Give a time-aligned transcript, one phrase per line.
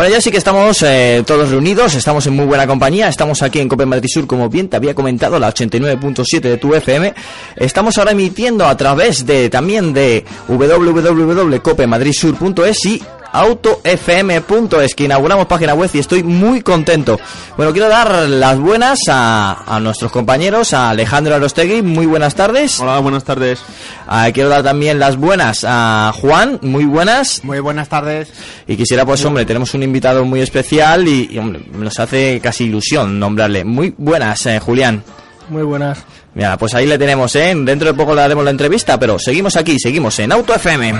[0.00, 3.60] Bueno, ya sí que estamos eh, todos reunidos, estamos en muy buena compañía, estamos aquí
[3.60, 7.12] en Cope Madrid Sur, como bien te había comentado, la 89.7 de tu FM.
[7.56, 13.02] Estamos ahora emitiendo a través de también de www.copemadridsur.es y
[13.32, 17.18] autofm.es que inauguramos página web y estoy muy contento.
[17.56, 22.80] Bueno, quiero dar las buenas a, a nuestros compañeros, a Alejandro Arostegui, muy buenas tardes.
[22.80, 23.60] Hola, buenas tardes.
[24.06, 27.44] Ah, quiero dar también las buenas a Juan, muy buenas.
[27.44, 28.32] Muy buenas tardes.
[28.66, 32.64] Y quisiera, pues, hombre, tenemos un invitado muy especial y, y, hombre, nos hace casi
[32.64, 33.64] ilusión nombrarle.
[33.64, 35.02] Muy buenas, eh, Julián.
[35.48, 35.98] Muy buenas.
[36.34, 37.52] Mira, pues ahí le tenemos, ¿eh?
[37.56, 40.94] Dentro de poco le haremos la entrevista, pero seguimos aquí, seguimos en Auto FM.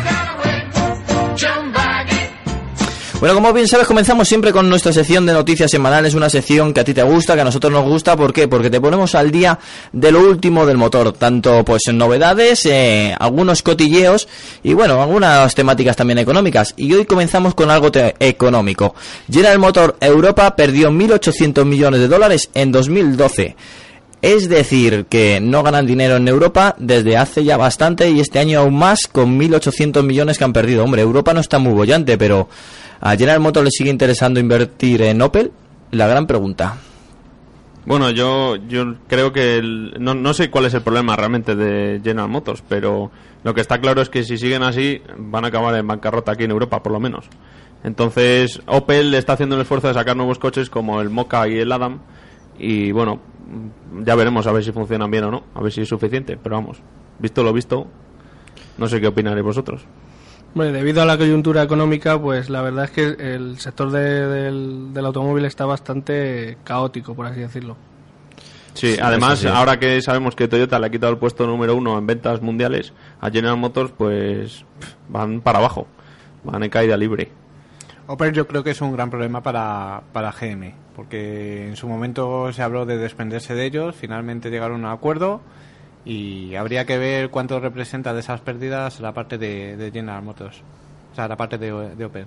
[3.21, 6.81] Bueno, como bien sabes, comenzamos siempre con nuestra sección de noticias semanales, una sección que
[6.81, 8.49] a ti te gusta, que a nosotros nos gusta, ¿por qué?
[8.49, 9.59] Porque te ponemos al día
[9.93, 14.27] de lo último del motor, tanto pues en novedades, eh, algunos cotilleos
[14.63, 16.73] y bueno, algunas temáticas también económicas.
[16.79, 18.95] Y hoy comenzamos con algo económico.
[19.31, 23.55] General Motor Europa perdió 1.800 millones de dólares en 2012.
[24.23, 28.61] Es decir, que no ganan dinero en Europa desde hace ya bastante y este año
[28.61, 30.85] aún más con 1.800 millones que han perdido.
[30.85, 32.49] Hombre, Europa no está muy bollante, pero
[33.01, 35.53] ¿A General Motors le sigue interesando invertir en Opel?
[35.91, 36.77] La gran pregunta.
[37.87, 42.01] Bueno, yo, yo creo que el, no, no sé cuál es el problema realmente de
[42.05, 43.11] General Motors, pero
[43.43, 46.45] lo que está claro es que si siguen así van a acabar en bancarrota aquí
[46.45, 47.25] en Europa, por lo menos.
[47.83, 51.73] Entonces, Opel está haciendo el esfuerzo de sacar nuevos coches como el Mocha y el
[51.73, 52.01] Adam
[52.61, 53.21] y bueno,
[54.05, 56.57] ya veremos a ver si funcionan bien o no, a ver si es suficiente, pero
[56.57, 56.79] vamos,
[57.19, 57.87] visto lo visto,
[58.79, 59.85] no sé qué opinaréis vosotros.
[60.55, 64.93] Bueno, debido a la coyuntura económica, pues la verdad es que el sector de, del,
[64.93, 67.77] del, automóvil está bastante caótico, por así decirlo.
[68.75, 69.47] Sí, además, sí.
[69.47, 72.93] ahora que sabemos que Toyota le ha quitado el puesto número uno en ventas mundiales
[73.21, 74.65] a General Motors, pues
[75.09, 75.87] van para abajo,
[76.45, 77.31] van en caída libre.
[78.11, 82.53] Opel yo creo que es un gran problema para, para GM, porque en su momento
[82.53, 85.41] se habló de desprenderse de ellos, finalmente llegaron a un acuerdo
[86.05, 90.57] y habría que ver cuánto representa de esas pérdidas la parte de, General Motors,
[91.13, 92.27] o sea, la parte de, de Opel.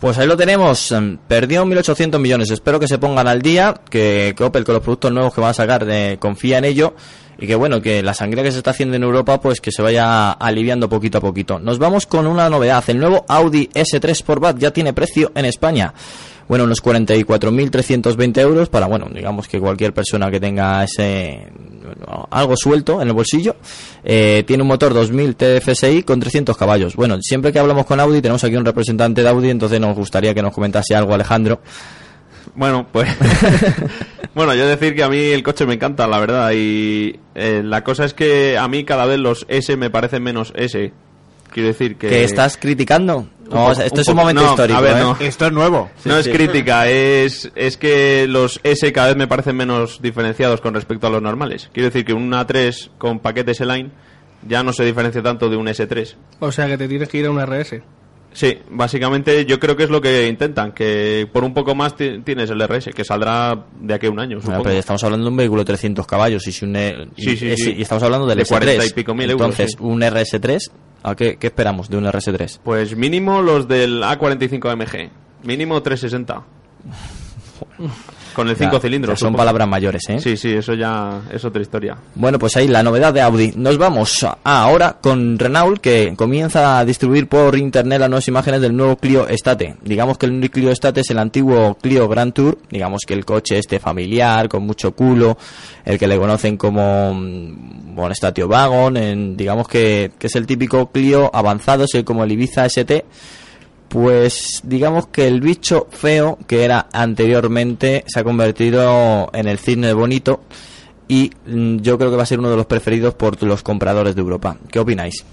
[0.00, 0.92] Pues ahí lo tenemos,
[1.28, 5.12] perdió 1.800 millones, espero que se pongan al día, que, que, Opel con los productos
[5.12, 6.94] nuevos que van a sacar de, confía en ello
[7.42, 9.82] y que bueno, que la sangría que se está haciendo en Europa pues que se
[9.82, 11.58] vaya aliviando poquito a poquito.
[11.58, 15.92] Nos vamos con una novedad, el nuevo Audi S3 Sportback ya tiene precio en España
[16.48, 21.46] bueno, unos 44.320 euros para, bueno, digamos que cualquier persona que tenga ese
[22.30, 23.56] algo suelto en el bolsillo.
[24.04, 26.94] Eh, tiene un motor 2000 TFSI con 300 caballos.
[26.94, 30.34] Bueno, siempre que hablamos con Audi tenemos aquí un representante de Audi, entonces nos gustaría
[30.34, 31.60] que nos comentase algo Alejandro.
[32.54, 33.08] Bueno, pues
[34.34, 37.82] bueno, yo decir que a mí el coche me encanta, la verdad, y eh, la
[37.84, 40.92] cosa es que a mí cada vez los S me parecen menos S.
[41.50, 42.08] Quiero decir que...
[42.08, 43.28] ¿Que estás criticando?
[43.50, 44.78] No, o sea, esto un es un momento no, histórico.
[44.78, 45.00] A ver, ¿eh?
[45.00, 45.16] no.
[45.20, 45.90] Esto es nuevo.
[46.02, 46.30] Sí, no sí.
[46.30, 51.06] es crítica, es, es que los S cada vez me parecen menos diferenciados con respecto
[51.06, 51.68] a los normales.
[51.72, 53.90] Quiero decir que un A3 con paquete S-Line
[54.48, 56.14] ya no se diferencia tanto de un S3.
[56.40, 57.82] O sea que te tienes que ir a un RS.
[58.32, 62.50] Sí, básicamente yo creo que es lo que intentan, que por un poco más tienes
[62.50, 64.38] el RS, que saldrá de aquí a un año.
[64.42, 67.36] Bueno, pero estamos hablando de un vehículo de 300 caballos y, si un, e- sí,
[67.36, 67.74] sí, sí.
[67.76, 68.48] y estamos hablando del de S3.
[68.48, 70.70] 40 y pico mil euros, Entonces, un RS3,
[71.02, 72.60] ¿a qué, qué esperamos de un RS3?
[72.64, 75.10] Pues mínimo los del A45 MG,
[75.46, 76.42] mínimo 360.
[78.34, 79.18] Con el 5 Ya, cilindros.
[79.18, 79.38] Son supongo.
[79.38, 80.18] palabras mayores, ¿eh?
[80.20, 81.96] Sí, sí, eso ya es otra historia.
[82.14, 83.52] Bueno, pues ahí la novedad de Audi.
[83.56, 88.76] Nos vamos ahora con Renault que comienza a distribuir por internet las nuevas imágenes del
[88.76, 89.76] nuevo Clio Estate.
[89.82, 93.58] Digamos que el Clio Estate es el antiguo Clio Grand Tour, digamos que el coche
[93.58, 95.36] este familiar con mucho culo,
[95.84, 100.46] el que le conocen como mm, bueno, Statio Wagon, en, digamos que, que es el
[100.46, 103.04] típico Clio avanzado, es como el Ibiza ST.
[103.92, 109.92] Pues digamos que el bicho feo que era anteriormente se ha convertido en el cisne
[109.92, 110.40] bonito
[111.08, 114.14] y mm, yo creo que va a ser uno de los preferidos por los compradores
[114.14, 114.56] de Europa.
[114.70, 115.26] ¿Qué opináis?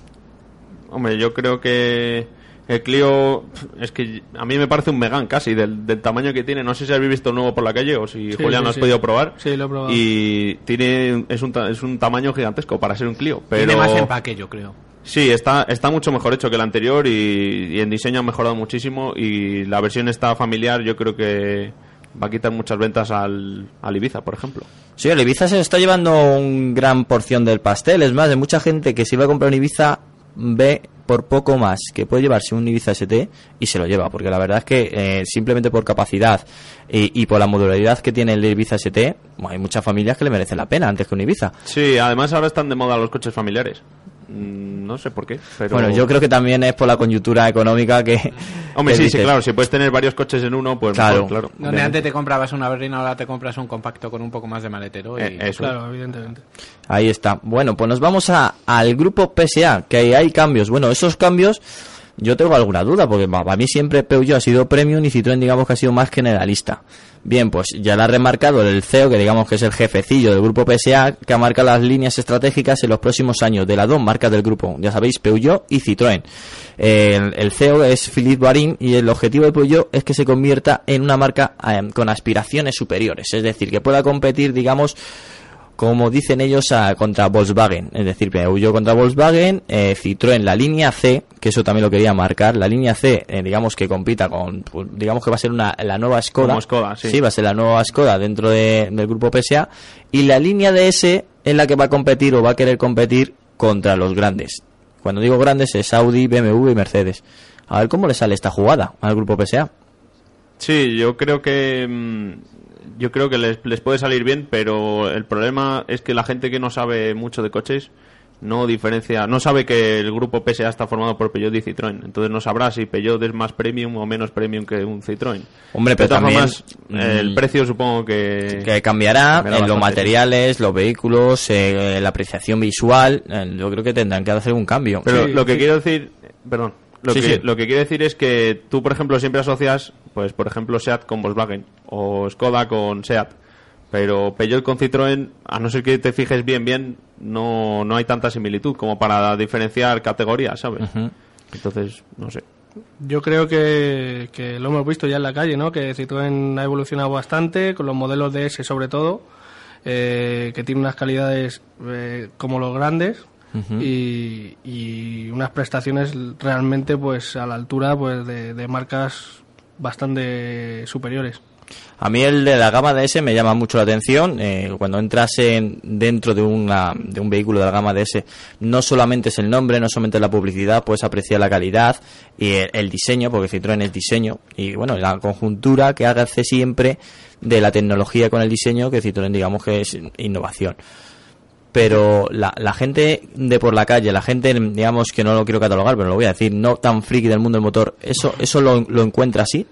[0.90, 2.28] Hombre, yo creo que
[2.68, 3.46] el Clio
[3.80, 6.62] es que a mí me parece un Megan casi del, del tamaño que tiene.
[6.62, 8.70] No sé si habéis visto nuevo por la calle o si Sí, Julián sí, lo
[8.72, 8.82] has sí.
[8.82, 9.36] podido probar.
[9.38, 9.90] Sí, lo he probado.
[9.94, 13.42] Y tiene es un, ta- es un tamaño gigantesco para ser un Clio.
[13.50, 14.76] Pero Tiene más empaque, yo creo.
[15.10, 18.54] Sí, está, está mucho mejor hecho que el anterior y, y en diseño ha mejorado
[18.54, 21.74] muchísimo y la versión esta familiar yo creo que
[22.22, 24.62] va a quitar muchas ventas al, al Ibiza, por ejemplo.
[24.96, 28.04] Sí, el Ibiza se está llevando un gran porción del pastel.
[28.04, 30.00] Es más, de mucha gente que si va a comprar un Ibiza
[30.36, 33.30] ve por poco más que puede llevarse un Ibiza ST
[33.60, 36.46] y se lo lleva, porque la verdad es que eh, simplemente por capacidad
[36.88, 40.26] y, y por la modularidad que tiene el Ibiza ST, bueno, hay muchas familias que
[40.26, 41.52] le merecen la pena antes que un Ibiza.
[41.66, 43.82] Sí, además ahora están de moda los coches familiares.
[44.30, 45.72] Mm, No sé por qué, pero...
[45.76, 48.34] Bueno, yo creo que también es por la coyuntura económica que...
[48.76, 51.16] Hombre, que sí, sí, claro, si puedes tener varios coches en uno, pues Claro.
[51.24, 51.48] mejor, claro.
[51.50, 51.86] Donde Obviamente.
[51.86, 54.70] antes te comprabas una berlina, ahora te compras un compacto con un poco más de
[54.70, 55.18] maletero.
[55.20, 55.22] Y...
[55.24, 55.64] Eh, eso.
[55.64, 56.42] Claro, evidentemente.
[56.88, 57.40] Ahí está.
[57.44, 60.70] Bueno, pues nos vamos a, al grupo PSA, que ahí hay cambios.
[60.70, 61.62] Bueno, esos cambios
[62.20, 65.40] yo tengo alguna duda, porque pa- para mí siempre Peugeot ha sido premium y Citroën
[65.40, 66.84] digamos que ha sido más generalista.
[67.22, 70.42] Bien, pues ya lo ha remarcado el CEO, que digamos que es el jefecillo del
[70.42, 74.02] grupo PSA, que ha marcado las líneas estratégicas en los próximos años de las dos
[74.02, 76.24] marcas del grupo, ya sabéis, Peugeot y Citroën.
[76.78, 80.84] El, el CEO es Philippe Barin y el objetivo de Peugeot es que se convierta
[80.88, 84.96] en una marca eh, con aspiraciones superiores, es decir, que pueda competir, digamos,
[85.80, 87.90] como dicen ellos, a- contra Volkswagen.
[87.94, 92.14] Es decir, Peugeot contra Volkswagen, eh, Citroën la línea C, que eso también lo quería
[92.14, 95.52] marcar, la línea C, eh, digamos que compita con, pues, digamos que va a ser
[95.52, 96.50] una, la nueva Skoda.
[96.50, 97.18] Como Skoda, sí.
[97.22, 99.70] va a ser la nueva Skoda dentro de- del grupo PSA.
[100.12, 103.34] Y la línea DS es la que va a competir o va a querer competir
[103.56, 104.62] contra los grandes.
[105.02, 107.24] Cuando digo grandes es Audi, BMW y Mercedes.
[107.70, 109.72] A ver cómo le sale esta jugada al grupo PSA.
[110.58, 112.34] Sí, yo creo que mm,
[112.98, 116.50] yo creo que les, les puede salir bien, pero el problema es que la gente
[116.50, 117.92] que no sabe mucho de coches
[118.42, 122.32] no diferencia, no sabe que el grupo PSA está formado por Peugeot y Citroën, entonces
[122.32, 125.42] no sabrá si Peugeot es más premium o menos premium que un Citroën.
[125.74, 130.74] Hombre, pero también, formas, el mm, precio supongo que, que cambiará en los materiales, los
[130.74, 133.24] vehículos, eh, la apreciación visual.
[133.28, 135.02] eh, yo creo que tendrán que hacer un cambio.
[135.04, 135.58] Pero Sí, lo que sí.
[135.58, 136.12] quiero decir,
[136.50, 137.40] perdón, lo, Sí, que, sí.
[137.44, 141.06] lo que quiero decir es que tú, por ejemplo, siempre asocias, pues, por ejemplo, Seat
[141.06, 143.32] con Volkswagen o Skoda con Seat,
[143.92, 148.06] pero Peugeot con Citroën, a no ser que te fijes bien, bien, no, no hay
[148.06, 150.90] tanta similitud como para diferenciar categorías, ¿sabes?
[151.54, 152.44] Entonces, no sé.
[153.00, 155.72] Yo creo que, que lo hemos visto ya en la calle, ¿no?
[155.72, 159.24] Que Citroën ha evolucionado bastante, con los modelos DS sobre todo,
[159.86, 163.26] eh, que tiene unas calidades eh, como los grandes
[163.82, 169.42] y, y unas prestaciones realmente pues a la altura pues de, de marcas
[169.78, 171.42] bastante superiores.
[172.00, 174.40] A mí el de la gama DS me llama mucho la atención.
[174.40, 178.24] eh, cuando entras en- dentro de, una, de un vehículo de la gama DS,
[178.62, 181.98] no solamente es el nombre, no solamente la publicidad, puedes apreciar la calidad
[182.40, 186.98] y el, el diseño, porque Citroën es diseño, y bueno, la conjuntura que hace siempre
[187.40, 190.76] de la tecnología con el diseño, que Citroën digamos que es innovación.
[191.72, 195.60] Pero la, la gente de por la calle, la gente, digamos que no lo quiero
[195.60, 198.60] catalogar, pero lo voy a decir, no tan friki del mundo del motor, ¿eso, eso
[198.60, 199.68] lo, lo encuentra así?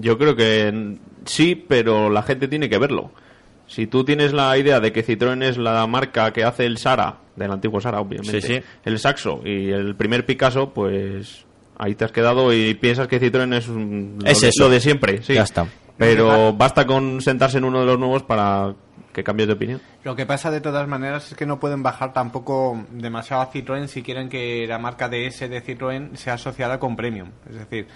[0.00, 3.10] Yo creo que sí, pero la gente tiene que verlo.
[3.66, 7.18] Si tú tienes la idea de que Citroën es la marca que hace el Sara,
[7.36, 8.60] del antiguo Sara, obviamente, Sí, sí.
[8.84, 11.44] el Saxo y el primer Picasso, pues
[11.78, 14.64] ahí te has quedado y piensas que Citroën es, un- lo, Es de, eso.
[14.64, 15.22] lo de siempre.
[15.22, 15.34] Sí.
[15.34, 15.66] Ya está.
[15.96, 18.74] Pero basta con sentarse en uno de los nuevos para
[19.24, 19.80] que de opinión.
[20.04, 23.86] Lo que pasa de todas maneras es que no pueden bajar tampoco demasiado a Citroën
[23.86, 27.30] si quieren que la marca DS de Citroën sea asociada con Premium.
[27.48, 27.86] Es decir,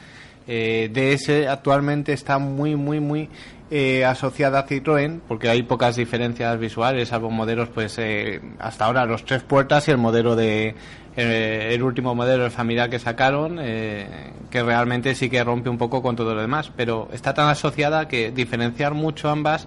[0.47, 3.29] eh, DS actualmente está muy, muy, muy
[3.71, 9.07] eh, asociada a Citroën porque hay pocas diferencias visuales, salvo modelos, pues eh, hasta ahora
[9.07, 10.75] los tres puertas y el modelo de.
[11.15, 16.17] el último modelo, el familiar que sacaron, que realmente sí que rompe un poco con
[16.17, 19.67] todo lo demás, pero está tan asociada que diferenciar mucho ambas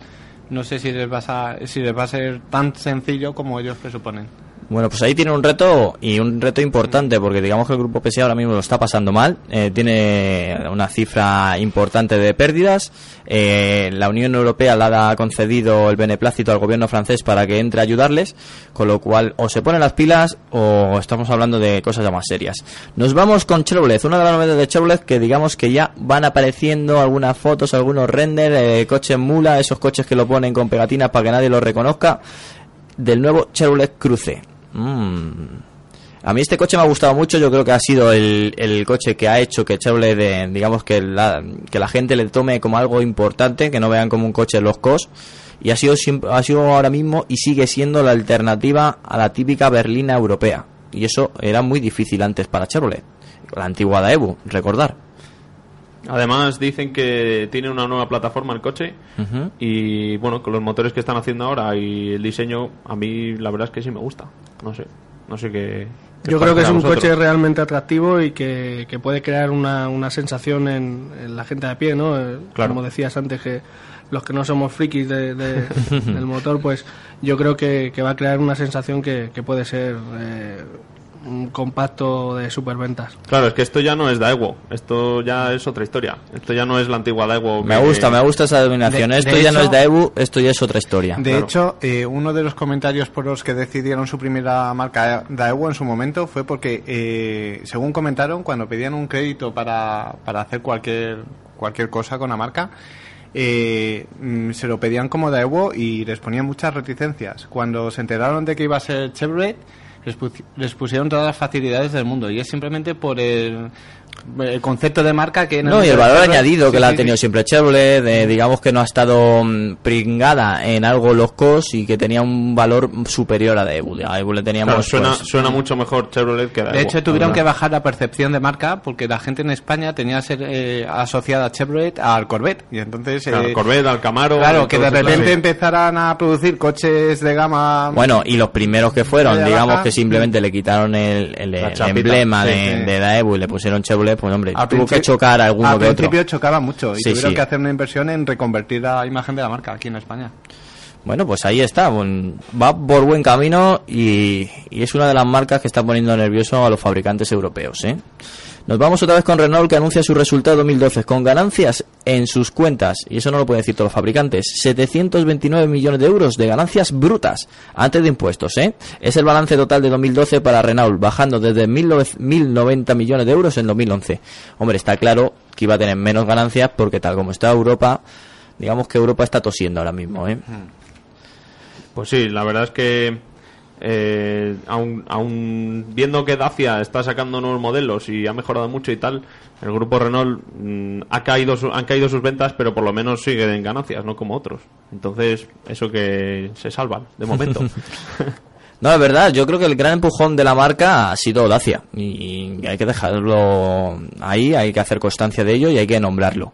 [0.49, 3.77] no sé si les, vas a, si les va a ser tan sencillo como ellos
[3.77, 4.44] presuponen.
[4.67, 8.01] Bueno, pues ahí tiene un reto y un reto importante porque digamos que el grupo
[8.01, 12.91] PSA ahora mismo lo está pasando mal, eh, tiene una cifra importante de pérdidas,
[13.27, 17.79] eh, la Unión Europea le ha concedido el beneplácito al gobierno francés para que entre
[17.79, 18.35] a ayudarles,
[18.73, 22.25] con lo cual o se ponen las pilas o estamos hablando de cosas ya más
[22.27, 22.57] serias.
[22.95, 26.25] Nos vamos con Chevrolet, una de las novedades de Chevrolet que digamos que ya van
[26.25, 31.11] apareciendo algunas fotos, algunos renders, eh, coches mula, esos coches que lo ponen con pegatinas
[31.11, 32.19] para que nadie los reconozca
[32.97, 34.54] del nuevo Chevrolet Cruze.
[34.75, 35.73] Mm.
[36.23, 38.83] A mí este coche me ha gustado mucho, yo creo que ha sido el, el
[38.83, 42.59] coche que ha hecho que Chevrolet, eh, digamos que la, que la gente le tome
[42.59, 45.07] como algo importante, que no vean como un coche los cos,
[45.61, 45.93] y ha sido,
[46.31, 50.65] ha sido ahora mismo y sigue siendo la alternativa a la típica berlina europea.
[50.91, 53.03] Y eso era muy difícil antes para Chevrolet,
[53.55, 55.04] la antigua Daewoo, recordar.
[56.07, 58.93] Además dicen que tiene una nueva plataforma el coche
[59.59, 63.51] y bueno, con los motores que están haciendo ahora y el diseño, a mí la
[63.51, 64.25] verdad es que sí me gusta.
[64.63, 64.85] No sé,
[65.27, 65.87] no sé qué.
[66.23, 66.95] qué Yo creo que es un vosotros.
[67.03, 71.67] coche realmente atractivo y que, que puede crear una, una sensación en, en la gente
[71.67, 72.17] de a pie, ¿no?
[72.19, 72.69] Eh, Claro.
[72.73, 73.61] Como decías antes, que
[74.11, 75.67] los que no somos frikis de- de-
[76.01, 76.85] del motor, pues
[77.21, 80.63] yo creo que, que va a crear una sensación que, que puede ser eh,
[81.25, 83.17] mm, compacto de superventas.
[83.27, 86.17] Claro, es que esto ya no es Daewoo, esto ya es otra historia.
[86.33, 87.63] Esto ya no es la antigua Daewoo.
[87.63, 89.09] Me que- gusta, me gusta esa denominación.
[89.09, 91.15] De- esto de ya no es Daewoo, esto ya es otra historia.
[91.17, 91.45] De Claro.
[91.45, 95.73] hecho, eh, uno de los comentarios por los que decidieron suprimir la marca Daewoo en
[95.75, 101.23] su momento fue porque, eh, según comentaron, cuando pedían un crédito para, para hacer cualquier,
[101.57, 102.69] cualquier cosa con la marca,
[103.33, 107.47] eh, mm, se lo pedían como Daewoo y les ponían muchas reticencias.
[107.47, 109.57] Cuando se enteraron de que iba a ser Chevrolet,
[110.05, 113.69] les, pu- les pusieron todas las facilidades del mundo y es simplemente por el,
[114.39, 115.61] el concepto de marca que...
[115.63, 117.19] No, y el valor Chevrolet- añadido que sí, la ha sí, tenido sí.
[117.21, 121.85] siempre Chevrolet, de- digamos que no ha estado mm, pringada en algo los cost y
[121.85, 123.97] que tenía un valor superior a Daewoo.
[124.05, 124.73] A Daewoo le teníamos...
[124.73, 126.77] Claro, suena, pues, suena mucho mejor Chevrolet que Daewoo.
[126.77, 130.17] De hecho, tuvieron que bajar la percepción de marca porque la gente en España tenía
[130.17, 132.65] que ser eh, asociada a Chevrolet al Corvette.
[132.71, 133.25] Y entonces.
[133.27, 134.37] eh, Claro, Corvette, al Camaro...
[134.39, 135.31] claro, que de repente sí.
[135.33, 137.91] empezaran a producir coches de gama.
[137.93, 139.83] Bueno, y los primeros que fueron, digamos baja.
[139.83, 142.85] que simplemente le quitaron el, el- el emblema sí, de, sí.
[142.85, 145.85] de Daewoo y le pusieron Chevrolet, pues hombre, al tuvo que chocar alguno Al que
[145.85, 145.95] otro.
[145.97, 147.35] principio chocaba mucho y Sí, tuvieron sí.
[147.35, 150.31] que hacer una inversión en reconvertir la imagen de la marca aquí en España.
[151.03, 155.61] Bueno, pues ahí está, va por buen camino y, y es una de las marcas
[155.61, 157.83] que está poniendo nervioso a los fabricantes europeos.
[157.83, 157.95] ¿eh?
[158.67, 162.49] Nos vamos otra vez con Renault que anuncia su resultado 2012 con ganancias en sus
[162.49, 166.47] cuentas, y eso no lo pueden decir todos los fabricantes, 729 millones de euros de
[166.47, 168.57] ganancias brutas antes de impuestos.
[168.57, 168.73] ¿eh?
[169.01, 173.55] Es el balance total de 2012 para Renault, bajando desde 1.009 1.090 millones de euros
[173.59, 174.19] en 2011.
[174.57, 178.01] Hombre, está claro que iba a tener menos ganancias porque tal como está Europa,
[178.57, 180.27] digamos que Europa está tosiendo ahora mismo.
[180.27, 180.39] ¿eh?
[181.93, 183.19] Pues sí, la verdad es que
[183.87, 188.97] eh, aun, aun viendo que Dacia está sacando nuevos modelos y ha mejorado mucho y
[188.97, 189.21] tal,
[189.61, 193.51] el grupo Renault mm, ha caído han caído sus ventas, pero por lo menos siguen
[193.51, 194.61] en ganancias, no como otros.
[194.91, 197.61] Entonces, eso que se salvan de momento.
[198.81, 201.83] No, es verdad, yo creo que el gran empujón de la marca ha sido Dacia
[201.95, 206.51] y hay que dejarlo ahí, hay que hacer constancia de ello y hay que nombrarlo.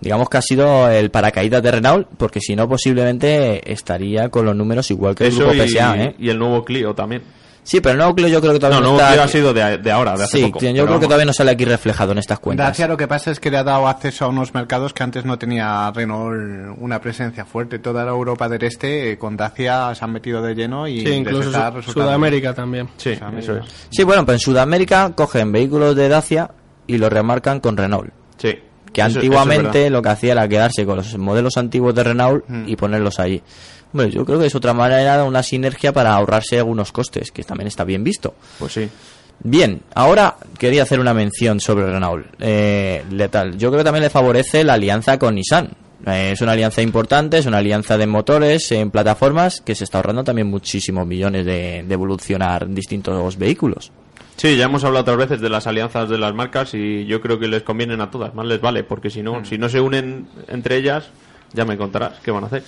[0.00, 4.54] Digamos que ha sido el paracaídas de Renault, porque si no posiblemente estaría con los
[4.54, 6.14] números igual que el grupo y, PSA, ¿eh?
[6.18, 7.22] y el nuevo Clio también.
[7.64, 9.28] Sí, pero el nuevo Clio yo creo que No, todavía no, nuevo está Clio ha
[9.28, 10.60] sido de, de ahora, de hace Sí, poco.
[10.64, 12.68] yo creo que todavía no sale aquí reflejado en estas cuentas.
[12.68, 15.26] Dacia lo que pasa es que le ha dado acceso a unos mercados que antes
[15.26, 17.78] no tenía Renault una presencia fuerte.
[17.78, 21.10] Toda la Europa del Este eh, con Dacia se han metido de lleno y Sí,
[21.12, 22.88] incluso está Su- Sudamérica también.
[22.96, 23.52] Sí, Sudamérica.
[23.52, 23.86] eso es.
[23.90, 26.50] Sí, bueno, pues en Sudamérica cogen vehículos de Dacia
[26.86, 28.10] y los remarcan con Renault.
[28.38, 28.56] Sí.
[28.92, 32.04] Que Eso- eso es antiguamente lo que hacía era quedarse con los modelos antiguos de
[32.04, 33.42] Renault y ponerlos ahí.
[33.92, 37.68] Bueno, yo creo que es otra manera, una sinergia para ahorrarse algunos costes, que también
[37.68, 38.34] está bien visto.
[38.58, 38.88] Pues sí.
[39.42, 42.26] Bien, ahora quería hacer una mención sobre Renault.
[42.40, 43.56] Eh, letal.
[43.56, 45.70] Yo creo que también le favorece la alianza con Nissan.
[46.06, 49.98] Eh, es una alianza importante, es una alianza de motores en plataformas que se está
[49.98, 53.90] ahorrando también muchísimos millones de, de evolucionar distintos vehículos.
[54.38, 57.38] Sí, ya hemos hablado otras veces de las alianzas de las marcas y yo creo
[57.38, 59.24] que les convienen a todas, más les vale, porque si Mm.
[59.24, 61.10] no, si no se unen entre ellas,
[61.52, 62.62] ya me contarás qué van a hacer.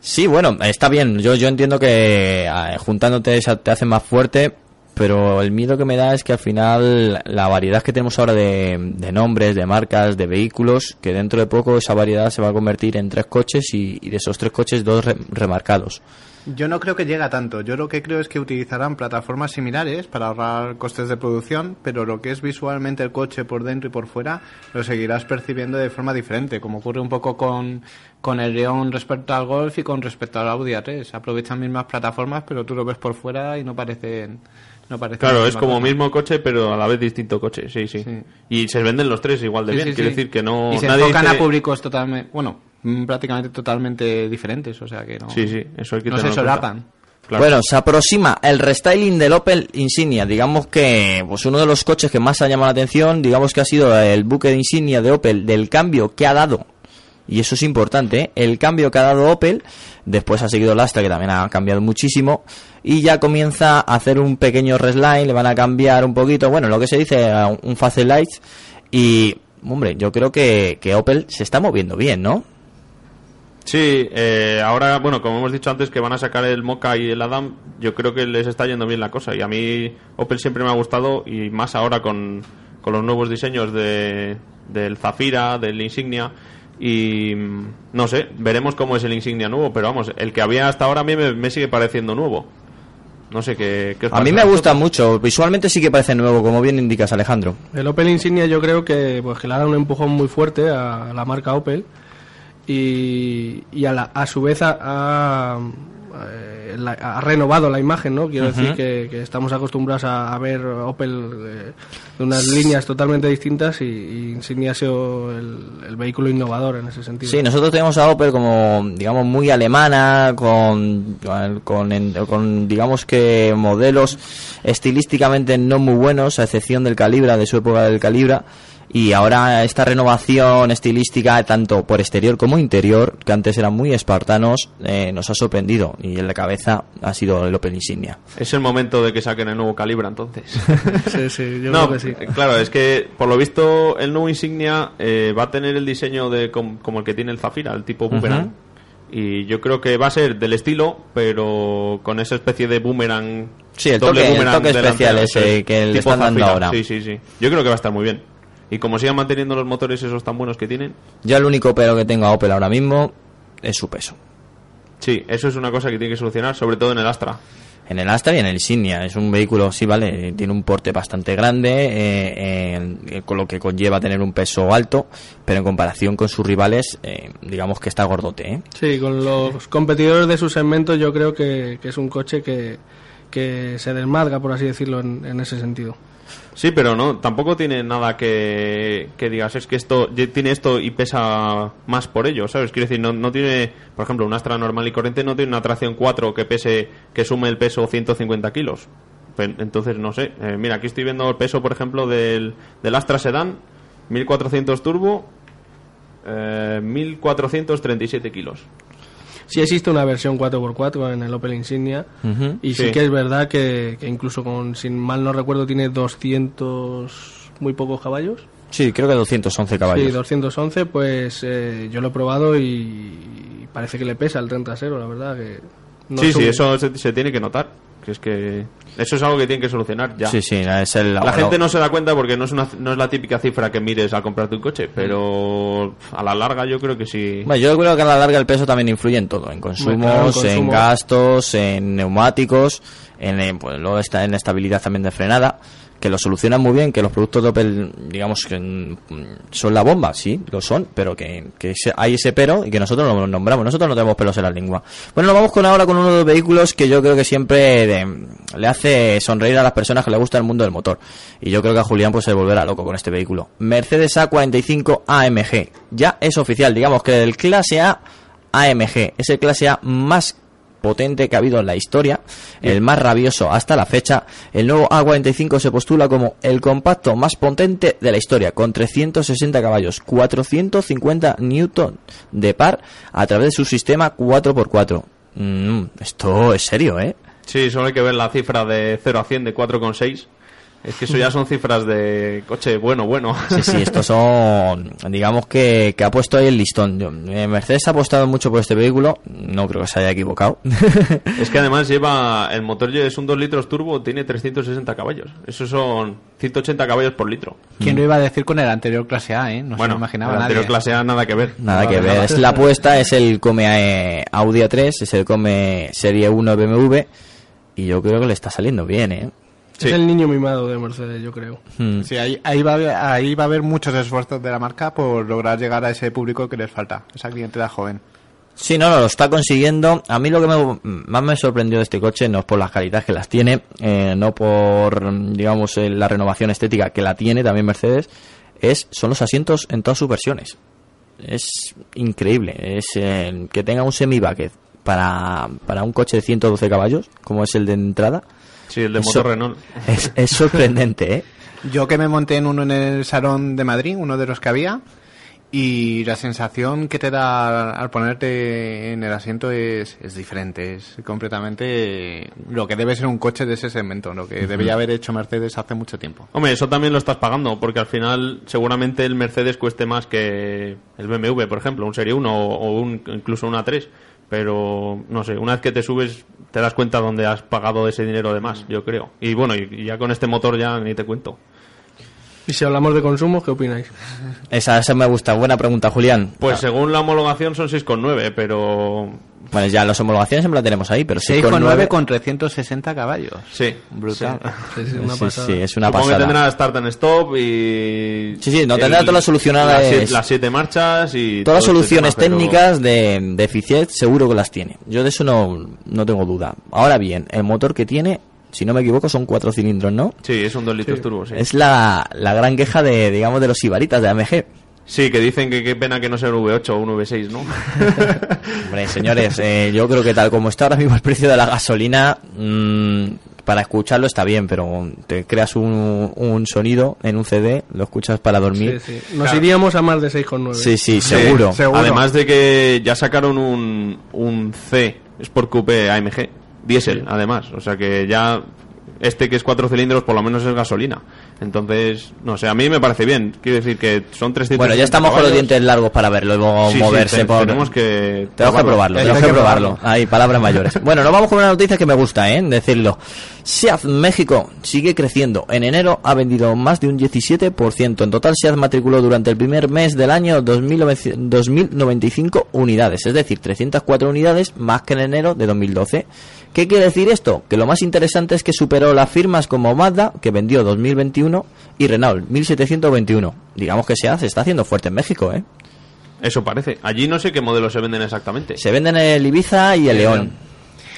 [0.00, 1.18] Sí, bueno, está bien.
[1.18, 4.54] Yo, yo entiendo que eh, juntándote esa- te hace más fuerte,
[4.92, 8.34] pero el miedo que me da es que al final la variedad que tenemos ahora
[8.34, 12.48] de, de nombres, de marcas, de vehículos, que dentro de poco esa variedad se va
[12.50, 16.02] a convertir en tres coches y, y de esos tres coches dos re- remarcados.
[16.46, 17.62] Yo no creo que llegue a tanto.
[17.62, 22.04] Yo lo que creo es que utilizarán plataformas similares para ahorrar costes de producción, pero
[22.04, 24.42] lo que es visualmente el coche por dentro y por fuera
[24.74, 27.80] lo seguirás percibiendo de forma diferente, como ocurre un poco con,
[28.20, 31.14] con el León respecto al Golf y con respecto al Audi A3.
[31.14, 34.40] Aprovechan mismas plataformas, pero tú lo ves por fuera y no parecen...
[34.88, 35.84] No Claro, la es como cosa.
[35.84, 38.04] mismo coche, pero a la vez distinto coche, sí, sí.
[38.04, 38.18] Sí.
[38.50, 40.16] Y se venden los tres igual de Sí, bien, sí, quiere sí.
[40.16, 40.72] decir que no...
[40.74, 42.30] Y se nadie enfocan dice- a públicos totalmente...
[42.32, 45.30] Bueno, mm, prácticamente totalmente diferentes, o sea que no...
[45.30, 46.40] Sí, sí, eso hay que No se tenerlo en cuenta.
[46.70, 46.84] solapan.
[47.26, 47.42] Claro.
[47.42, 50.26] Bueno, se aproxima el restyling del Opel Insignia.
[50.26, 53.62] Digamos que pues uno de los coches que más ha llamado la atención, digamos que
[53.62, 56.66] ha sido el buque de insignia de Opel del cambio que ha dado.
[57.26, 58.30] Y eso es importante, ¿eh?
[58.34, 59.62] el cambio que ha dado Opel.
[60.04, 62.44] Después ha seguido el Astra, que también ha cambiado muchísimo.
[62.82, 66.68] Y ya comienza a hacer un pequeño restyling, le van a cambiar un poquito, bueno,
[66.68, 68.28] lo que se dice, un face light.
[68.90, 69.34] Y,
[69.66, 72.44] hombre, yo creo que, que Opel se está moviendo bien, ¿no?
[73.64, 77.10] Sí, eh, ahora, bueno, como hemos dicho antes que van a sacar el Mocha y
[77.10, 79.34] el Adam, yo creo que les está yendo bien la cosa.
[79.34, 82.42] Y a mí Opel siempre me ha gustado y más ahora con,
[82.82, 84.36] con los nuevos diseños de,
[84.68, 86.30] del Zafira, del Insignia.
[86.80, 87.34] Y
[87.92, 91.02] no sé, veremos cómo es el Insignia nuevo, pero vamos, el que había hasta ahora
[91.02, 92.46] a mí me, me sigue pareciendo nuevo.
[93.30, 96.42] No sé qué, qué os A mí me gusta mucho, visualmente sí que parece nuevo,
[96.42, 97.54] como bien indicas Alejandro.
[97.72, 100.68] El Opel Insignia yo creo que, pues, que le ha dado un empujón muy fuerte
[100.70, 101.84] a la marca Opel
[102.66, 105.58] y, y a, la- a su vez ha-
[106.30, 108.28] eh, la- ha renovado la imagen, ¿no?
[108.28, 111.72] Quiero decir que, que estamos acostumbrados a, a ver Opel eh,
[112.18, 116.88] de unas líneas totalmente distintas y, y Insignia ha sido el, el vehículo innovador en
[116.88, 117.30] ese sentido.
[117.30, 121.60] Sí, nosotros tenemos a Opel como, digamos, muy alemana, con, con,
[122.26, 124.18] con, digamos que modelos
[124.64, 128.44] estilísticamente no muy buenos, a excepción del Calibra, de su época del Calibra.
[128.92, 134.68] Y ahora esta renovación estilística, tanto por exterior como interior, que antes eran muy espartanos,
[134.84, 135.96] eh, nos ha sorprendido.
[136.00, 138.18] Y en la cabeza ha sido el Opel Insignia.
[138.38, 140.44] Es el momento de que saquen el nuevo Calibra entonces.
[141.06, 142.08] sí, sí, yo no, creo que sí.
[142.20, 145.84] eh, claro, es que por lo visto el nuevo Insignia eh, va a tener el
[145.86, 148.52] diseño de com- como el que tiene el Zafira, el tipo boomerang.
[149.10, 153.48] Y yo creo que va a ser del estilo, pero con esa especie de boomerang.
[153.76, 156.44] Sí, el doble toque- el boomerang toque especial ese es, que le tipo están dando
[156.46, 156.70] ahora.
[156.70, 157.18] Sí, sí, sí.
[157.40, 158.22] Yo creo que va a estar muy bien.
[158.70, 161.94] Y como sigan manteniendo los motores esos tan buenos que tienen, Yo el único pero
[161.96, 163.12] que tengo a Opel ahora mismo
[163.62, 164.14] es su peso.
[164.98, 167.38] sí, eso es una cosa que tiene que solucionar, sobre todo en el Astra.
[167.86, 169.04] En el Astra y en el Insignia.
[169.04, 173.58] Es un vehículo, sí, vale, tiene un porte bastante grande, eh, eh, con lo que
[173.58, 175.06] conlleva tener un peso alto,
[175.44, 178.62] pero en comparación con sus rivales, eh, digamos que está gordote, ¿eh?
[178.78, 182.78] Sí, con los competidores de su segmento yo creo que, que es un coche que,
[183.30, 185.94] que se desmarca, por así decirlo, en, en ese sentido.
[186.54, 191.72] Sí, pero no, tampoco tiene nada que, digas, es que esto tiene esto y pesa
[191.86, 192.70] más por ello, ¿sabes?
[192.70, 195.62] Quiero decir, no, no tiene, por ejemplo, un Astra normal y corriente no tiene una
[195.62, 198.88] tracción 4 que pese, que sume el peso 150 kilos.
[199.36, 203.18] Entonces, no sé, Eh, mira, aquí estoy viendo el peso, por ejemplo, del, del Astra
[203.18, 203.56] Sedan,
[204.08, 205.26] 1400 turbo,
[206.26, 208.64] eh, 1437 kilos.
[209.46, 212.06] Sí existe una versión 4x4 en el Opel Insignia
[212.62, 212.86] y sí.
[212.86, 212.92] Sí.
[212.92, 218.00] que es verdad que, que incluso con, sin mal no recuerdo, tiene 200 muy pocos
[218.00, 218.46] caballos.
[218.70, 220.06] Sí, creo que 211 caballos.
[220.06, 224.64] Sí, 211, pues eh, yo lo he probado y parece que le pesa el tren
[224.64, 225.60] trasero, la verdad que...
[226.08, 227.83] no sí, sí, eso se, se tiene que notar.
[228.04, 228.66] Que es que
[228.98, 230.28] eso es algo que tienen que solucionar ya.
[230.28, 231.14] Sí, sí, es el...
[231.14, 233.72] La gente no se da cuenta porque no es, una, no es la típica cifra
[233.72, 237.42] que mires al comprarte un coche, pero a la larga yo creo que sí.
[237.46, 239.96] Bueno, yo creo que a la larga el peso también influye en todo, en consumos,
[239.96, 240.52] claro, en consumo.
[240.52, 242.82] en gastos, en neumáticos,
[243.18, 245.58] en, eh, pues, luego está en estabilidad también de frenada,
[246.04, 248.92] que lo solucionan muy bien, que los productos de Opel, digamos mm,
[249.50, 253.08] son la bomba, sí, lo son, pero que, que hay ese pero y que nosotros
[253.08, 254.82] lo nombramos, nosotros no tenemos pelos en la lengua.
[255.14, 258.06] Bueno, nos vamos con ahora con uno de los vehículos que yo creo que siempre
[258.54, 260.98] le hace sonreír a las personas que le gusta el mundo del motor.
[261.40, 263.48] Y yo creo que a Julián pues se volverá loco con este vehículo.
[263.60, 265.70] Mercedes A45 AMG.
[265.90, 268.02] Ya es oficial, digamos que del clase A
[268.52, 269.14] AMG.
[269.16, 270.36] Es el clase A más
[270.84, 272.20] potente que ha habido en la historia,
[272.60, 274.26] el más rabioso hasta la fecha.
[274.52, 279.62] El nuevo A45 se postula como el compacto más potente de la historia, con 360
[279.62, 281.98] caballos, 450 newton
[282.32, 285.02] de par a través de su sistema 4x4.
[285.36, 287.16] Mm, esto es serio, ¿eh?
[287.46, 290.26] Sí, solo hay que ver la cifra de 0 a 100 de 4,6.
[290.84, 293.34] Es que eso ya son cifras de coche bueno, bueno.
[293.48, 297.00] Sí, sí, estos son, digamos que, que ha puesto ahí el listón.
[297.28, 300.58] Eh, Mercedes ha apostado mucho por este vehículo, no creo que se haya equivocado.
[301.40, 305.30] es que además lleva, el motor es un 2 litros turbo, tiene 360 caballos.
[305.46, 307.56] Eso son 180 caballos por litro.
[307.78, 309.62] ¿Quién lo iba a decir con el anterior clase A, eh?
[309.62, 310.56] No se bueno, lo imaginaba el nadie.
[310.56, 311.54] anterior clase A nada que ver.
[311.58, 312.24] Nada que ver, nada.
[312.26, 316.96] es la apuesta, es el Come Audi A3, es el Come Serie 1 BMW
[317.76, 319.30] y yo creo que le está saliendo bien, ¿eh?
[319.78, 319.88] Sí.
[319.88, 321.60] Es el niño mimado de Mercedes, yo creo.
[321.78, 322.02] Hmm.
[322.02, 324.94] Sí, ahí, ahí, va a haber, ahí va a haber muchos esfuerzos de la marca
[324.94, 328.00] por lograr llegar a ese público que les falta, esa clientela joven.
[328.54, 330.04] Sí, no, no, lo está consiguiendo.
[330.06, 332.70] A mí lo que me- más me sorprendió de este coche no es por las
[332.70, 337.42] calidades que las tiene, eh, no por, digamos, eh, la renovación estética que la tiene
[337.42, 338.08] también Mercedes,
[338.60, 340.56] es son los asientos en todas sus versiones.
[341.18, 342.54] Es increíble.
[342.78, 344.52] Es eh, que tenga un semi-bucket
[344.84, 348.22] para, para un coche de 112 caballos, como es el de entrada.
[348.74, 349.58] Sí, el de Eso- motor Renault.
[349.86, 351.24] Es, es sorprendente, ¿eh?
[351.72, 354.48] Yo que me monté en uno en el salón de Madrid, uno de los que
[354.48, 354.80] había,
[355.52, 360.96] y la sensación que te da al ponerte en el asiento es, es diferente, es
[361.04, 365.12] completamente lo que debe ser un coche de ese segmento, lo que debería haber hecho
[365.12, 366.28] Mercedes hace mucho tiempo.
[366.32, 370.76] Hombre, eso también lo estás pagando, porque al final seguramente el Mercedes cueste más que
[370.98, 373.88] el BMW, por ejemplo, un Serie 1 o, o un, incluso una 3.
[374.36, 378.04] Pero, no sé, una vez que te subes te das cuenta dónde has pagado ese
[378.04, 379.10] dinero de más, yo creo.
[379.20, 381.38] Y bueno, y, ya con este motor ya ni te cuento.
[382.46, 383.86] Y si hablamos de consumo, ¿qué opináis?
[384.50, 385.32] Esa, esa me gusta.
[385.34, 386.32] Buena pregunta, Julián.
[386.38, 389.10] Pues según la homologación son 6,9, pero...
[389.52, 393.32] Bueno, ya las homologaciones siempre la tenemos ahí, pero 6,9 con 360 caballos.
[393.52, 393.74] Sí.
[393.90, 394.40] Brutal.
[394.74, 395.46] Sí, sí, una Sí, pasada.
[395.46, 398.36] sí, es una Supongo que tendrá start and stop y...
[398.40, 401.44] Sí, sí, no tendrá todas las solucionadas- Las siete, las marchas y...
[401.44, 404.76] Todas las este soluciones pero- técnicas de, de eficiencia seguro que las tiene.
[404.86, 406.54] Yo de eso no, no tengo duda.
[406.72, 408.20] Ahora bien, el motor que tiene,
[408.54, 410.14] si no me equivoco, son cuatro cilindros, ¿no?
[410.22, 411.34] Sí, es un 2 litros turbo, sí.
[411.36, 414.44] Es la, la gran queja de, digamos, de los ibaritas de AMG.
[414.86, 417.40] Sí, que dicen que qué pena que no sea un V8 o un V6, ¿no?
[418.66, 421.46] Hombre, señores, eh, yo creo que tal como está ahora mismo el precio de la
[421.46, 423.06] gasolina, mm,
[423.44, 428.20] para escucharlo está bien, pero te creas un, un sonido en un CD, lo escuchas
[428.20, 428.80] para dormir.
[428.84, 429.16] Sí, sí.
[429.16, 430.54] Nos iríamos a más de 6,9.
[430.54, 431.52] Sí, sí, seguro.
[431.54, 436.28] Sí, Además de que ya sacaron un, un C Sport Coupe AMG,
[436.66, 437.46] diésel, además.
[437.56, 438.42] O sea que ya
[439.00, 441.00] este que es cuatro cilindros por lo menos es gasolina.
[441.40, 443.34] Entonces, no sé, a mí me parece bien.
[443.42, 446.38] Quiero decir que son 300 Bueno, ya estamos con los dientes largos para verlo y
[446.38, 447.40] luego Sí, sí, moverse te- por...
[447.40, 448.28] Tenemos que...
[448.36, 449.68] Tenemos que probarlo, tenemos que probarlo.
[449.74, 449.88] probarlo.
[449.90, 450.80] Ahí, palabras mayores.
[450.82, 452.40] Bueno, nos vamos con una noticia que me gusta, ¿eh?
[452.40, 452.96] Decirlo.
[453.42, 455.44] SEAT México sigue creciendo.
[455.50, 458.04] En enero ha vendido más de un 17%.
[458.04, 463.04] En total, SEAT matriculó durante el primer mes del año 2.900 2.095 unidades.
[463.06, 466.06] Es decir, 304 unidades más que en enero de 2012.
[466.54, 467.42] ¿Qué quiere decir esto?
[467.48, 471.44] Que lo más interesante es que superó las firmas como Mazda, que vendió 2021,
[471.78, 473.34] y Renault, 1721.
[473.56, 475.42] Digamos que SEAT se está haciendo fuerte en México, ¿eh?
[476.22, 476.78] Eso parece.
[476.82, 478.56] Allí no sé qué modelos se venden exactamente.
[478.56, 480.30] Se venden el Ibiza y el León.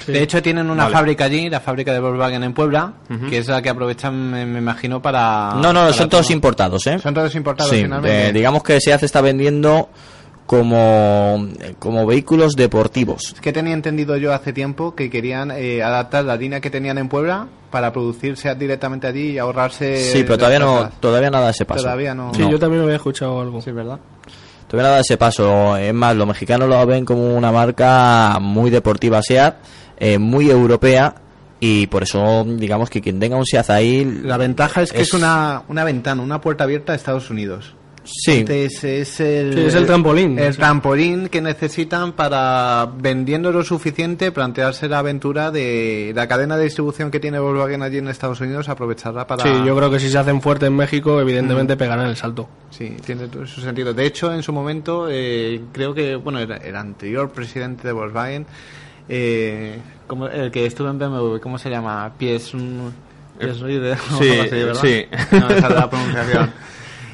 [0.04, 0.12] Sí.
[0.12, 0.94] De hecho, tienen una Vale.
[0.94, 2.92] fábrica allí, la fábrica de Volkswagen en Puebla,
[3.28, 5.54] que es la que aprovechan, me, me imagino, para...
[5.54, 6.34] No, no, para son todos todo.
[6.34, 6.98] importados, ¿eh?
[7.00, 8.28] Son todos importados, Sí, finalmente.
[8.28, 9.88] eh, digamos que SEAT está vendiendo
[10.46, 13.32] como, como vehículos deportivos.
[13.34, 16.98] Es que tenía entendido yo hace tiempo que querían eh, adaptar la línea que tenían
[16.98, 19.96] en Puebla para producir SEAT directamente allí y ahorrarse...
[19.96, 21.82] Sí, pero todavía no, todavía nada de ese paso.
[21.82, 22.32] Todavía no.
[22.32, 23.60] Sí, yo también había escuchado algo.
[23.60, 23.98] Sí, ¿verdad?
[24.68, 25.76] Todavía nada de ese paso.
[25.76, 29.56] Es más, los mexicanos lo ven como una marca muy deportiva SEAT,
[29.98, 31.14] eh, muy europea,
[31.60, 34.04] y por eso, digamos que quien tenga un SEAT ahí...
[34.22, 37.74] La ventaja es que es, Es- una, una ventana, una puerta abierta a Estados Unidos.
[38.06, 40.38] Sí, Entonces, es el, Sí, es el trampolín.
[40.38, 40.58] El Sí.
[40.58, 47.10] trampolín que necesitan para, vendiendo lo suficiente, plantearse la aventura de la cadena de distribución
[47.10, 49.42] que tiene Volkswagen allí en Estados Unidos, aprovecharla para...
[49.42, 52.48] Sí, yo creo que si se hacen fuertes en México, evidentemente pegarán el salto.
[52.70, 53.92] Sí, tiene todo su sentido.
[53.92, 58.46] De hecho, en su momento, eh, creo que, bueno, el, el anterior presidente de Volkswagen,
[59.08, 62.12] eh, como, el que estuvo en BMW, ¿cómo se llama?
[62.16, 62.54] Pies...
[62.54, 62.88] mm,
[63.38, 64.30] Pies Ride, o sí,
[64.80, 65.06] sí.
[65.32, 66.52] No, esa es la pronunciación.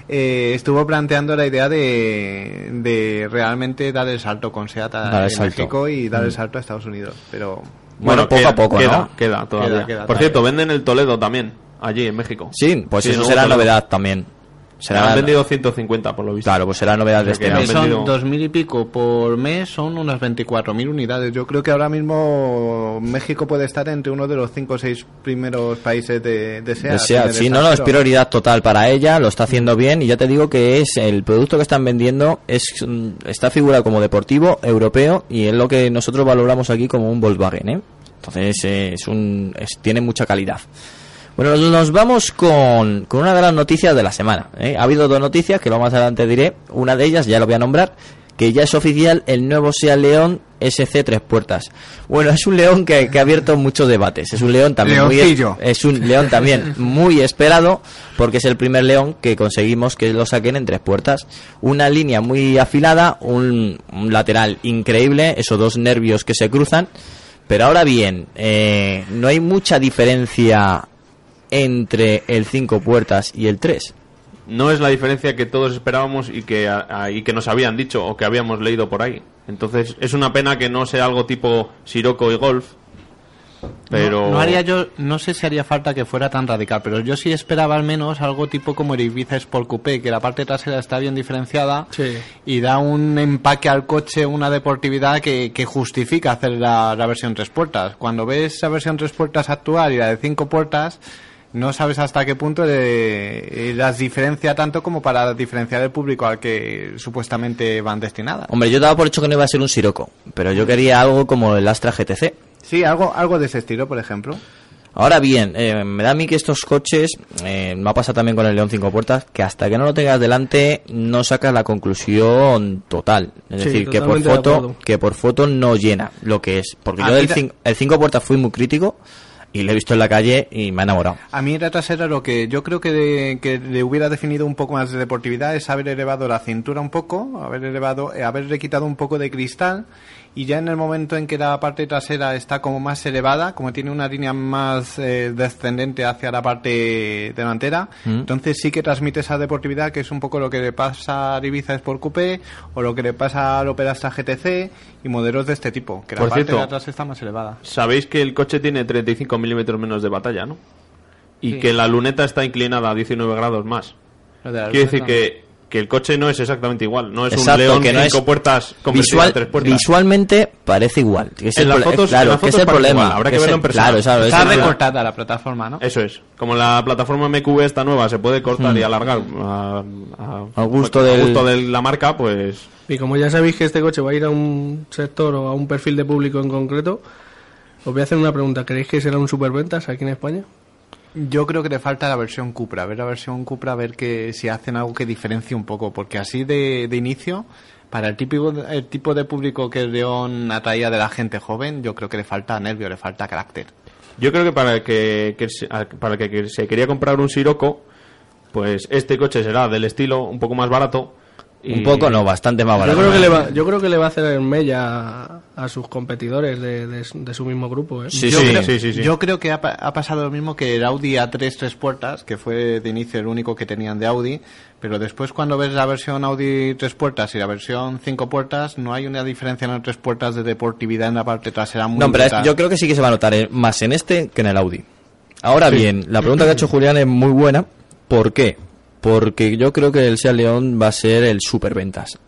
[0.09, 5.23] Eh, estuvo planteando la idea de, de realmente dar el salto con SEAT a Dar
[5.23, 5.57] el en salto.
[5.57, 7.15] México y dar el salto a Estados Unidos.
[7.31, 7.63] Pero
[7.99, 9.17] Bueno, poco queda, a poco, queda, ¿no?
[9.17, 9.71] Queda, todavía.
[9.75, 10.19] Queda, queda Por todavía.
[10.19, 12.51] cierto, venden el Toledo también, allí en México.
[12.53, 14.27] sí, pues Sí, eso será novedad también.
[14.83, 16.51] Será Han vendido 150 por lo visto.
[16.51, 17.61] Claro, pues será novedad de este que año.
[17.61, 21.33] han son vendido- dos mil y pico por mes, son unas 24.000 unidades.
[21.33, 25.07] Yo creo que ahora mismo México puede estar entre uno de los cinco o seis
[25.23, 27.27] primeros países de, de SEAT.
[27.29, 30.17] De sí, no, no, es prioridad total para ella, lo está haciendo bien y ya
[30.17, 34.59] te digo que es el producto que están vendiendo es mm, está figurado como deportivo
[34.63, 37.81] europeo y es lo que nosotros valoramos aquí como un Volkswagen, ¿eh?
[38.17, 40.61] Entonces eh, es un es- tiene mucha calidad.
[41.37, 44.49] Bueno, nos, vamos con, con una de las noticias de la semana.
[44.59, 44.77] ¿eh?
[44.79, 46.55] Ha habido dos noticias que lo más adelante diré.
[46.71, 47.95] Una de ellas ya lo voy a nombrar,
[48.37, 51.71] que ya es oficial el nuevo Seat León SC tres puertas.
[52.09, 54.33] Bueno, es un león que, que ha abierto muchos debates.
[54.33, 55.57] Es un león también muy Leoncillo.
[55.61, 57.83] es un león también muy esperado
[58.17, 61.27] porque es el primer león que conseguimos que lo saquen en tres puertas.
[61.61, 66.89] Una línea muy afilada, un, un lateral increíble, esos dos nervios que se cruzan.
[67.49, 70.89] Pero ahora bien, eh, no hay mucha diferencia
[71.53, 73.95] entre el cinco puertas y el 3.
[74.49, 78.05] No es la diferencia que todos esperábamos y que, a- y que nos habían dicho
[78.05, 79.23] o que habíamos leído por ahí.
[79.47, 82.65] Entonces, es una pena que no sea algo tipo Sirocco y Golf.
[83.89, 84.23] Pero.
[84.23, 87.17] No, no haría yo, no sé si haría falta que fuera tan radical, pero yo
[87.17, 90.81] sí esperaba al menos algo tipo como el Ibiza Sport Coupé, que la parte trasera
[90.81, 92.17] está bien diferenciada Sí.
[92.45, 97.35] y da un empaque al coche, una deportividad que, que justifica hacer la, la versión
[97.35, 97.95] tres puertas.
[97.97, 100.99] Cuando ves la versión tres puertas actual y la de cinco puertas,
[101.55, 106.27] no sabes hasta qué punto de- eh, las diferencia tanto como para diferenciar el público
[106.27, 108.47] al que supuestamente van destinadas.
[108.51, 111.01] Hombre, yo daba por hecho que no iba a ser un Sirocco, pero yo quería
[111.01, 112.35] algo como el Astra GTC.
[112.63, 114.37] Sí, algo, algo de ese estilo, por ejemplo.
[114.95, 117.13] Ahora bien, eh, me da a mí que estos coches,
[117.45, 119.95] eh, me ha pasado también con el León 5 puertas, que hasta que no lo
[119.95, 123.33] tengas delante no sacas la conclusión total.
[123.49, 126.77] Es Sí, decir, que por de foto que por foto no llena lo que es.
[126.83, 128.97] Porque A yo del el 5 puertas fui muy crítico
[129.53, 131.17] y lo he visto en la calle y me ha enamorado.
[131.31, 134.55] A mí la trasera lo que yo creo que, de- que le hubiera definido un
[134.55, 138.59] poco más de deportividad es haber elevado la cintura un poco, haber elevado, eh, haberle
[138.59, 139.85] quitado un poco de cristal
[140.35, 143.73] y ya en el momento en que la parte trasera está como más elevada, como
[143.73, 148.21] tiene una línea más eh, descendente hacia la parte delantera, Mm.
[148.21, 151.45] entonces sí que transmite esa deportividad que es un poco lo que le pasa al
[151.45, 152.41] Ibiza Sport Coupé
[152.75, 154.71] o lo que le pasa al Opel Astra GTC
[155.05, 157.59] y modelos de este tipo, que la Por parte cierto, de atrás está más elevada.
[157.63, 160.57] Sabéis que el coche tiene 35 milímetros menos de batalla, ¿no?
[161.41, 161.59] Y Sí.
[161.61, 163.95] que la luneta está inclinada a 19 grados más.
[164.45, 165.42] La Quiere decir que,
[165.73, 167.15] que el coche no es exactamente igual.
[167.15, 169.73] No es Exacto, un León que no cinco es puertas convertido Visual- a tres puertas.
[169.73, 171.31] visualmente parece igual.
[171.41, 172.91] Es En el las fotos- claro, en las es el problema.
[173.01, 173.83] igual, habrá que verlo en persona.
[173.87, 175.79] Claro, claro, Está recortada la plataforma, ¿no?
[175.81, 176.21] Eso es.
[176.37, 179.83] Como la plataforma MQV esta nueva se puede cortar y alargar a,
[180.67, 184.03] gusto a del- gusto de la marca, pues Y como ya sabéis que este coche
[184.03, 187.01] va a ir a un sector o a un perfil de público en concreto,
[187.85, 188.67] os voy a hacer una pregunta.
[188.67, 190.43] ¿Creéis que será un superventas aquí en España?
[191.15, 194.33] Yo creo que le falta la versión Cupra, ver la versión Cupra, a ver que
[194.33, 197.45] si hacen algo que diferencie un poco, porque así de, de inicio,
[197.91, 201.95] para el, típico, el tipo de público que León atraía de la gente joven, yo
[201.95, 203.67] creo que le falta nervio, le falta carácter.
[204.19, 207.29] yo creo que para el que, que a- para el que, se quería comprar un
[207.29, 207.83] Sirocco,
[208.51, 211.15] pues este coche será del estilo un poco más barato.
[211.65, 212.99] Y- Un poco, no, bastante más Yo barato.
[212.99, 214.81] creo, que le va, yo creo que le va a hacer mella
[215.25, 218.03] a, a sus competidores de, de- de su mismo grupo.
[218.05, 218.11] ¿eh?
[218.11, 219.03] Sí, yo sí, creo, sí, sí, sí.
[219.03, 222.37] Yo creo que ha, ha pasado lo mismo que el Audi A3 tres puertas, que
[222.37, 224.41] fue de inicio el único que tenían de Audi,
[224.81, 228.93] pero después cuando ves la versión Audi tres puertas y la versión cinco puertas, no
[228.93, 232.11] hay una diferencia en las tres puertas de deportividad en la parte trasera muy No,
[232.11, 234.29] pero es- yo creo que sí que se va a notar eh, más en este
[234.29, 234.83] que en el Audi.
[235.43, 237.65] Ahora bien, la pregunta que ha hecho Julián es muy buena.
[238.09, 238.57] ¿Por qué?
[239.03, 242.21] Porque yo creo que el Seat León va a ser el superventas.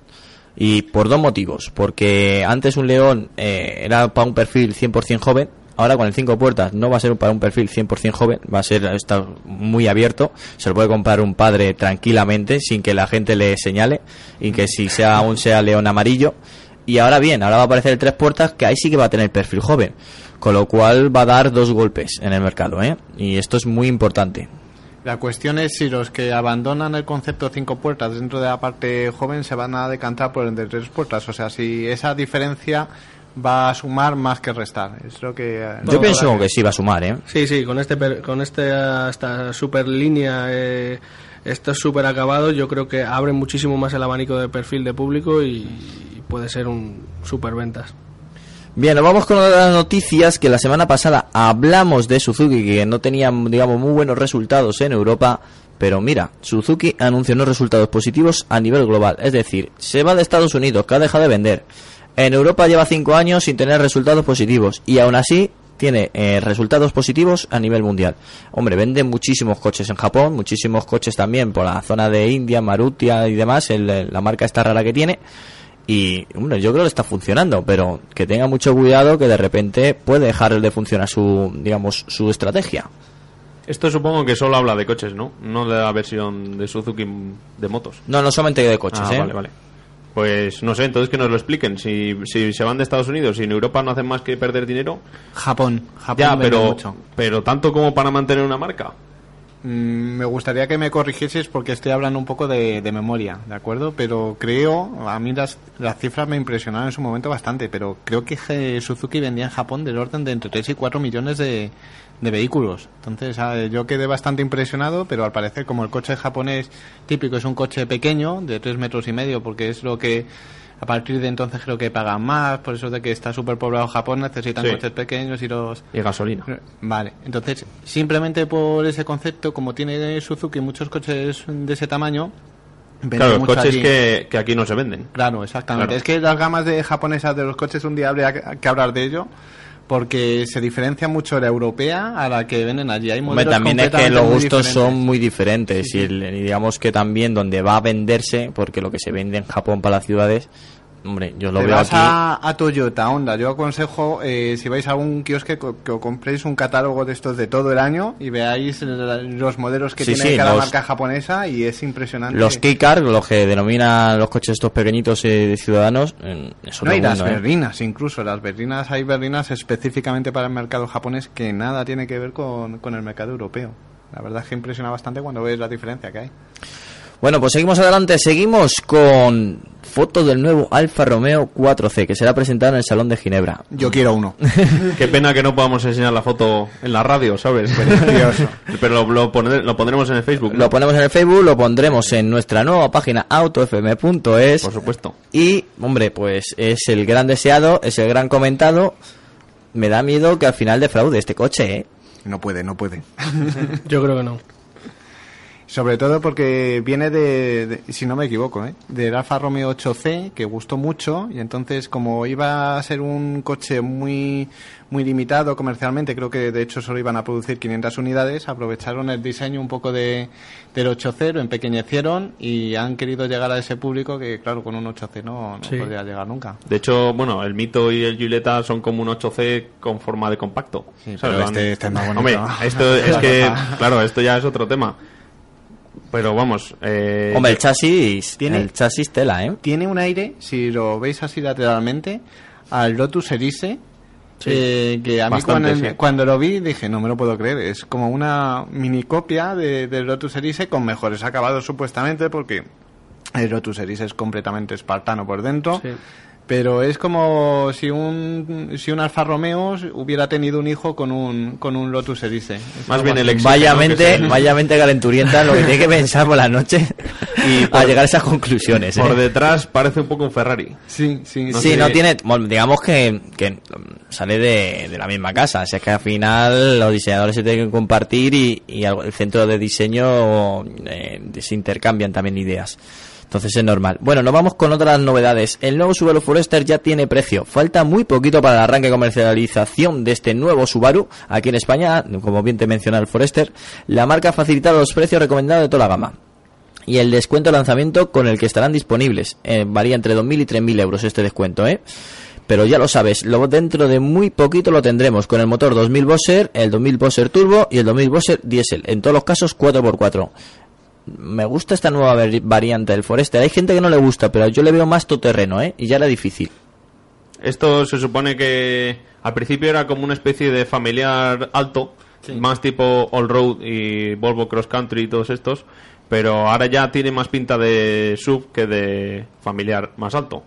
[0.56, 1.70] Y por dos motivos.
[1.72, 5.48] Porque antes un León eh, era para un perfil 100% joven.
[5.76, 8.40] Ahora con el 5 puertas no va a ser para un perfil 100% joven.
[8.52, 10.32] Va a ser está muy abierto.
[10.56, 14.00] Se lo puede comprar un padre tranquilamente sin que la gente le señale.
[14.40, 16.34] Y que si sea un Seat León amarillo.
[16.86, 19.04] Y ahora bien, ahora va a aparecer el tres puertas que ahí sí que va
[19.04, 19.94] a tener perfil joven.
[20.40, 22.96] Con lo cual va a dar dos golpes en el mercado, ¿eh?
[23.16, 24.48] Y esto es muy importante.
[25.04, 29.10] La cuestión es si los que abandonan el concepto cinco puertas dentro de la parte
[29.10, 31.28] joven se van a decantar por el de tres puertas.
[31.28, 32.88] O sea, si esa diferencia
[33.44, 34.92] va a sumar más que restar.
[35.06, 35.62] Es lo que.
[35.62, 37.16] eh, Yo pienso que sí va a sumar, ¿eh?
[37.26, 38.70] Sí, sí, con este per- con este
[39.10, 40.98] esta super línea, eh,
[41.44, 45.42] estos super acabados, yo creo que abre muchísimo más el abanico de perfil de público
[45.42, 45.56] y,
[46.16, 47.92] y puede ser un superventas.
[48.76, 53.00] Bien, nos vamos con otras noticias que la semana pasada hablamos de Suzuki que no
[53.00, 55.40] tenía, digamos, muy buenos resultados en Europa,
[55.78, 60.22] pero mira, Suzuki anunció unos resultados positivos a nivel global, es decir, se va de
[60.22, 61.64] Estados Unidos, que ha dejado de vender.
[62.16, 66.92] En Europa lleva cinco años sin tener resultados positivos y aún así tiene eh, resultados
[66.92, 68.16] positivos a nivel mundial.
[68.52, 73.28] Hombre, vende muchísimos coches en Japón, muchísimos coches también por la zona de India, Marutia
[73.28, 75.18] y demás, el- la marca esta rara que tiene.
[75.86, 79.92] Y hombre, yo creo que está funcionando, pero que tenga mucho cuidado que de repente
[79.94, 82.86] puede dejar de funcionar su, digamos, su estrategia.
[83.66, 85.32] Esto supongo que solo habla de coches, ¿no?
[85.42, 87.06] No de la versión de Suzuki
[87.58, 87.96] de motos.
[88.06, 89.18] No, no solamente de coches, Ah, ¿eh?
[89.18, 89.50] vale, vale.
[90.14, 91.76] Pues no sé, entonces que nos lo expliquen.
[91.76, 94.64] Si, si se van de Estados Unidos y en Europa no hacen más que perder
[94.64, 95.00] dinero,
[95.34, 95.82] Japón.
[95.98, 96.94] Japón ya, pero, mucho.
[97.16, 98.92] pero tanto como para mantener una marca.
[99.64, 103.54] Mm, Me gustaría que me corrigieses porque estoy hablando un poco de, de memoria, ¿de
[103.54, 103.94] acuerdo?
[103.96, 108.24] Pero creo, a mí las, las cifras me impresionaron en su momento bastante, pero creo
[108.24, 111.70] que Suzuki vendía en Japón del orden de entre 3 y 4 millones de,
[112.20, 112.88] de vehículos.
[112.98, 116.70] Entonces ah, yo quedé bastante impresionado, pero al parecer como el coche japonés
[117.06, 120.26] típico es un coche pequeño, de 3 metros y medio, porque es lo que
[120.84, 123.88] a partir de entonces creo que pagan más, por eso de que está súper poblado
[123.88, 124.70] Japón necesitan Sí.
[124.72, 125.82] coches pequeños y los...
[125.94, 126.44] Y gasolina.
[126.82, 132.30] Vale, entonces, simplemente por ese concepto, como tiene Suzuki muchos coches de ese tamaño,
[133.08, 135.08] Claro, mucho coches que, que aquí no se venden.
[135.12, 135.88] Claro, exactamente.
[135.88, 135.96] Claro.
[135.98, 139.04] Es que las gamas de japonesas de los coches un día habría que- hablar de
[139.04, 139.26] ello,
[139.86, 143.10] porque se diferencia mucho la europea a la que venden allí.
[143.10, 145.04] Hay Hombre, modelos también es que los gustos son diferentes.
[145.06, 148.98] muy diferentes y, el- y digamos que también donde va a venderse, porque lo que
[148.98, 150.48] se vende en Japón para las ciudades,
[151.04, 151.96] hombre, yo lo Te veo vas aquí.
[151.98, 153.36] a, a Toyota, Honda.
[153.36, 157.36] Yo aconsejo, eh, si vais a algún kiosque, que os compréis un catálogo de estos
[157.36, 160.82] de todo el año y veáis los modelos que Sí, tiene sí, cada los- marca
[160.82, 162.38] japonesa y es impresionante.
[162.38, 166.94] Los K-Car, los que denominan los coches estos pequeñitos eh, de ciudadanos, eh, es No,
[166.94, 167.34] y las mundo, ¿eh?
[167.34, 168.24] berlinas, incluso.
[168.24, 172.78] Las berlinas, hay berlinas específicamente para el mercado japonés que nada tiene que ver con,
[172.78, 173.70] con el mercado europeo.
[174.14, 176.30] La verdad es que impresiona bastante cuando ves la diferencia que hay.
[177.24, 182.72] Bueno, pues seguimos adelante, seguimos con foto del nuevo Alfa Romeo 4C que será presentado
[182.72, 183.64] en el Salón de Ginebra.
[183.70, 184.34] Yo quiero uno.
[184.98, 187.72] Qué pena que no podamos enseñar la foto en la radio, ¿sabes?
[188.78, 190.52] Pero lo, lo, pondré- lo pondremos en el Facebook.
[190.52, 190.58] ¿no?
[190.58, 194.62] Lo ponemos en el Facebook, lo pondremos en nuestra nueva página autofm.es.
[194.62, 195.14] Por supuesto.
[195.32, 198.96] Y, hombre, pues es el gran deseado, es el gran comentado.
[199.72, 201.86] Me da miedo que al final defraude este coche, ¿eh?
[202.26, 203.02] No puede, no puede.
[203.88, 204.38] Yo creo que no.
[205.74, 208.76] Sobre todo porque viene de, de- si no me equivoco, ¿eh?
[208.86, 213.80] del Alfa Romeo 8C, que gustó mucho, y entonces como iba a ser un coche
[213.80, 214.48] muy
[214.90, 219.20] muy limitado comercialmente, creo que de hecho solo iban a producir 500 unidades, aprovecharon el
[219.20, 220.28] diseño un poco de,
[220.76, 224.84] del 8C, lo empequeñecieron y han querido llegar a ese público que claro, con un
[224.84, 225.74] 8C no, no Sí.
[225.76, 226.56] podría llegar nunca.
[226.68, 230.36] De hecho, bueno, el Mito y el Giulietta son como un 8C con forma de
[230.36, 230.84] compacto.
[231.04, 232.20] Sí, pero este- este es más bonito.
[232.20, 234.94] Hombre, esto es que, claro, esto ya es otro tema.
[236.14, 239.54] Pero vamos, eh, Hombre, el chasis, Tiene- el chasis tela, ¿eh?
[239.60, 242.20] Tiene un aire, si lo veis así lateralmente,
[242.70, 243.78] al Lotus Elise.
[244.46, 245.94] eh, que a mí Bastante, cuando, sí.
[245.96, 249.86] cuando lo vi dije, no me lo puedo creer, es como una mini copia de,
[249.88, 252.62] del Lotus Elise con mejores acabados supuestamente porque
[253.32, 255.80] el Lotus Elise es completamente espartano por dentro.
[255.82, 255.90] Sí.
[256.46, 261.56] Pero es como si un, si un Alfa Romeo hubiera tenido un hijo con un,
[261.56, 262.56] con un Lotus Elise.
[262.56, 266.26] Es Más bien el éxito, Vaya mente, vaya mente calenturienta lo que tiene que pensar
[266.26, 266.86] por la noche
[267.48, 268.94] Y a por- llegar a esas conclusiones.
[268.98, 269.00] ¿eh?
[269.00, 270.68] por detrás parece un poco un Ferrari.
[270.86, 271.76] Sí, sí, No sí, sé.
[271.78, 273.60] no tiene, bueno, digamos que, que
[274.10, 277.42] sale de, de la misma casa, o sea, es que al final los diseñadores se
[277.42, 282.76] tienen que compartir y, y el centro de diseño eh, se intercambian también ideas.
[283.24, 283.98] Entonces es normal.
[284.00, 285.58] Bueno, nos vamos con otras novedades.
[285.60, 287.44] El nuevo Subaru Forester ya tiene precio.
[287.44, 291.08] Falta muy poquito para el arranque de comercialización de este nuevo Subaru.
[291.28, 293.52] Aquí en España, como bien te menciona el Forester,
[293.88, 296.12] la marca ha facilitado los precios recomendados de toda la gama
[296.86, 299.36] y el descuento de lanzamiento con el que estarán disponibles.
[299.42, 301.80] Eh, varía entre 2.000 y 3.000 euros este descuento, ¿eh?
[302.46, 306.04] Pero ya lo sabes, lo, dentro de muy poquito lo tendremos con el motor 2000
[306.04, 308.82] Boxer, el 2000 Boxer Turbo y el 2000 Boxer Diesel.
[308.86, 310.28] En todos los casos 4x4.
[311.06, 313.40] Me gusta esta nueva vari- variante del Forester.
[313.42, 315.74] Hay gente que no le gusta, pero yo le veo más todoterreno, ¿eh?
[315.76, 316.50] Y ya era difícil.
[317.42, 321.94] Esto se supone que al principio era como una especie de familiar alto,
[322.38, 325.66] más tipo all-road y Volvo Cross Country y todos estos,
[326.08, 330.42] pero ahora ya tiene más pinta de sub que de familiar más alto.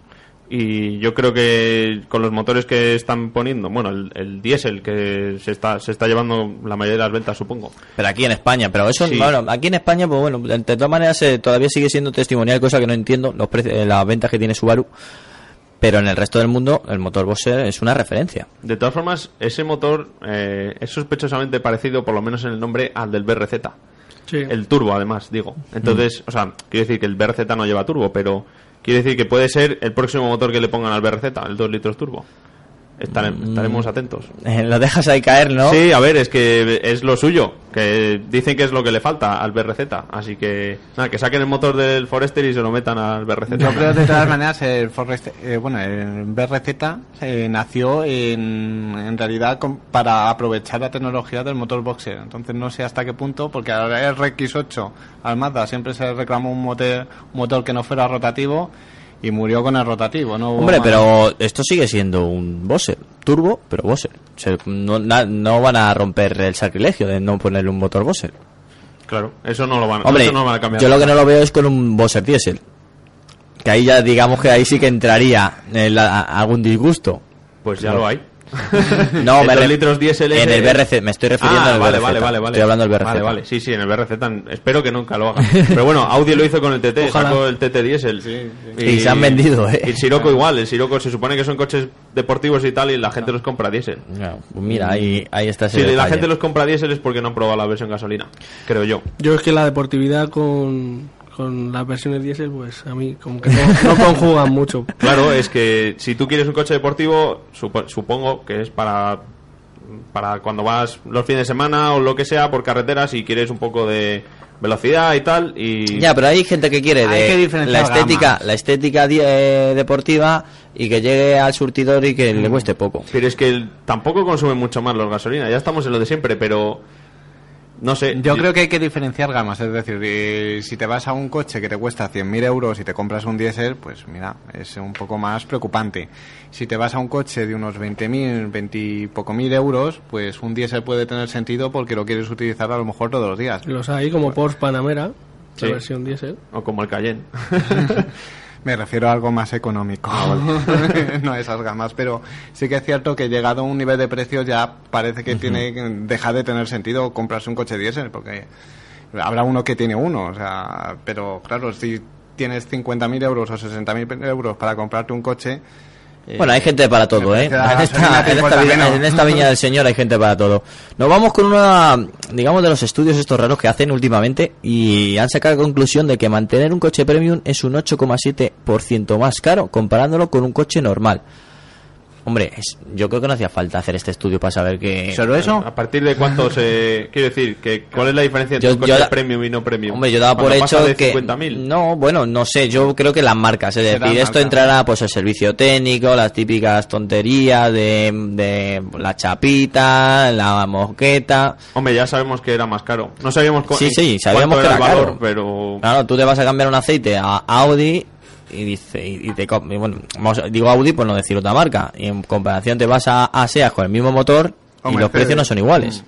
[0.50, 5.38] Y yo creo que con los motores que están poniendo, bueno, el, el diésel que
[5.42, 7.72] se está, se está llevando la mayoría de las ventas, supongo.
[7.98, 9.18] Pero aquí en España, pero eso, Sí.
[9.18, 12.80] bueno, aquí en España, pues bueno, de, todas maneras eh, todavía sigue siendo testimonial, cosa
[12.80, 14.86] que no entiendo, los precios, eh, las ventas que tiene Subaru.
[15.80, 18.48] Pero en el resto del mundo, el motor Boxer es una referencia.
[18.64, 22.92] De todas formas, ese motor eh, es sospechosamente parecido, por lo menos en el nombre,
[22.96, 23.54] al del BRZ.
[24.26, 24.38] Sí.
[24.38, 25.56] El turbo, además, digo.
[25.76, 28.44] Entonces, o sea, quiero decir que el BRZ no lleva turbo, pero
[28.82, 31.70] quiere decir que puede ser el próximo motor que le pongan al BRZ, el 2
[31.70, 32.26] litros turbo.
[33.00, 34.26] Estare- estaremos atentos.
[34.44, 35.70] Eh, lo dejas ahí caer, ¿no?
[35.70, 39.00] Sí, a ver, es que es lo suyo, que dicen que es lo que le
[39.00, 42.72] falta al BRZ, así que nada, que saquen el motor del Forester y se lo
[42.72, 43.58] metan al BRZ.
[43.60, 46.68] Yo creo de todas maneras el Forest, eh, bueno, el BRZ
[47.22, 52.18] eh, nació en, en realidad con- para aprovechar la tecnología del motor boxer.
[52.18, 56.52] Entonces no sé hasta qué punto, porque ahora el RX8 al Mazda siempre se reclamó
[56.52, 58.72] un motor, un motor que no fuera rotativo
[59.22, 60.38] y murió con el rotativo.
[60.38, 60.86] No Hombre, más.
[60.86, 63.88] pero esto sigue siendo un Boxer, turbo, pero.
[63.90, 64.12] O sea,
[64.66, 68.34] no, na- no van a romper el sacrilegio de no ponerle un motor Boxer.
[69.06, 70.82] Claro, eso no lo van, Hombre, eso no lo van a cambiar.
[70.82, 72.60] yo lo que no lo veo es con un Boxer diésel.
[73.64, 77.22] Que ahí ya digamos que ahí sí que entraría eh, la- algún disgusto.
[77.64, 78.22] Pues ya lo hay.
[79.24, 82.04] No, dos ref- litros diésel En el BRC, me estoy refiriendo Ah, al vale, BRZ.
[82.04, 82.48] vale, vale, vale.
[82.58, 83.04] Estoy hablando del BRZ.
[83.06, 83.46] Vale, vale.
[83.46, 84.12] Sí, sí, en el BRZ.
[84.50, 85.42] Espero que nunca lo haga.
[85.68, 87.30] Pero bueno, Audi lo hizo con el TT, Ojalá.
[87.30, 88.48] sacó el TT Diesel.
[88.78, 89.82] Y se han vendido, ¿eh?
[89.86, 90.60] Y el Sirocco igual.
[90.60, 93.70] El Sirocco se supone que son coches deportivos y tal, y la gente los compra
[93.70, 94.00] diésel.
[94.18, 97.22] No, pues mira, ahí, ahí está ese Si la gente los compra diésel es porque
[97.22, 98.28] no han probado la versión gasolina,
[98.66, 99.02] creo yo.
[99.20, 103.50] Yo es que la deportividad con, con las versiones diésel, pues a mí como que
[103.52, 104.86] no, no conjugan mucho.
[104.98, 109.22] Claro, es que si tú quieres un coche deportivo, supo- supongo que es para
[110.12, 113.50] para cuando vas los fines de semana o lo que sea por carreteras y quieres
[113.50, 114.22] un poco de
[114.60, 118.28] velocidad y tal y Ya, pero hay gente que quiere Hay de que la estética,
[118.32, 118.46] gamas.
[118.46, 120.44] la estética eh, deportiva
[120.76, 122.42] y que llegue al surtidor y que Mm.
[122.42, 123.06] le cueste poco.
[123.12, 126.06] pero es que el- tampoco consumen mucho más los gasolina, ya estamos en lo de
[126.08, 126.82] siempre, pero
[127.82, 128.20] no sé.
[128.22, 131.30] Yo creo que hay que diferenciar gamas, es decir, eh, si te vas a un
[131.30, 134.94] coche que te cuesta 100.000 euros y te compras un diésel, pues mira, es un
[134.94, 136.10] poco más preocupante.
[136.52, 140.42] Si te vas a un coche de unos 20.000, 20 y poco mil euros, pues
[140.42, 143.66] un diésel puede tener sentido porque lo quieres utilizar a lo mejor todos los días.
[143.66, 145.12] Los hay como Porsche Panamera,
[145.56, 145.66] Sí.
[145.66, 146.38] la versión diésel.
[146.52, 147.22] o como el Cayenne.
[148.68, 150.12] Me refiero a algo más económico,
[151.24, 154.10] no a esas gamas, pero sí que es cierto que llegado a un nivel de
[154.10, 158.44] precios ya parece que tiene deja de tener sentido comprarse un coche diésel, porque
[159.22, 162.02] habrá uno que tiene uno, o sea, pero claro, si
[162.36, 165.62] tienes 50.000 euros o 60.000 euros para comprarte un coche,
[166.36, 167.46] bueno, hay gente para todo, ¿eh?
[167.46, 170.64] En esta, viña del Señor hay gente para todo.
[170.98, 171.98] Nos vamos con una,
[172.34, 176.18] digamos, de los estudios estos raros que hacen últimamente y han sacado la conclusión de
[176.18, 181.22] que mantener un coche premium es un 8,7% más caro comparándolo con un coche normal.
[182.28, 182.52] Hombre,
[182.94, 185.14] yo creo que no hacía falta hacer este estudio para saber que...
[185.16, 185.64] ¿Solo eso?
[185.66, 187.08] ¿A partir de cuánto se...?
[187.10, 189.94] Quiero decir, que ¿cuál es la diferencia entre un coche premium y no premium?
[189.94, 191.14] Hombre, yo daba por hecho que...
[191.56, 195.08] No, bueno, no sé, yo creo que las marcas, es decir, esto entrará pues el
[195.08, 201.56] servicio técnico, las típicas tonterías de, de la chapita, la mosqueta...
[201.76, 203.12] Hombre, ya sabemos que era más caro.
[203.24, 205.18] No sabíamos Sí, sí, sabíamos que era, caro.
[205.18, 205.78] pero...
[205.80, 208.06] Claro, tú te vas a cambiar un aceite a Audi
[208.50, 209.98] y dice y, te bueno
[210.50, 211.92] digo Audi por no decir otra marca.
[211.98, 214.54] Y en comparación te vas a, a SEAT con el mismo motor
[214.90, 216.04] y los precios no son iguales.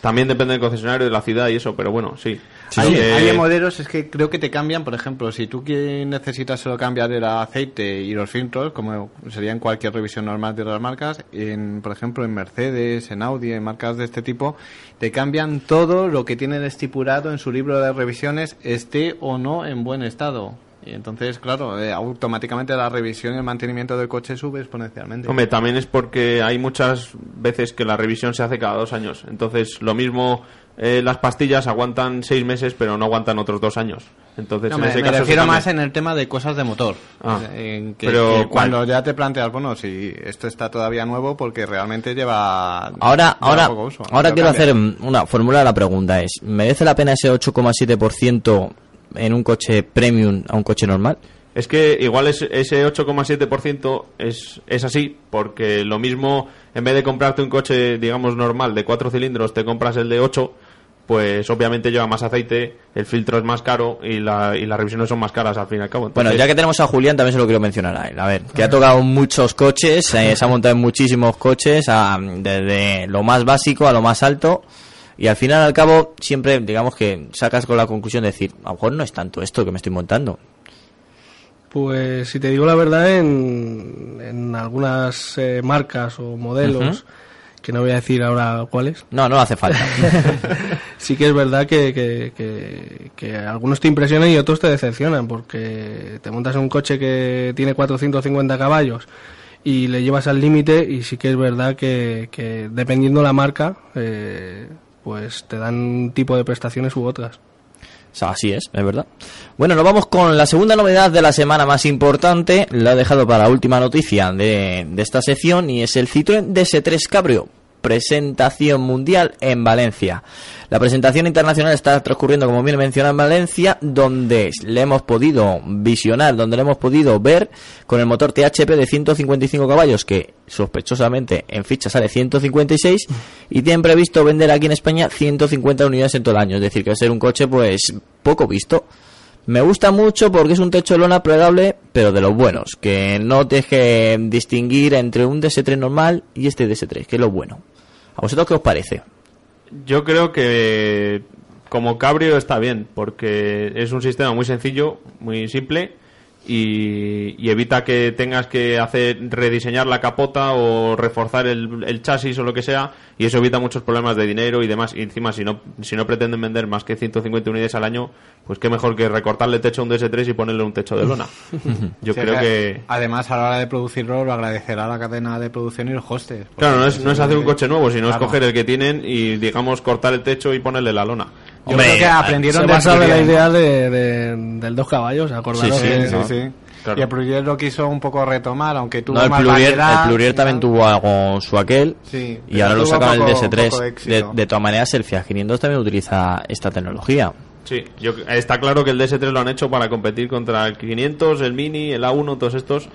[0.00, 2.40] También depende del concesionario de la ciudad y eso pero bueno sí,
[2.76, 7.12] hay, modelos es que creo que te cambian por ejemplo si tú necesitas solo cambiar
[7.12, 11.82] el aceite y los filtros como sería en cualquier revisión normal de las marcas en
[11.82, 14.56] por ejemplo en Mercedes en Audi en marcas de este tipo
[14.98, 19.64] te cambian todo lo que tienen estipulado en su libro de revisiones esté o no
[19.64, 24.36] en buen estado y entonces, claro, eh, automáticamente la revisión y el mantenimiento del coche
[24.36, 25.28] sube exponencialmente.
[25.28, 29.24] Hombre, también es porque hay muchas veces que la revisión se hace cada dos años.
[29.28, 30.42] Entonces, lo mismo,
[30.76, 34.04] eh, las pastillas aguantan seis meses, pero no aguantan otros dos años.
[34.36, 36.96] Entonces, me, refiero más en el tema de cosas de motor.
[37.22, 41.66] Ah, en que, pero cuando ya te planteas, bueno, si esto está todavía nuevo, porque
[41.66, 42.86] realmente lleva.
[42.98, 43.70] Ahora, ahora,
[44.10, 45.62] ahora quiero hacer una fórmula.
[45.62, 48.72] La pregunta es: ¿merece la pena ese 8,7%
[49.16, 51.18] en un coche premium a un coche normal?
[51.54, 57.42] Es que igual ese 8,7% es, es así, porque lo mismo, en vez de comprarte
[57.42, 60.52] un coche, digamos, normal de 4 cilindros, te compras el de 8,
[61.06, 65.10] pues obviamente lleva más aceite, el filtro es más caro y, la, y las revisiones
[65.10, 66.10] son más caras al fin y al cabo.
[66.14, 68.18] bueno, ya que tenemos a Julián, también se lo quiero mencionar a él.
[68.18, 71.84] A ver, que ha tocado muchos coches, eh, se ha montado en muchísimos coches,
[72.38, 74.62] desde lo más básico a lo más alto.
[75.22, 78.70] Y al final, al cabo, siempre, digamos que sacas con la conclusión de decir, a
[78.70, 80.36] lo mejor no es tanto esto que me estoy montando.
[81.68, 87.06] Pues si te digo la verdad, en, en algunas eh, marcas o modelos,
[87.62, 89.06] que no voy a decir ahora cuáles.
[89.12, 89.78] No, no hace falta.
[90.98, 96.18] sí que es verdad que, que, que, algunos te impresionan y otros te decepcionan, porque
[96.20, 99.06] te montas en un coche que tiene 450 caballos
[99.62, 103.76] y le llevas al límite y sí que es verdad que, que dependiendo la marca,
[103.94, 104.66] eh,
[105.04, 107.38] pues te dan un tipo de prestaciones u otras.
[108.20, 109.06] así es, es verdad.
[109.56, 112.66] Bueno, nos vamos con la segunda novedad de la semana más importante.
[112.70, 116.52] La he dejado para la última noticia de, de esta sección y es el Citroën
[116.52, 117.48] DS3 Cabrio
[117.82, 120.22] presentación mundial en Valencia.
[120.70, 126.34] La presentación internacional está transcurriendo, como bien mencionado, en Valencia, donde le hemos podido visionar,
[126.34, 127.50] donde le hemos podido ver
[127.86, 133.06] con el motor THP de 155 caballos, que sospechosamente en ficha sale 156,
[133.50, 136.56] y tienen previsto vender aquí en España 150 unidades en todo el año.
[136.56, 138.86] Es decir, que va a ser un coche, pues, poco visto.
[139.44, 143.18] Me gusta mucho porque es un techo de lona plegable, pero de los buenos, que
[143.20, 147.58] no te deje distinguir entre un DS3 normal y este DS3, que es lo bueno.
[148.22, 149.02] ¿A vosotros qué os parece?
[149.84, 151.22] Yo creo que
[151.68, 155.96] como cabrio está bien, porque es un sistema muy sencillo, muy simple
[156.46, 162.54] y, evita que tengas que hacer rediseñar la capota o reforzar el, chasis o lo
[162.54, 164.94] que sea y eso evita muchos problemas de dinero y demás.
[164.94, 168.10] Y encima si no si no pretenden vender más que 150 unidades al año
[168.46, 171.06] pues qué mejor que recortarle el techo a un DS3 y ponerle un techo de
[171.06, 171.26] lona.
[172.02, 175.88] Yo creo que, además a la hora de producirlo lo agradecerá la cadena de producción
[175.88, 178.42] y los hostes claro no es, no es hacer un coche nuevo sino es coger
[178.42, 181.26] el que tienen y digamos cortar el techo y ponerle la lona
[181.66, 185.78] yo creo que aprendieron de, la idea de, del dos caballos, acordaros.
[185.78, 189.30] Sí, sí, sí, Y el Plurier lo quiso un poco retomar, aunque tuvo no, el
[189.30, 194.32] más Plurier, El Plurier también tuvo algo su aquel y ahora lo sacan el DS3.
[194.32, 197.32] De, todas maneras, el Fiat 500 también utiliza esta tecnología.
[197.64, 201.40] Sí, yo, está claro que el DS3 lo han hecho para competir contra el 500,
[201.42, 202.88] el Mini, el A1, todos estos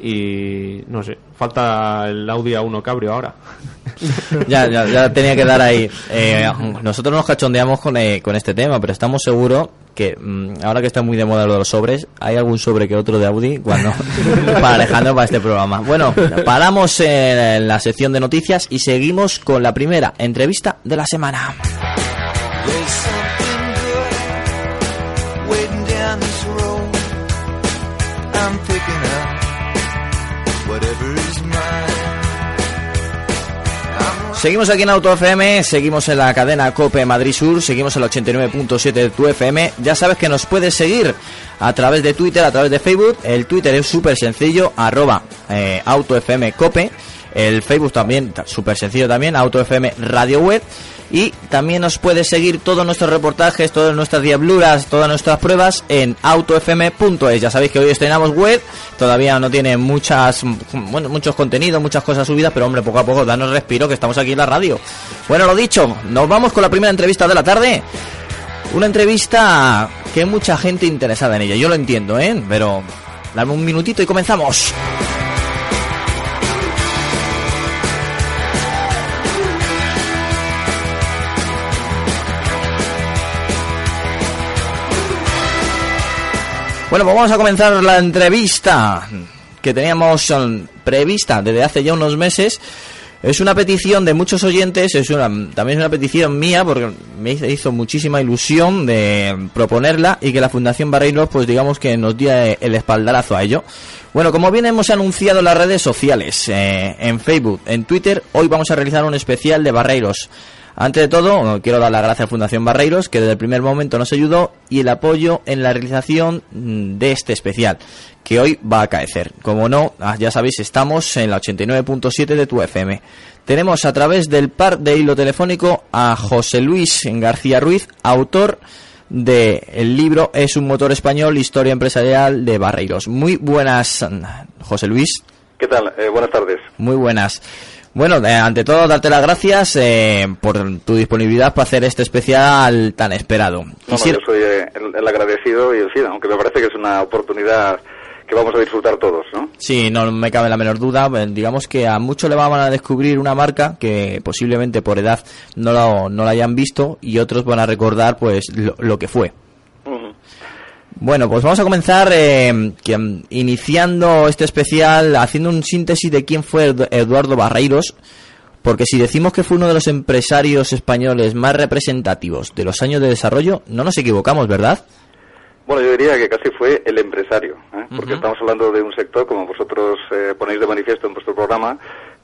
[0.00, 3.34] y no sé, falta el Audi A1 Cabrio ahora.
[4.48, 5.88] ya, ya, ya, tenía que dar ahí.
[6.10, 6.50] Eh,
[6.82, 10.88] nosotros nos cachondeamos con, eh, con este tema, pero estamos seguros que mm, ahora que
[10.88, 13.58] está muy de moda lo de los sobres, hay algún sobre que otro de Audi
[13.58, 13.92] cuando
[14.60, 15.80] para Alejandro para este programa.
[15.80, 16.14] Bueno,
[16.44, 21.54] paramos en la sección de noticias y seguimos con la primera entrevista de la semana.
[34.44, 38.10] Seguimos aquí en Auto FM, seguimos en la cadena Cope Madrid Sur, seguimos en el
[38.10, 39.72] 89.7 de tu FM.
[39.78, 41.14] Ya sabes que nos puedes seguir
[41.58, 43.16] a través de Twitter, a través de Facebook.
[43.22, 46.90] El Twitter es súper sencillo, arroba eh, Auto FM Cope.
[47.34, 50.62] El Facebook también, súper sencillo también, Auto FM Radio Web.
[51.10, 56.16] Y también nos puedes seguir todos nuestros reportajes, todas nuestras diabluras, todas nuestras pruebas en
[56.22, 57.40] autofm.es.
[57.40, 58.60] Ya sabéis que hoy estrenamos web,
[58.98, 63.50] todavía no tiene muchas, muchos contenidos, muchas cosas subidas, pero hombre, poco a poco, danos
[63.50, 64.80] respiro que estamos aquí en la radio.
[65.28, 67.82] Bueno, lo dicho, nos vamos con la primera entrevista de la tarde.
[68.72, 72.42] Una entrevista que hay mucha gente interesada en ella, yo lo entiendo, ¿eh?
[72.48, 72.82] Pero
[73.34, 74.72] dame un minutito y comenzamos.
[86.94, 89.08] Bueno, pues vamos a comenzar la entrevista
[89.60, 90.32] que teníamos
[90.84, 92.60] prevista desde hace ya unos meses.
[93.20, 95.26] Es una petición de muchos oyentes, es una,
[95.56, 100.48] también es una petición mía porque me hizo muchísima ilusión de proponerla y que la
[100.48, 103.64] Fundación Barreiros pues digamos que nos diera el espaldarazo a ello.
[104.12, 108.46] Bueno, como bien hemos anunciado en las redes sociales, eh, en Facebook, en Twitter, hoy
[108.46, 110.30] vamos a realizar un especial de Barreiros.
[110.76, 113.98] Antes de todo, quiero dar las gracias a Fundación Barreiros, que desde el primer momento
[113.98, 117.78] nos ayudó, y el apoyo en la realización mm, de este especial,
[118.24, 119.32] que hoy va a caecer.
[119.42, 123.00] Como no, ah, ya sabéis, estamos en la 89.7 de tu FM.
[123.44, 128.58] Tenemos a través del par de hilo telefónico a José Luis García Ruiz, autor
[129.08, 133.06] del el libro Es un motor español, historia empresarial de Barreiros.
[133.06, 134.04] Muy buenas,
[134.62, 135.22] José Luis.
[135.58, 135.92] ¿Qué tal?
[135.98, 136.58] Eh, buenas tardes.
[136.78, 137.40] Muy buenas.
[137.94, 142.92] Bueno, eh, ante todo, darte las gracias eh, por tu disponibilidad para hacer este especial
[142.94, 143.64] tan esperado.
[143.64, 147.02] No, yo soy eh, el, agradecido y el sí, aunque me parece que es una
[147.02, 147.78] oportunidad
[148.26, 149.48] que vamos a disfrutar todos, ¿no?
[149.58, 151.08] Sí, no me cabe la menor duda.
[151.28, 155.20] Digamos que a muchos le van a descubrir una marca que posiblemente por edad
[155.54, 158.46] no, lo, no la hayan visto y otros van a recordar pues
[158.78, 159.32] lo que fue.
[160.96, 162.52] Bueno, pues vamos a comenzar eh,
[163.30, 167.96] iniciando este especial haciendo un síntesis de quién fue Eduardo Barreiros,
[168.62, 173.00] porque si decimos que fue uno de los empresarios españoles más representativos de los años
[173.00, 174.86] de desarrollo, no nos equivocamos, ¿verdad?
[175.66, 177.86] Bueno, yo diría que casi fue el empresario, ¿eh?
[177.94, 181.76] porque estamos hablando de un sector, como vosotros eh, ponéis de manifiesto en vuestro programa,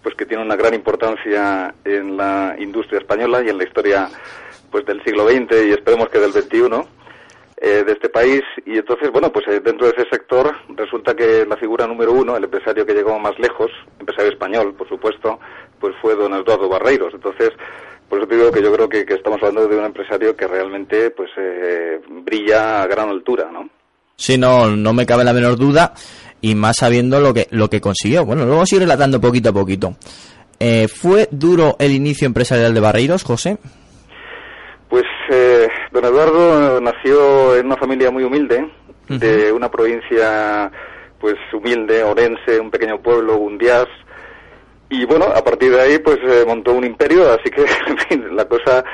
[0.03, 4.09] pues que tiene una gran importancia en la industria española y en la historia
[4.71, 6.87] pues del siglo XX y esperemos que del XXI
[7.63, 11.45] eh, de este país y entonces, bueno, pues eh, dentro de ese sector resulta que
[11.47, 15.39] la figura número uno, el empresario que llegó más lejos, empresario español, por supuesto,
[15.79, 17.13] pues fue don Eduardo Barreiros.
[17.13, 17.51] Entonces,
[18.09, 21.11] por eso te digo que yo creo que, estamos hablando de un empresario que realmente
[21.11, 23.69] pues eh, brilla a gran altura, ¿no?
[24.17, 25.93] Sí, no, no me cabe la menor duda
[26.41, 28.25] y más sabiendo lo que, lo que consiguió.
[28.25, 29.97] Bueno, a ir relatando poquito a poquito.
[30.95, 33.59] ¿Fue duro el inicio empresarial de Barreiros, José?
[34.89, 38.71] Pues eh, don Eduardo nació en una familia muy humilde,
[39.09, 40.71] de una provincia
[41.19, 43.89] pues humilde, Orense, un pequeño pueblo, Gundias,
[44.93, 48.37] y bueno, a partir de ahí pues eh, montó un imperio, así que en fin,
[48.37, 48.85] la cosa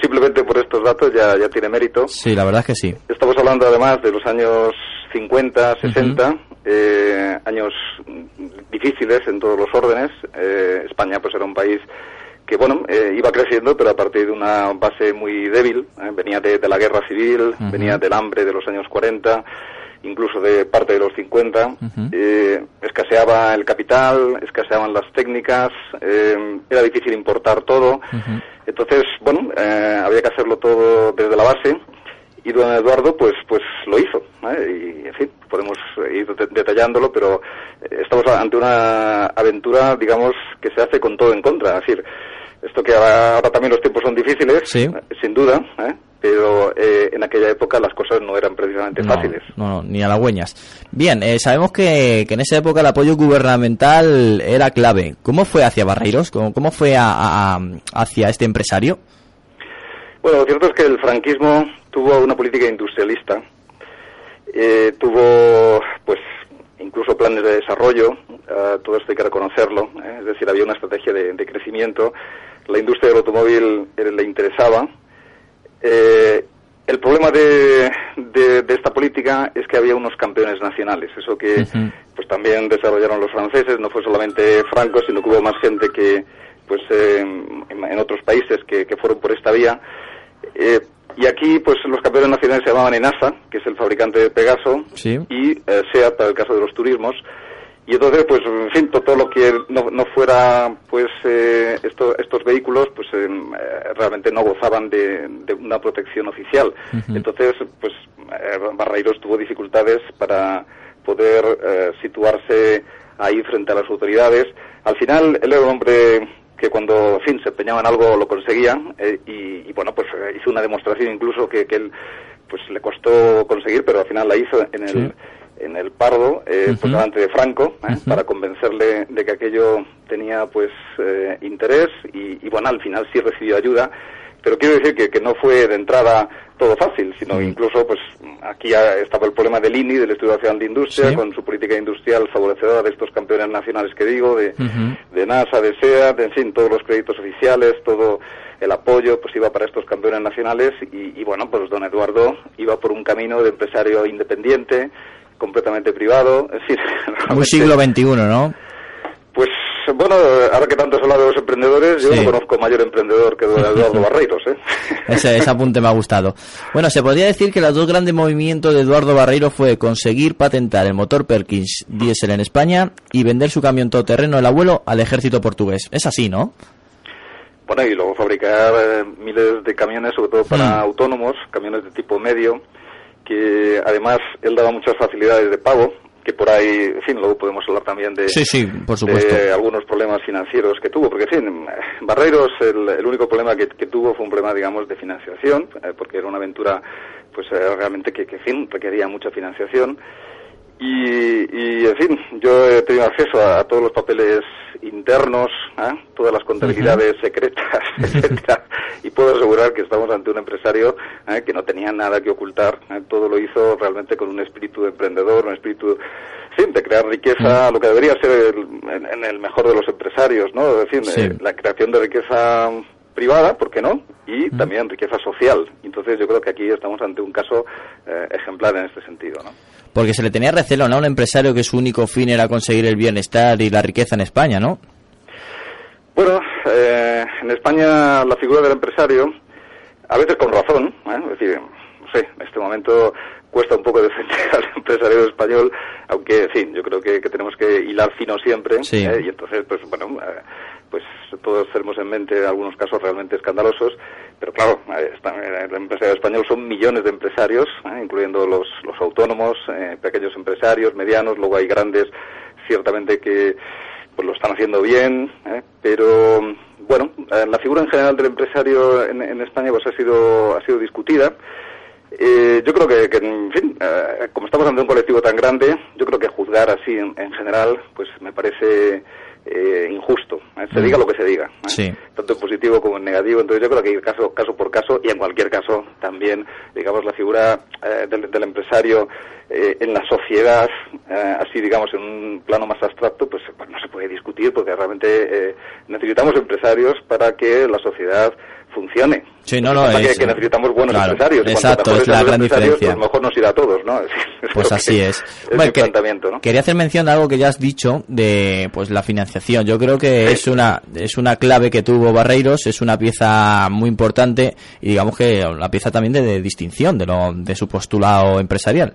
[0.00, 2.06] simplemente por estos datos ya, ya tiene mérito.
[2.06, 2.94] Sí, la verdad es que sí.
[3.08, 4.72] Estamos hablando además de los años
[5.12, 7.72] 50, 60, eh, años
[8.70, 10.10] difíciles en todos los órdenes.
[10.90, 11.80] España pues era un país
[12.46, 15.86] que bueno, eh, iba creciendo, pero a partir de una base muy débil.
[16.00, 16.10] ¿eh?
[16.14, 19.44] venía de, la guerra civil, venía del hambre de los años 40,
[20.02, 21.76] incluso de parte de los 50.
[22.12, 25.70] eh, escaseaba el capital, escaseaban las técnicas,
[26.00, 28.00] eh, era difícil importar todo.
[28.66, 31.78] Entonces, bueno, había que hacerlo todo desde la base.
[32.46, 34.22] Y don Eduardo, pues, pues lo hizo.
[34.42, 35.78] Y, en fin, podemos
[36.12, 37.40] ir detallándolo, pero
[37.90, 41.78] estamos ante una aventura, digamos, que se hace con todo en contra.
[41.78, 42.04] Es decir,
[42.64, 45.94] esto que ahora, también los tiempos son difíciles, sin duda, ¿eh?
[46.20, 49.42] pero eh, en aquella época las cosas no eran precisamente fáciles.
[49.56, 50.86] No, ni a las hueñas.
[50.90, 55.16] Bien, eh, sabemos que, en esa época el apoyo gubernamental era clave.
[55.22, 56.30] ¿Cómo fue hacia Barreiros?
[56.30, 58.98] ¿Cómo, cómo fue hacia este empresario?
[60.22, 63.42] Bueno, lo cierto es que el franquismo tuvo una política industrialista.
[64.98, 66.20] tuvo, pues,
[66.78, 68.16] incluso planes de desarrollo,
[68.82, 69.90] todo esto hay que reconocerlo,
[70.20, 72.14] es decir, había una estrategia de, de crecimiento
[72.68, 74.88] la industria del automóvil eh, le interesaba.
[75.80, 76.44] Eh,
[76.86, 81.66] el problema de, de, esta política es que había unos campeones nacionales, eso que
[82.14, 86.24] pues también desarrollaron los franceses, no fue solamente Franco, sino que hubo más gente que
[86.68, 87.20] pues eh,
[87.70, 89.80] en, otros países que, fueron por esta vía.
[91.16, 94.84] y aquí pues los campeones nacionales se llamaban ENASA, que es el fabricante de Pegaso,
[95.30, 95.62] y
[95.92, 97.14] SEAT para el caso de los turismos.
[97.86, 102.42] Y entonces pues en fin todo lo que no, no fuera pues eh, esto, estos
[102.42, 103.28] vehículos pues eh,
[103.94, 106.72] realmente no gozaban de, de una protección oficial.
[107.08, 107.92] Entonces pues
[108.32, 110.64] eh, Barreiros tuvo dificultades para
[111.04, 112.82] poder eh, situarse
[113.18, 114.46] ahí frente a las autoridades.
[114.84, 116.26] Al final él era un hombre
[116.56, 120.06] que cuando en fin se empeñaba en algo lo conseguía eh, y, y, bueno pues
[120.40, 121.92] hizo una demostración incluso que, que él
[122.48, 125.12] pues le costó conseguir pero al final la hizo en el Sí
[125.64, 126.80] en el Pardo, eh, Ujú.
[126.80, 127.96] pues delante de Franco, ¿eh?
[128.06, 133.20] Para convencerle de que aquello tenía pues eh, interés y, y, bueno, al final sí
[133.20, 133.90] recibió ayuda,
[134.42, 137.98] pero quiero decir que, que no fue de entrada todo fácil, sino incluso pues
[138.42, 141.16] aquí ya estaba el problema del INI, del Estudio Nacional de Industria, Sí.
[141.16, 144.54] con su política industrial favorecedora de estos campeones nacionales que digo, de,
[145.12, 148.20] de NASA, de SEA, de, en fin, todos los créditos oficiales, todo
[148.60, 152.78] el apoyo pues iba para estos campeones nacionales y, y, bueno, pues don Eduardo iba
[152.78, 154.90] por un camino de empresario independiente,
[155.38, 156.78] completamente privado, es decir,
[157.30, 158.54] Muy siglo XXI, ¿no?
[159.32, 159.48] Pues
[159.94, 160.14] bueno,
[160.52, 162.20] ahora que tanto se habla de los emprendedores, yo Sí.
[162.20, 164.56] no conozco mayor emprendedor que Eduardo Barreiros, ¿eh?
[165.08, 166.34] Ese, ese apunte me ha gustado.
[166.72, 170.86] Bueno, se podría decir que los dos grandes movimientos de Eduardo Barreiro fue conseguir patentar
[170.86, 175.40] el motor Perkins diésel en España y vender su camión todoterreno el abuelo al ejército
[175.40, 175.88] portugués.
[175.90, 176.54] Es así, ¿no?
[177.66, 180.80] Bueno, y luego fabricar eh, miles de camiones, sobre todo para Mm.
[180.80, 182.60] autónomos, camiones de tipo medio,
[183.24, 185.92] que además él daba muchas facilidades de pago,
[186.24, 189.34] que por ahí, en fin, luego podemos hablar también de, Sí, sí, por supuesto.
[189.34, 191.66] de algunos problemas financieros que tuvo, porque, en fin,
[192.00, 195.92] Barreiros, el, el único problema que, que tuvo fue un problema, digamos, de financiación, eh,
[195.96, 196.80] porque era una aventura,
[197.34, 199.98] pues, eh, realmente que, que, en fin, requería mucha financiación.
[200.86, 204.40] Y, y, en fin, yo he tenido acceso a, a todos los papeles
[204.82, 205.94] internos, ¿eh?
[206.14, 207.64] todas las contabilidades secretas,
[207.98, 208.64] etcétera,
[209.02, 210.94] y puedo asegurar que estamos ante un empresario
[211.26, 211.42] ¿eh?
[211.46, 213.00] que no tenía nada que ocultar, ¿eh?
[213.08, 215.96] todo lo hizo realmente con un espíritu de emprendedor, un espíritu,
[216.58, 219.88] sí, de crear riqueza, lo que debería ser el- en, en el mejor de los
[219.88, 220.68] empresarios, ¿no?
[220.82, 221.20] Es decir, Sí.
[221.22, 222.70] eh, la creación de riqueza
[223.14, 224.02] privada, ¿por qué no?
[224.26, 225.64] Y también riqueza social.
[225.82, 227.64] Entonces yo creo que aquí estamos ante un caso
[228.30, 229.50] ejemplar en este sentido, ¿no?
[229.94, 230.96] Porque se le tenía recelo, ¿no?
[230.96, 234.20] A un empresario que su único fin era conseguir el bienestar y la riqueza en
[234.22, 234.78] España, ¿no?
[236.14, 239.32] Bueno, eh, en España la figura del empresario,
[240.08, 241.20] a veces con razón, ¿eh?
[241.32, 243.12] es decir, no sé, en este momento
[243.50, 245.72] cuesta un poco defender al empresario español,
[246.08, 249.04] aunque, en fin, yo creo que, que tenemos que hilar fino siempre, Sí.
[249.04, 249.22] ¿eh?
[249.24, 250.42] y entonces, pues bueno, eh,
[250.94, 251.02] pues
[251.42, 253.96] todos tenemos en mente algunos casos realmente escandalosos,
[254.38, 255.34] pero claro, eh, está-
[255.64, 258.00] el empresario español son millones de empresarios, ¿eh?
[258.04, 262.04] incluyendo los, los autónomos, eh, pequeños empresarios, medianos, luego hay grandes,
[262.68, 263.56] ciertamente que
[264.14, 265.62] pues lo están haciendo bien, ¿eh?
[265.82, 266.38] pero
[266.86, 270.64] bueno, eh, la figura en general del empresario en, en España pues ha sido ha
[270.64, 271.34] sido discutida.
[272.16, 276.06] Eh, yo creo que, en fin, eh, como estamos ante un colectivo tan grande, yo
[276.06, 279.02] creo que juzgar así en general, pues me parece
[279.46, 280.36] eh, injusto.
[280.56, 280.66] ¿eh?
[280.72, 280.84] Se Mm.
[280.84, 281.68] diga lo que se diga, ¿eh?
[281.68, 281.92] Sí.
[282.14, 283.40] tanto en positivo como en negativo.
[283.40, 287.04] Entonces yo creo que ir caso, caso por caso y en cualquier caso también, digamos,
[287.04, 289.08] la figura eh, del, del empresario
[289.50, 290.68] eh, en la sociedad,
[291.38, 295.06] así digamos, en un plano más abstracto, pues, pues no se puede discutir porque realmente
[295.50, 295.54] eh,
[295.88, 298.32] necesitamos empresarios para que la sociedad
[298.74, 299.22] funcione.
[299.44, 301.46] Sí, no, no, es- que, necesitamos buenos claro, empresarios.
[301.46, 302.94] Exacto, es la gran empresarios, diferencia.
[302.96, 304.00] Pues mejor nos irá a todos, ¿no?
[304.42, 305.22] Es Pues así es.
[305.50, 306.40] Es que- planteamiento, ¿no?
[306.40, 309.64] Quería hacer mención de algo que ya has dicho de pues la financiación.
[309.64, 313.88] Yo creo que es una es una clave que tuvo Barreiros, es una pieza muy
[313.88, 318.38] importante y digamos que una pieza también de, de distinción de lo de su postulado
[318.40, 318.94] empresarial.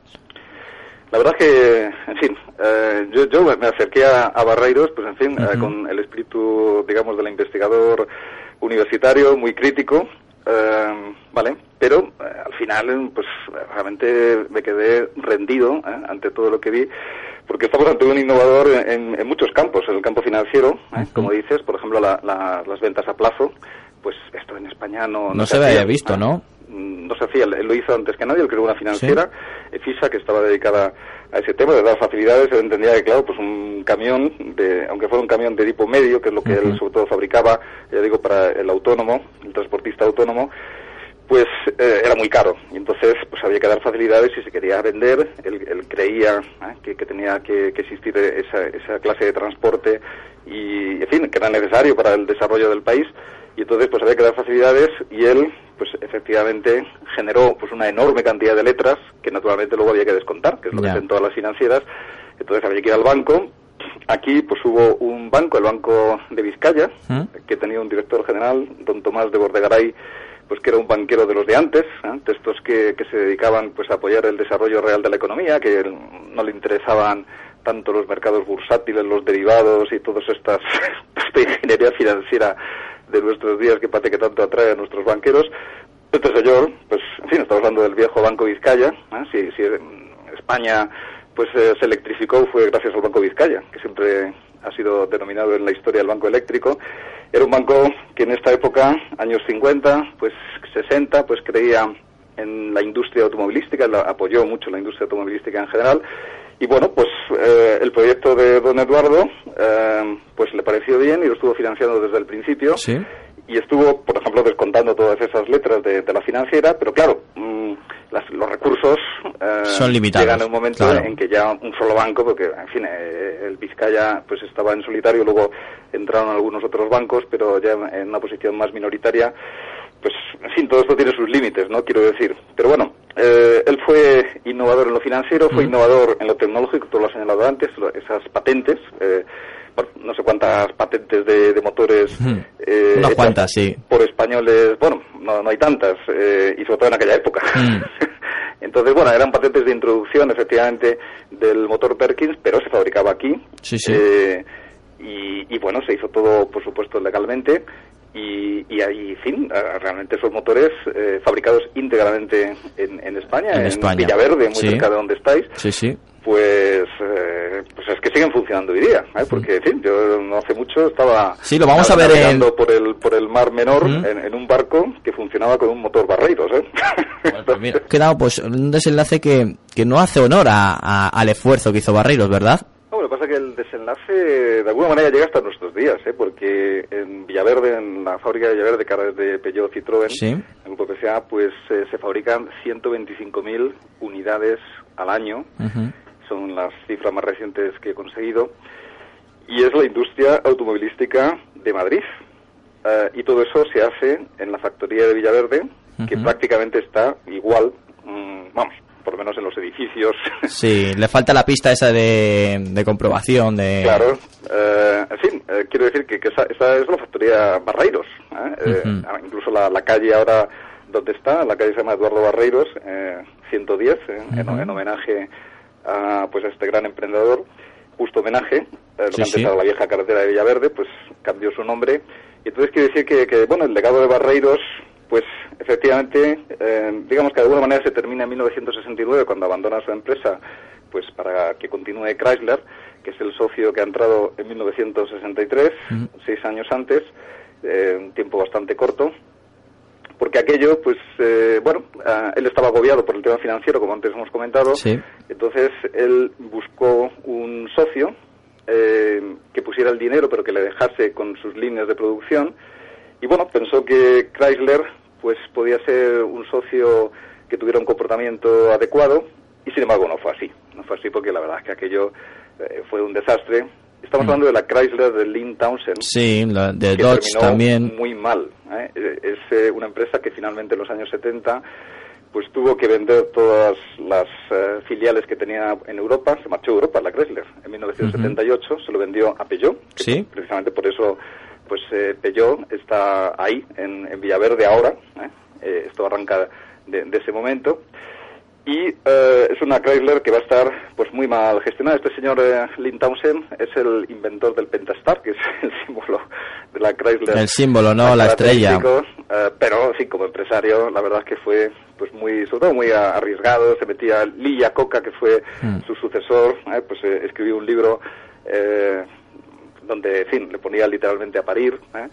[1.11, 5.07] La verdad es que, en fin, eh, yo, yo me acerqué a, a Barreiros, pues
[5.07, 8.07] en fin, eh, con el espíritu, digamos, del investigador
[8.61, 10.07] universitario, muy crítico,
[10.45, 11.55] eh, ¿vale?
[11.77, 13.27] Pero eh, al final, pues
[13.73, 16.03] realmente me quedé rendido ¿eh?
[16.07, 16.87] ante todo lo que vi,
[17.47, 20.77] porque estamos ante un innovador en, en muchos campos, en el campo financiero,
[21.13, 23.51] como dices, por ejemplo, la- la- las ventas a plazo,
[24.03, 26.15] pues esto en España no, No se había hacía, visto.
[26.17, 26.41] ¿no?
[26.67, 29.29] Mm, no se hacía, él lo hizo antes que nadie, él creó una financiera,
[29.71, 30.93] EFISA, que estaba dedicada
[31.31, 35.07] a ese tema, de dar facilidades, él entendía que, claro, pues un camión, de, aunque
[35.07, 37.59] fuera un camión de tipo medio, que es lo que él sobre todo fabricaba,
[37.91, 40.49] ya digo, para el autónomo, el transportista autónomo,
[41.27, 41.45] pues
[41.77, 42.55] eh, era muy caro.
[42.71, 45.31] Y entonces pues había que dar facilidades si se quería vender.
[45.43, 46.75] Él, él creía ¿eh?
[46.81, 50.01] que, que tenía que, que existir esa, esa clase de transporte
[50.47, 53.05] y en fin que era necesario para el desarrollo del país
[53.59, 58.23] y entonces pues había que dar facilidades y él pues efectivamente generó pues una enorme
[58.23, 61.23] cantidad de letras que naturalmente luego había que descontar que es lo que hacen todas
[61.23, 61.81] las financieras
[62.39, 63.51] entonces había que ir al banco
[64.07, 67.23] aquí pues hubo un banco el banco de Vizcaya ¿Mm?
[67.45, 69.93] que tenía un director general don Tomás de Bordegaray
[70.47, 72.19] pues que era un banquero de los de antes, ¿eh?
[72.25, 75.59] de estos que, que se dedicaban pues a apoyar el desarrollo real de la economía,
[75.59, 77.23] que no le interesaban
[77.63, 80.57] tanto los mercados bursátiles, los derivados y todas estas
[81.27, 82.55] esta ingeniería financiera
[83.11, 85.49] de nuestros días que parece que tanto atrae a nuestros banqueros.
[86.11, 88.89] Este señor, pues, en fin, estamos hablando del viejo Banco Vizcaya.
[88.89, 89.25] ¿eh?
[89.31, 89.63] Si, si
[90.33, 90.89] España
[91.35, 94.33] pues eh, se electrificó fue gracias al Banco Vizcaya, que siempre
[94.63, 96.77] ha sido denominado en la historia el Banco Eléctrico.
[97.31, 100.33] Era un banco que en esta época, años 50, pues
[100.73, 101.93] 60, pues creía
[102.37, 106.01] en la industria automovilística, apoyó mucho la industria automovilística en general.
[106.59, 107.07] Y bueno, pues
[107.39, 112.01] eh, el proyecto de don Eduardo eh, pues le pareció bien y lo estuvo financiando
[112.01, 112.77] desde el principio.
[112.77, 112.97] Sí.
[113.47, 117.73] Y estuvo, por ejemplo, descontando todas esas letras de, la financiera, pero claro, mm,
[118.31, 118.97] los recursos
[119.39, 120.25] eh, son limitados.
[120.25, 124.21] Llegan en un momento en que ya un solo banco, porque en fin, el Vizcaya
[124.27, 125.49] pues estaba en solitario, luego
[125.91, 129.33] entraron algunos otros bancos, pero ya en una posición más minoritaria
[130.01, 131.83] pues, en fin, todo esto tiene sus límites, ¿no?
[131.83, 132.35] Quiero decir.
[132.55, 136.99] Pero bueno, eh, él fue innovador en lo financiero, fue innovador en lo tecnológico, tú
[136.99, 139.25] lo has señalado antes, esas patentes, eh,
[140.01, 142.17] no sé cuántas patentes de, motores.
[142.59, 143.75] Eh, Unas cuantas, sí.
[143.87, 147.41] Por españoles, bueno, no, no hay tantas, eh, y sobre todo en aquella época.
[148.61, 150.99] Entonces, bueno, eran patentes de introducción, efectivamente,
[151.31, 153.33] del motor Perkins, pero se fabricaba aquí.
[153.61, 153.93] Sí, sí.
[154.99, 157.63] y, y, bueno, se hizo todo, por supuesto, legalmente
[158.13, 163.97] y, y ahí, en fin, realmente esos motores eh, fabricados íntegramente en, en España, en,
[163.97, 165.97] Villaverde, muy cerca de donde estáis, sí, sí.
[166.23, 169.23] Pues, eh, pues es que siguen funcionando hoy día, ¿eh?
[169.29, 172.11] porque, en fin, yo no hace mucho estaba sí, lo vamos a ver
[172.57, 176.51] por el por el mar menor en, un barco que funcionaba con un motor Barreiros,
[176.51, 176.69] ¿eh?
[177.23, 181.93] Bueno, quedado pues un desenlace que, que no hace honor a, al esfuerzo que hizo
[181.93, 182.61] Barreiros, ¿verdad?
[183.01, 184.13] Lo que pasa es que el desenlace
[184.63, 186.13] de alguna manera llega hasta nuestros días, ¿eh?
[186.13, 190.85] porque en Villaverde, en la fábrica de Villaverde, que de Peugeot Citroën, en el grupo
[190.93, 194.59] PSA, pues eh, se fabrican 125.000 unidades
[194.97, 195.45] al año.
[196.27, 198.51] Son las cifras más recientes que he conseguido.
[199.47, 202.03] Y es la industria automovilística de Madrid.
[202.85, 205.69] Eh, y todo eso se hace en la factoría de Villaverde,
[206.07, 207.73] que prácticamente está igual,
[208.05, 208.73] mm, vamos,
[209.09, 210.15] por lo menos en los edificios.
[210.47, 213.55] Sí, le falta la pista esa de, comprobación.
[213.55, 214.17] de Claro,
[214.51, 218.05] eh, en fin, eh, quiero decir que, esa, es la factoría Barreiros.
[218.31, 218.83] ¿eh?
[219.23, 220.47] Incluso la, calle ahora
[220.91, 222.67] donde está, la calle se llama Eduardo Barreiros,
[223.49, 225.29] 110, en, homenaje
[225.85, 227.45] a, pues, a este gran emprendedor.
[227.97, 230.87] Justo homenaje, lo que antes la vieja carretera de Villaverde, pues
[231.21, 232.01] cambió su nombre.
[232.45, 234.59] Y entonces quiero decir que, que bueno, el legado de Barreiros
[235.09, 235.23] pues
[235.59, 240.39] efectivamente, eh, digamos que de alguna manera se termina en 1969 cuando abandona su empresa,
[240.91, 242.61] pues para que continúe Chrysler,
[243.03, 245.71] que es el socio que ha entrado en 1963,
[246.25, 247.01] seis años antes,
[247.63, 249.11] eh, un tiempo bastante corto,
[250.19, 251.85] porque aquello, pues, eh, bueno,
[252.35, 254.73] él estaba agobiado por el tema financiero, como antes hemos comentado,
[255.27, 258.13] entonces él buscó un socio
[258.67, 262.53] que pusiera el dinero, pero que le dejase con sus líneas de producción,
[263.21, 264.81] y bueno, pensó que Chrysler
[265.21, 267.11] pues podía ser un socio
[267.49, 269.25] que tuviera un comportamiento adecuado
[269.65, 270.51] y sin embargo no fue así.
[270.75, 272.13] No fue así porque la verdad es que aquello
[272.59, 273.67] eh, fue un desastre.
[274.01, 274.29] Estamos mm.
[274.29, 276.01] hablando de la Chrysler de Lynn Townsend.
[276.01, 277.95] Sí, la de Dodge también.
[277.97, 278.49] Muy mal.
[278.71, 279.19] ¿eh?
[279.21, 281.61] Es eh, una empresa que finalmente en los años 70
[282.31, 284.27] pues tuvo que vender todas las
[284.87, 286.37] filiales que tenía en Europa.
[286.43, 288.77] Se marchó a Europa, la Chrysler, en 1978.
[288.85, 289.75] Se lo vendió a Peugeot.
[289.95, 290.23] Sí.
[290.29, 291.17] Precisamente por eso
[291.69, 295.29] pues eh, Peugeot está ahí, en, Villaverde ahora, ¿eh?
[295.61, 296.49] Eh, esto arranca
[296.87, 297.83] de, ese momento,
[298.65, 301.97] y es una Chrysler que va a estar pues muy mal gestionada.
[301.97, 302.39] Este señor
[302.77, 306.19] Lynn Townsend es el inventor del Pentastar, que es el símbolo
[306.73, 307.37] de la Chrysler.
[307.37, 308.15] El símbolo, ¿no?
[308.15, 308.79] La estrella.
[309.57, 313.75] pero sí, como empresario, la verdad es que fue pues muy, sobre todo muy arriesgado,
[313.77, 315.79] se metía Lee Coca, que fue hmm.
[315.87, 316.57] su sucesor,
[316.87, 318.01] pues escribió un libro
[319.89, 321.77] donde, en fin, le ponía literalmente a parir.
[321.95, 322.07] ¿eh?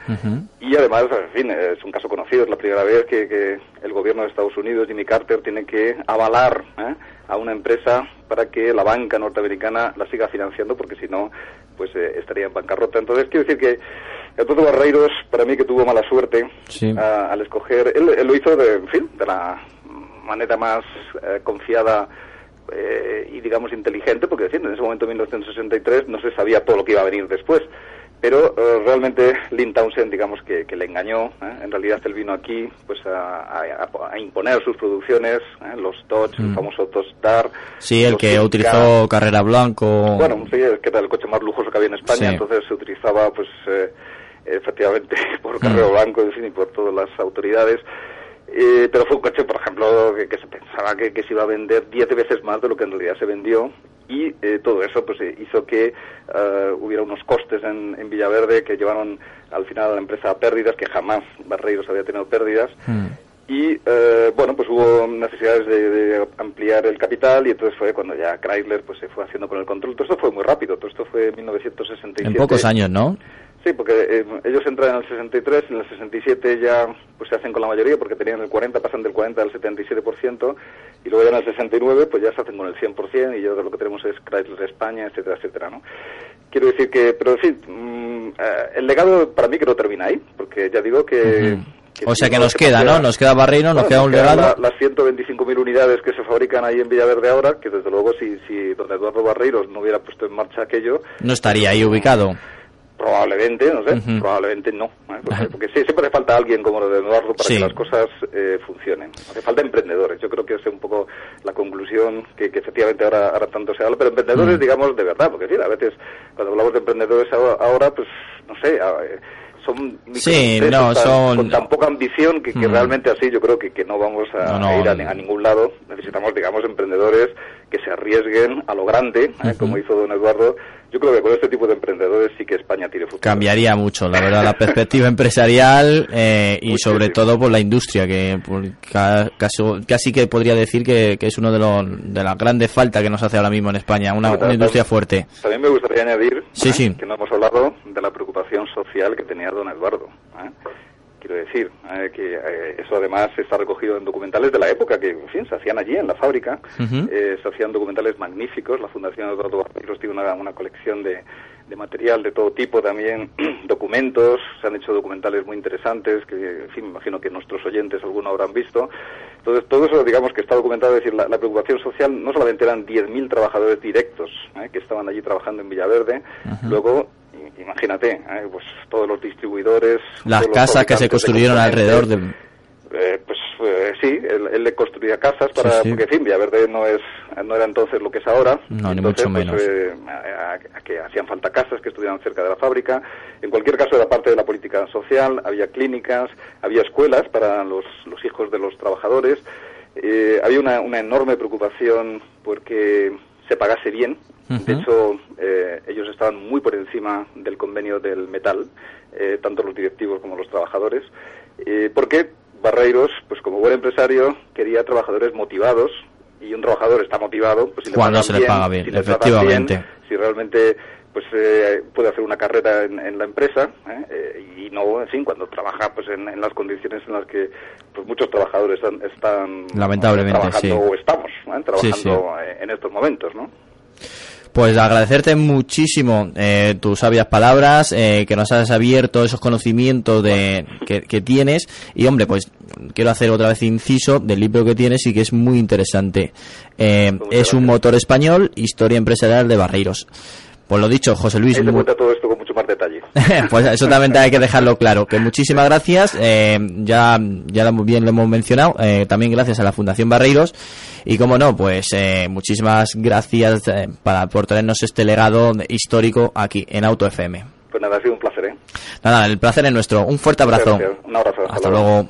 [0.60, 4.22] Y además, en fin, es un caso conocido, es la primera vez que, el gobierno
[4.22, 6.94] de Estados Unidos, Jimmy Carter, tiene que avalar ¿eh?
[7.28, 11.30] a una empresa para que la banca norteamericana la siga financiando, porque si no,
[11.76, 12.98] pues eh, estaría en bancarrota.
[12.98, 13.78] Entonces, quiero decir que
[14.40, 16.50] el Toto Barreiros, para mí que tuvo mala suerte
[16.98, 19.62] al escoger, él, él, lo hizo, de, en fin, de la
[20.24, 20.82] manera más
[21.44, 22.08] confiada
[22.72, 26.84] eh, y digamos inteligente, porque en ese momento, en 1963, no se sabía todo lo
[26.84, 27.62] que iba a venir después.
[28.18, 31.26] Pero eh, realmente Lynn Townsend, digamos que, le engañó.
[31.42, 31.58] ¿eh?
[31.62, 33.62] En realidad él vino aquí pues a,
[34.18, 35.40] imponer sus producciones,
[35.76, 36.54] los Dodge, el mm.
[36.54, 37.52] famoso Dodge Dart.
[37.78, 40.16] Sí, el que utilizó Carrera Blanco.
[40.16, 43.30] Bueno, sí, que era el coche más lujoso que había en España, entonces se utilizaba
[43.30, 43.48] pues
[44.46, 45.92] efectivamente por Carrera mm.
[45.92, 47.80] Blanco, en fin, y por todas las autoridades.
[48.90, 52.08] Pero fue un coche, por ejemplo, que, se pensaba que, se iba a vender diez
[52.08, 53.70] veces más de lo que en realidad se vendió
[54.08, 55.92] y eh, todo eso pues eh, hizo que
[56.34, 59.18] eh, hubiera unos costes en, en, Villaverde que llevaron
[59.50, 62.70] al final a la empresa a pérdidas, que jamás Barreiros había tenido pérdidas.
[62.86, 63.06] Mm.
[63.48, 63.78] Y
[64.34, 68.98] bueno, pues hubo necesidades de, ampliar el capital y entonces fue cuando ya Chrysler pues
[68.98, 69.94] se fue haciendo con el control.
[69.94, 72.26] Todo esto fue muy rápido, todo esto fue en 1967.
[72.26, 73.16] En pocos años, ¿no?
[73.66, 76.86] Sí, porque ellos entran en el 63, en el 67 ya
[77.18, 80.54] pues se hacen con la mayoría porque tenían el 40, pasan del 40 al 77%
[81.04, 83.48] y luego ya en el 69 pues ya se hacen con el 100% y ya
[83.48, 85.82] lo que tenemos es Chrysler España, etcétera, etcétera, ¿no?
[86.48, 90.22] Quiero decir que, pero sí, mm, eh, el legado para mí que no termina ahí,
[90.36, 91.58] porque ya digo que...
[92.06, 93.00] o sea que nos queda, ¿no?
[93.00, 94.54] Nos queda Barreiro, nos queda un legado.
[94.60, 98.74] las 125.000 unidades que se fabrican ahí en Villaverde ahora, que desde luego si, si
[98.74, 101.02] don Eduardo Barreiros no hubiera puesto en marcha aquello...
[101.20, 102.36] No estaría ahí ubicado.
[102.96, 104.86] Probablemente, no sé, probablemente no.
[104.86, 105.48] ¿eh?
[105.50, 108.58] Porque, sí, siempre hace falta alguien como lo de Eduardo para que las cosas eh,
[108.66, 109.10] funcionen.
[109.10, 110.18] Hace falta emprendedores.
[110.20, 111.06] Yo creo que es un poco
[111.44, 115.46] la conclusión que, efectivamente ahora, ahora tanto se habla, pero emprendedores, digamos, de verdad, porque
[115.46, 115.92] sí, a veces
[116.34, 118.08] cuando hablamos de emprendedores ahora, pues,
[118.48, 119.20] no sé, eh,
[119.66, 121.36] son sí, no, son...
[121.36, 124.88] con tan poca ambición que, realmente así yo creo que, que no vamos a, ir
[124.88, 125.72] a, ningún lado.
[125.88, 127.28] Necesitamos, digamos, emprendedores
[127.68, 130.56] que se arriesguen a lo grande, como hizo don Eduardo,
[130.96, 133.20] yo creo que con este tipo de emprendedores sí que España tiene futuro.
[133.20, 138.40] Cambiaría mucho, la verdad, la perspectiva empresarial eh, y sobre todo por la industria, que
[138.90, 143.10] casi, casi, que podría decir que, es uno de, los, de las grandes faltas que
[143.10, 145.26] nos hace ahora mismo en España, una, industria fuerte.
[145.42, 146.94] También me gustaría añadir ¿eh?
[146.98, 150.08] que no hemos hablado de la preocupación social que tenía don Eduardo.
[150.42, 150.50] ¿eh?
[151.26, 155.10] Quiero decir, eh, que eh, eso además está recogido en documentales de la época que,
[155.10, 159.30] en fin, se hacían allí en la fábrica, eh, se hacían documentales magníficos, la Fundación
[159.30, 161.24] Eduardo Barreiros tiene una, una colección de,
[161.68, 163.30] de material de todo tipo también,
[163.66, 168.02] documentos, se han hecho documentales muy interesantes que, en fin, me imagino que nuestros oyentes
[168.04, 168.88] alguno habrán visto.
[169.38, 172.86] Entonces, todo eso, digamos, que está documentado, es decir, la, preocupación social no solamente eran
[172.86, 174.30] 10.000 trabajadores directos
[174.72, 176.22] que estaban allí trabajando en Villaverde,
[176.68, 177.08] luego
[177.58, 178.48] imagínate, ¿eh?
[178.50, 180.00] pues todos los distribuidores.
[180.24, 182.34] Las casas que se construyeron alrededor de.
[182.92, 187.00] Eh, pues eh, sí, él, le construía casas para porque en fin Villaverde no es
[187.44, 189.60] no era entonces lo que es ahora no ni mucho pues, menos
[190.84, 193.02] que hacían falta casas que estuvieran cerca de la fábrica
[193.42, 196.30] en cualquier caso era parte de la política social había clínicas
[196.62, 199.42] había escuelas para los, los hijos de los trabajadores
[200.44, 203.12] había una, una enorme preocupación porque
[203.48, 204.18] se pagase bien.
[204.48, 208.66] De hecho, eh, ellos estaban muy por encima del convenio del metal,
[209.12, 211.02] eh, tanto los directivos como los trabajadores,
[211.64, 212.30] eh, porque
[212.62, 215.90] Barreiros, pues como buen empresario, quería trabajadores motivados
[216.40, 219.84] y un trabajador está motivado pues, si cuando se le paga bien, si efectivamente.
[220.08, 220.76] si realmente
[221.16, 223.70] pues puede hacer una carrera en, la empresa
[224.54, 227.48] y no en fin cuando trabaja pues en, las condiciones en las que
[227.94, 231.30] pues muchos trabajadores están, lamentablemente trabajando o estamos
[231.64, 233.48] trabajando en estos momentos no
[234.52, 240.64] pues agradecerte muchísimo eh, tus sabias palabras, eh, que nos has abierto esos conocimientos de,
[240.86, 241.68] que, tienes.
[241.94, 242.50] Y hombre, pues
[242.94, 246.32] quiero hacer otra vez inciso del libro que tienes y que es muy interesante.
[246.78, 250.06] Eh, es un motor español, historia empresarial de Barreiros.
[250.66, 251.56] Pues lo dicho, José Luis.
[251.56, 253.00] todo esto con mucho más detalle.
[253.50, 255.06] pues eso también hay que dejarlo claro.
[255.06, 256.16] Que muchísimas gracias.
[256.20, 258.74] Eh, ya, ya bien lo hemos mencionado.
[258.80, 260.54] Eh, también gracias a la Fundación Barreiros.
[261.04, 263.62] Y como no, pues eh, muchísimas gracias
[264.02, 267.44] para, por traernos este legado histórico aquí en Auto FM.
[267.70, 268.46] Pues nada, ha sido un placer.
[268.46, 268.56] ¿eh?
[269.04, 270.04] Nada, el placer es nuestro.
[270.04, 270.80] Un fuerte abrazo.
[271.04, 271.42] Un abrazo.
[271.48, 272.08] Hasta, luego.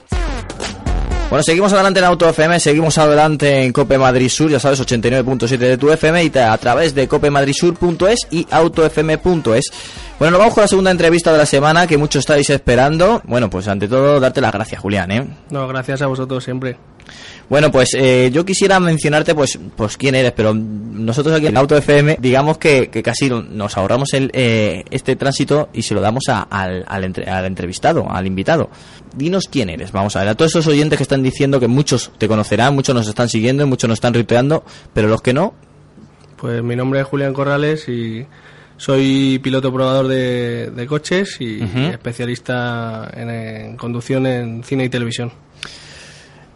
[1.29, 5.59] Bueno, seguimos adelante en Auto FM, seguimos adelante en Cope Madrid Sur, ya sabes, 89.7
[5.59, 9.73] de tu FM y a través de copemadridsur.es y autofm.es.
[10.21, 13.23] Bueno, nos vamos con la segunda entrevista de la semana que muchos estáis esperando.
[13.25, 15.27] Bueno, pues ante todo, darte las gracias, Julián, ¿eh?
[15.51, 16.79] No, gracias a vosotros siempre.
[17.49, 21.77] Bueno, pues eh, yo quisiera mencionarte, pues, pues quién eres, pero nosotros aquí en Auto
[21.77, 26.85] FM, digamos que, casi nos ahorramos el, eh, este tránsito y se lo damos al,
[26.89, 28.69] al, entrevistado, al invitado.
[29.15, 32.11] Dinos quién eres, vamos a ver, a todos esos oyentes que están diciendo que muchos
[32.19, 35.55] te conocerán, muchos nos están siguiendo, muchos nos están ritueando, pero los que no.
[36.37, 38.27] Pues mi nombre es Julián Corrales y
[38.77, 45.33] soy piloto probador de, coches y especialista en conducción en cine y televisión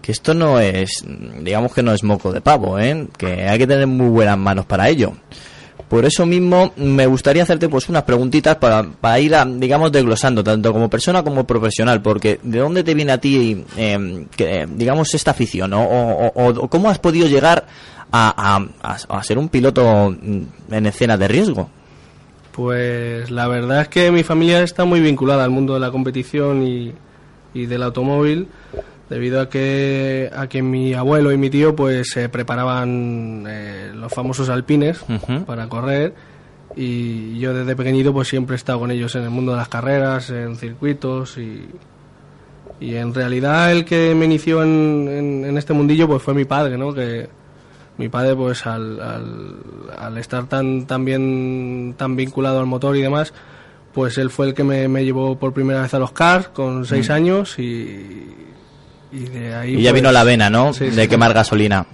[0.01, 1.05] que esto no es,
[1.41, 3.07] digamos que no es moco de pavo, ¿eh?
[3.17, 5.13] que hay que tener muy buenas manos para ello.
[5.89, 10.73] Por eso mismo me gustaría hacerte pues unas preguntitas para, para ir, digamos, desglosando, tanto
[10.73, 15.33] como persona como profesional, porque ¿de dónde te viene a ti, em, que, digamos, esta
[15.33, 15.73] afición?
[15.73, 17.67] O, o, cómo has podido llegar
[18.13, 20.15] a, a, ser un piloto
[20.71, 21.69] en escena de riesgo?
[22.53, 26.63] Pues la verdad es que mi familia está muy vinculada al mundo de la competición
[26.63, 26.93] y,
[27.53, 28.47] y del automóvil
[29.11, 34.13] debido a que, a que mi abuelo y mi tío pues se preparaban eh, los
[34.13, 35.05] famosos alpines
[35.45, 36.15] para correr.
[36.77, 39.69] Y yo desde pequeñito pues siempre he estado con ellos en el mundo de las
[39.69, 41.65] carreras, en circuitos y,
[42.81, 46.45] y en realidad el que me inició en, en- en este mundillo pues fue mi
[46.45, 46.95] padre, ¿no?
[46.95, 47.29] Que
[47.99, 49.57] mi padre pues al, al,
[49.99, 53.35] al estar tan, tan bien tan vinculado al motor y demás
[53.93, 56.87] pues él fue el que me, me llevó por primera vez a los cars con
[56.87, 58.25] seis años y,
[59.13, 60.73] y de ahí Y ya pues, vino la vena, ¿no?
[60.73, 61.09] sí, de sí.
[61.09, 61.87] quemar gasolina.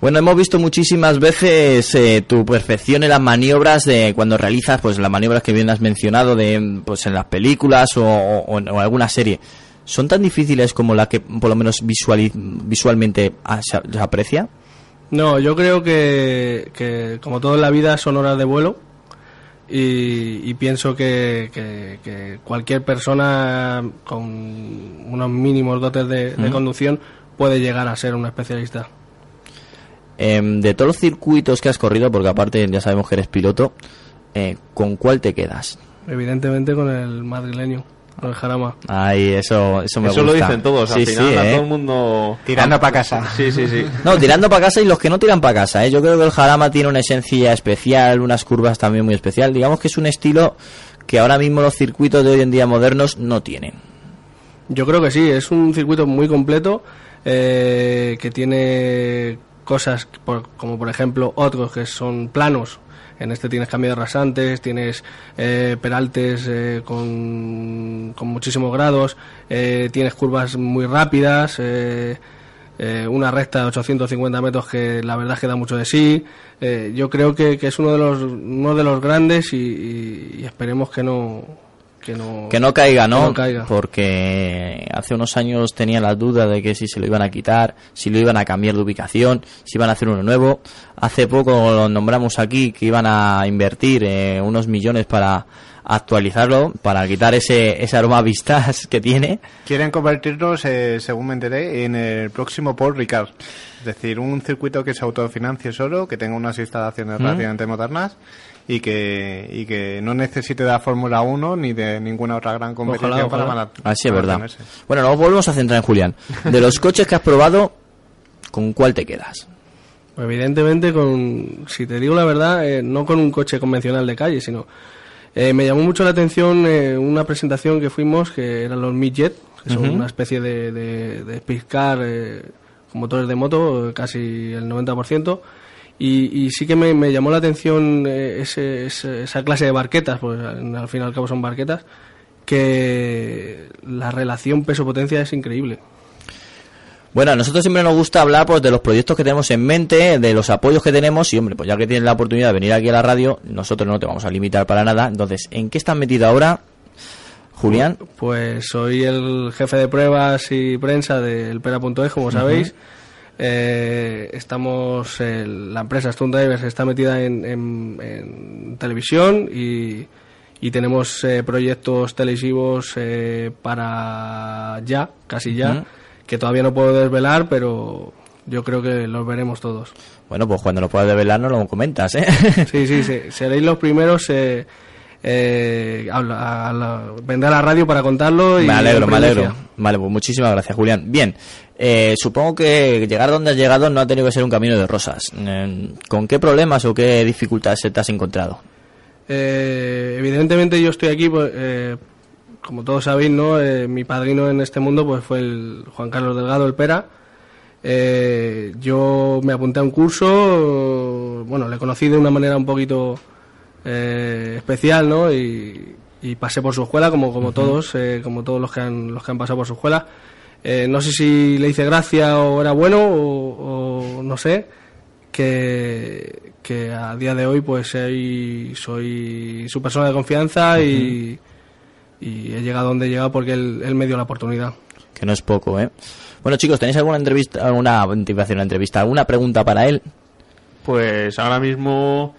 [0.00, 4.98] Bueno, hemos visto muchísimas veces eh, tu perfección en las maniobras de cuando realizas, pues
[4.98, 8.74] las maniobras que bien has mencionado de, pues en las películas o, o en, o
[8.74, 9.38] en alguna serie.
[9.84, 14.48] ¿Son tan difíciles como la que por lo menos visualmente se, se aprecia?
[15.10, 18.76] No, yo creo que, que como todo en la vida son horas de vuelo
[19.68, 26.98] y, y pienso que, que- que cualquier persona con unos mínimos dotes de, de conducción
[27.36, 28.88] puede llegar a ser un especialista.
[30.18, 33.72] Em, de todos los circuitos que has corrido, porque aparte ya sabemos que eres piloto,
[34.34, 35.78] eh, ¿con cuál te quedas?
[36.06, 37.84] Evidentemente con el madrileño,
[38.22, 38.76] el Jarama.
[38.88, 41.52] Ay, eso, eso me Eso lo dicen todos, al Sí, final sí, a ¿eh?
[41.52, 42.38] todo el mundo...
[42.46, 43.24] Tirando para casa.
[43.36, 43.84] Sí, sí, sí.
[44.04, 45.84] No, tirando para casa y los que no tiran para casa.
[45.84, 45.90] ¿eh?
[45.90, 49.52] Yo creo que el Jarama tiene una esencia especial, unas curvas también muy especial.
[49.52, 50.56] Digamos que es un estilo
[51.06, 53.74] que ahora mismo los circuitos de hoy en día modernos no tienen.
[54.68, 56.82] Yo creo que sí, es un circuito muy completo
[57.24, 62.78] eh, que tiene cosas por- como por ejemplo otros que son planos.
[63.22, 65.04] En este tienes cambios rasantes, tienes
[65.36, 69.16] eh, peraltes eh, con, con muchísimos grados,
[69.48, 72.18] eh, tienes curvas muy rápidas, eh,
[72.78, 76.24] eh, una recta de 850 metros que la verdad es que da mucho de sí.
[76.60, 80.90] Eh, yo creo que, que es uno de los uno de los grandes y, esperemos
[80.90, 81.44] que no
[82.02, 83.20] que no Que no caiga, ¿no?
[83.20, 83.64] que no caiga.
[83.66, 87.74] Porque hace unos años tenía la duda de que si se lo iban a quitar,
[87.94, 90.60] si lo iban a cambiar de ubicación, si iban a hacer uno nuevo.
[90.96, 95.46] Hace poco lo nombramos aquí que iban a invertir eh, unos millones para
[95.84, 99.40] actualizarlo, para quitar ese, ese aroma vistas que tiene.
[99.66, 103.28] Quieren convertirnos, eh, según me enteré, en el próximo Paul Ricard.
[103.80, 107.22] Es decir, un circuito que se autofinancie solo, que tenga unas instalaciones Mm.
[107.24, 108.16] relativamente modernas
[108.68, 112.74] y que, y que no necesite de la Fórmula 1 ni de ninguna otra gran
[112.74, 114.40] competición Ojalá, para Así es verdad.
[114.88, 116.14] Bueno, nos volvemos a centrar en Julián.
[116.44, 117.72] De los coches que has probado,
[118.50, 119.48] ¿con cuál te quedas?
[120.16, 124.40] Evidentemente, con, si te digo la verdad, eh, no con un coche convencional de calle,
[124.40, 124.66] sino
[125.34, 129.34] eh, me llamó mucho la atención eh, una presentación que fuimos que eran los Midjet,
[129.64, 132.42] que son una especie de, de, de speed car eh,
[132.90, 135.40] con motores de moto, casi el 90%.
[135.98, 139.70] Y, y sí que me, me llamó la atención eh, ese- ese- esa clase de
[139.70, 141.84] barquetas, pues al fin y al cabo son barquetas,
[142.44, 145.78] que la relación peso-potencia es increíble.
[147.14, 150.18] Bueno, a nosotros siempre nos gusta hablar pues, de los proyectos que tenemos en mente,
[150.18, 152.72] de los apoyos que tenemos y, hombre, pues ya que tienes la oportunidad de venir
[152.72, 155.08] aquí a la radio, nosotros no te vamos a limitar para nada.
[155.08, 156.60] Entonces, ¿en qué estás metido ahora,
[157.52, 157.98] Julián?
[158.16, 162.74] Pues soy el jefe de pruebas y prensa del Pera.es, como sabéis.
[163.38, 170.06] Eh, estamos, eh, la empresa Stunt Divers está metida en, en- en televisión y,
[170.60, 175.84] y tenemos eh, proyectos televisivos eh, para ya, casi ya,
[176.26, 178.12] que todavía no puedo desvelar, pero
[178.46, 179.92] yo creo que los veremos todos.
[180.28, 182.26] Bueno, pues cuando lo puedas develar nos lo comentas, ¿eh?
[182.70, 184.28] Sí, sí, sí, seréis los primeros.
[184.30, 184.66] Eh,
[185.22, 189.54] eh, a la- vendré a la radio para contarlo y me alegro, me alegro.
[189.76, 191.04] Vale, pues muchísimas gracias, Julián.
[191.06, 191.34] Bien,
[191.78, 194.86] eh, supongo que llegar donde has llegado no ha tenido que ser un camino de
[194.86, 195.22] rosas.
[195.36, 198.60] Eh, ¿Con qué problemas o qué dificultades te has encontrado?
[199.28, 201.96] Eh, evidentemente yo estoy aquí, pues, eh,
[202.64, 203.60] como todos sabéis, ¿no?
[203.60, 207.06] Eh, mi padrino en este mundo pues fue el Juan Carlos Delgado, el Pera.
[207.84, 213.18] Eh, yo me apunté a un curso, bueno, le conocí de una manera un poquito
[213.84, 215.32] eh, especial, ¿no?
[215.32, 219.12] Y, y pasé por su escuela, como, como todos, eh, como todos los que han,
[219.12, 220.06] los que han pasado por su escuela.
[220.64, 224.66] Eh, no sé si le hice gracia o era bueno o, o no sé,
[225.32, 231.36] que, que a día de hoy pues soy, soy su persona de confianza y,
[232.20, 234.74] y he llegado donde he llegado porque él, él me dio la oportunidad.
[235.12, 235.90] Que no es poco, ¿eh?
[236.42, 240.02] Bueno, chicos, ¿tenéis alguna entrevista, alguna, una entrevista, alguna pregunta para él?
[240.84, 242.34] Pues ahora mismo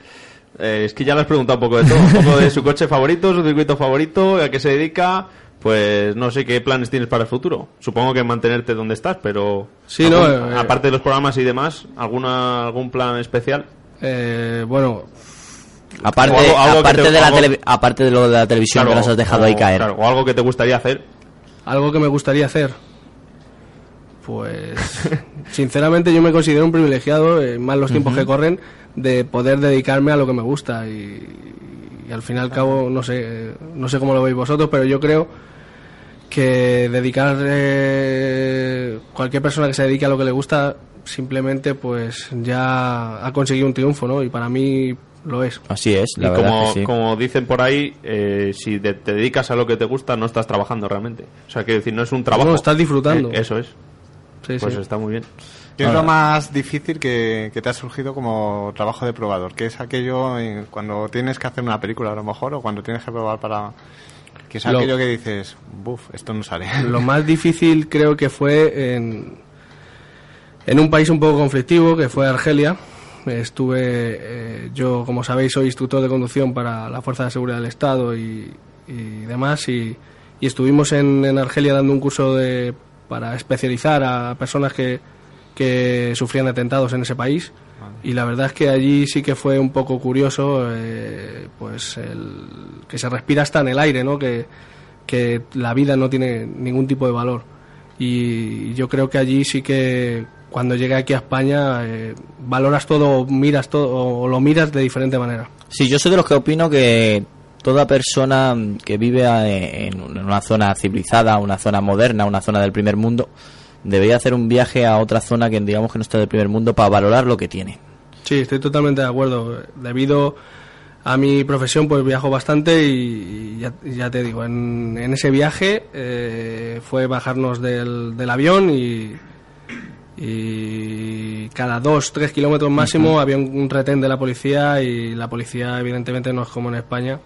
[0.59, 2.63] eh, es que ya le has preguntado un poco de todo, un poco de su
[2.63, 5.27] coche favorito, su circuito favorito, a qué se dedica.
[5.59, 7.69] Pues no sé qué planes tienes para el futuro.
[7.79, 11.85] Supongo que mantenerte donde estás, pero Sí, no, eh, aparte de los programas y demás,
[11.95, 13.65] alguna algún plan especial.
[14.01, 15.03] Eh, bueno,
[16.03, 18.85] Aparte, algo- algo aparte, te- de la algo- tele- aparte de lo de la televisión
[18.85, 19.77] que nos has dejado o, ahí caer.
[19.77, 21.05] claro, o algo que te gustaría hacer.
[21.65, 22.71] algo que me gustaría hacer.
[24.25, 24.79] Pues
[25.51, 28.59] sinceramente yo me considero un privilegiado, eh, más los tiempos que corren,
[28.95, 31.27] de poder dedicarme a lo que me gusta y,
[32.07, 34.83] y al fin y al cabo no sé, no sé cómo lo veis vosotros, pero
[34.83, 35.27] yo creo
[36.29, 42.29] que dedicar eh, cualquier persona que se dedique a lo que le gusta simplemente pues
[42.41, 44.23] ya ha conseguido un triunfo, ¿no?
[44.23, 44.95] Y para mí
[45.25, 45.61] lo es.
[45.67, 46.85] Así es, la y verdad como, que sí.
[46.85, 50.47] como dicen por ahí, eh, si te dedicas a lo que te gusta, no estás
[50.47, 51.25] trabajando realmente.
[51.47, 52.49] O sea, quiero decir, no es un trabajo.
[52.49, 53.29] No, estás disfrutando.
[53.29, 53.67] Eh, eso es.
[54.45, 54.81] Sí, Pues sí.
[54.81, 55.23] está muy bien.
[55.77, 59.55] ¿Qué es lo más difícil que, que te ha surgido como trabajo de probador?
[59.55, 62.83] ¿Qué es aquello en- cuando tienes que hacer una película a lo mejor o cuando
[62.83, 63.71] tienes que probar para...
[64.49, 66.67] ¿Qué es Lo- aquello que dices, buf, esto no sale?
[66.87, 69.39] Lo más difícil creo que fue en,
[70.67, 72.75] en un país un poco conflictivo, que fue Argelia.
[73.25, 77.67] Estuve, eh, yo como sabéis, soy instructor de conducción para la Fuerza de Seguridad del
[77.67, 78.53] Estado y,
[78.87, 79.95] y demás, y,
[80.39, 82.73] y estuvimos en, en Argelia dando un curso de,
[83.07, 84.99] para especializar a personas que,
[85.55, 87.51] que sufrían atentados en ese país.
[88.01, 92.81] Y la verdad es que allí sí que fue un poco curioso, eh, pues el,
[92.87, 94.17] que se respira hasta en el aire, ¿no?
[94.17, 94.45] Que,
[95.05, 97.43] que la vida no tiene ningún tipo de valor.
[97.99, 103.25] Y yo creo que allí sí que cuando llegué aquí a España eh, valoras todo,
[103.25, 105.49] miras todo o lo miras de diferente manera.
[105.69, 107.23] Sí, yo soy de los que opino que
[107.63, 109.25] toda persona que vive
[109.87, 113.29] en una zona civilizada, una zona moderna, una zona del primer mundo,
[113.83, 116.73] debería hacer un viaje a otra zona que digamos que no está del primer mundo
[116.75, 117.79] para valorar lo que tiene.
[118.23, 119.63] Sí, estoy totalmente de acuerdo.
[119.75, 120.35] Debido
[121.03, 125.31] a mi profesión, pues viajo bastante y, y ya, ya te digo, en, en ese
[125.31, 129.13] viaje eh, fue bajarnos del, del avión y,
[130.17, 135.29] y cada dos, tres kilómetros máximo había un, un retén de la policía y la
[135.29, 137.19] policía evidentemente no es como en España.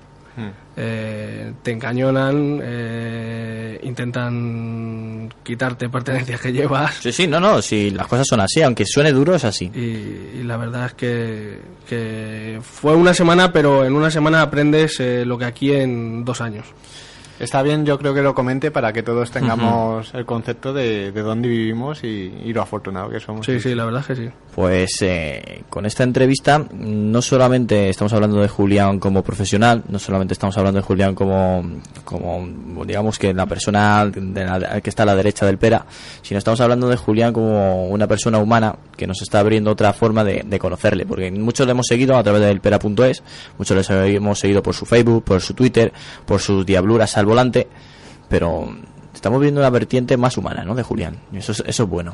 [0.75, 6.95] Eh, te encañonan, eh, intentan quitarte pertenencias que llevas.
[6.95, 9.71] Sí, sí, no, no, si las cosas son así, aunque suene duro es así.
[9.73, 14.99] Y, y la verdad es que, que fue una semana, pero en una semana aprendes
[14.99, 16.65] eh, lo que aquí en dos años.
[17.39, 21.21] Está bien, yo creo que lo comente para que todos tengamos el concepto de, de
[21.21, 23.45] dónde vivimos y, y lo afortunado que somos.
[23.45, 24.29] Sí, sí, la verdad es que sí.
[24.55, 30.33] Pues eh, con esta entrevista no solamente estamos hablando de Julián como profesional, no solamente
[30.33, 31.63] estamos hablando de Julián como,
[32.03, 35.85] como digamos que la persona de la- que está a la derecha del Pera,
[36.23, 40.23] sino estamos hablando de Julián como una persona humana que nos está abriendo otra forma
[40.23, 43.21] de, de conocerle, porque muchos le hemos seguido a través del Pera.es,
[43.59, 45.93] muchos les hemos seguido por su Facebook, por su Twitter,
[46.25, 47.67] por sus diabluras al volante,
[48.29, 48.67] pero
[49.13, 50.73] estamos viendo una vertiente más humana, ¿no?
[50.75, 52.13] De Julián, y eso es, eso es bueno.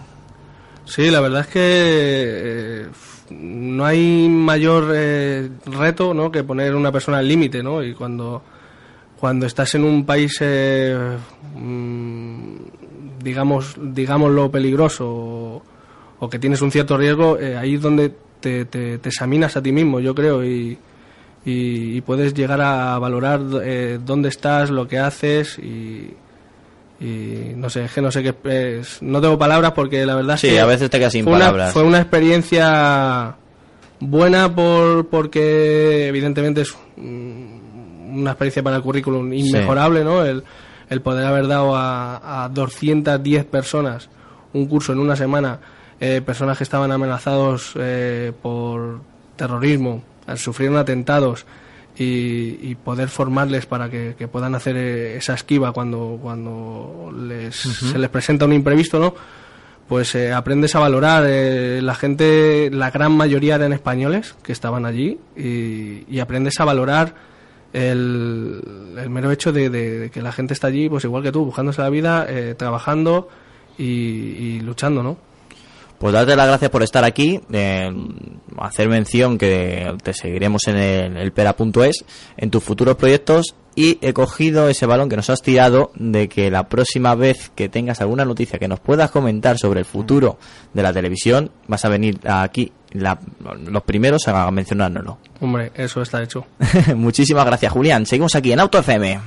[0.86, 2.88] Sí, la verdad es que eh,
[3.32, 6.30] no hay mayor eh, reto ¿no?
[6.32, 7.82] que poner una persona al límite, ¿no?
[7.84, 8.41] Y cuando,
[9.20, 10.97] cuando estás en un país, eh,
[11.55, 12.55] mm,
[13.24, 15.61] digamos, digámoslo peligroso
[16.20, 19.61] o, que tienes un cierto riesgo, eh, ahí es donde te, te- te examinas a
[19.64, 20.78] ti mismo, yo creo, y,
[21.46, 26.14] y, y puedes llegar a valorar eh, dónde estás, lo que haces y,
[27.00, 30.36] y no sé, es que no sé qué es, no tengo palabras porque la verdad
[30.36, 31.74] es Sí, que a veces te quedas sin fue una- palabras.
[31.74, 33.36] fue una experiencia
[34.00, 40.24] buena por porque evidentemente es una experiencia para el currículum inmejorable, ¿no?
[40.24, 40.44] El,
[40.89, 44.10] el poder haber dado a, a 210 personas
[44.54, 45.60] un curso en una semana,
[46.00, 49.00] eh, personas que estaban amenazados eh, por
[49.36, 50.04] terrorismo,
[50.36, 51.45] sufrieron atentados
[51.97, 57.55] y, y poder formarles para que, que puedan hacer eh, esa esquiva cuando, cuando les,
[57.55, 59.13] se les presenta un imprevisto, ¿no?
[59.88, 61.24] Pues eh, aprendes a valorar.
[61.28, 66.65] eh, la gente, la gran mayoría eran españoles que estaban allí y, y aprendes a
[66.65, 67.13] valorar
[67.74, 68.61] el,
[68.97, 71.45] el mero hecho de, de- de que la gente está allí, pues igual que tú,
[71.45, 73.28] buscándose la vida, eh, trabajando
[73.78, 75.17] y, y luchando, ¿no?
[76.00, 77.89] Pues darte las gracias por estar aquí, eh,
[78.58, 82.04] hacer mención que te seguiremos en el, el pera.es,
[82.38, 86.52] en tus futuros proyectos y he cogido ese balón que nos has tirado de que
[86.52, 90.38] la próxima vez que tengas alguna noticia que nos puedas comentar sobre el futuro
[90.74, 93.18] de la televisión, vas a venir aquí la-
[93.66, 95.18] los primeros a mencionárnoslo.
[95.40, 96.45] Hombre, eso está hecho.
[96.95, 99.20] Muchísimas gracias Julián, seguimos aquí en Auto FM.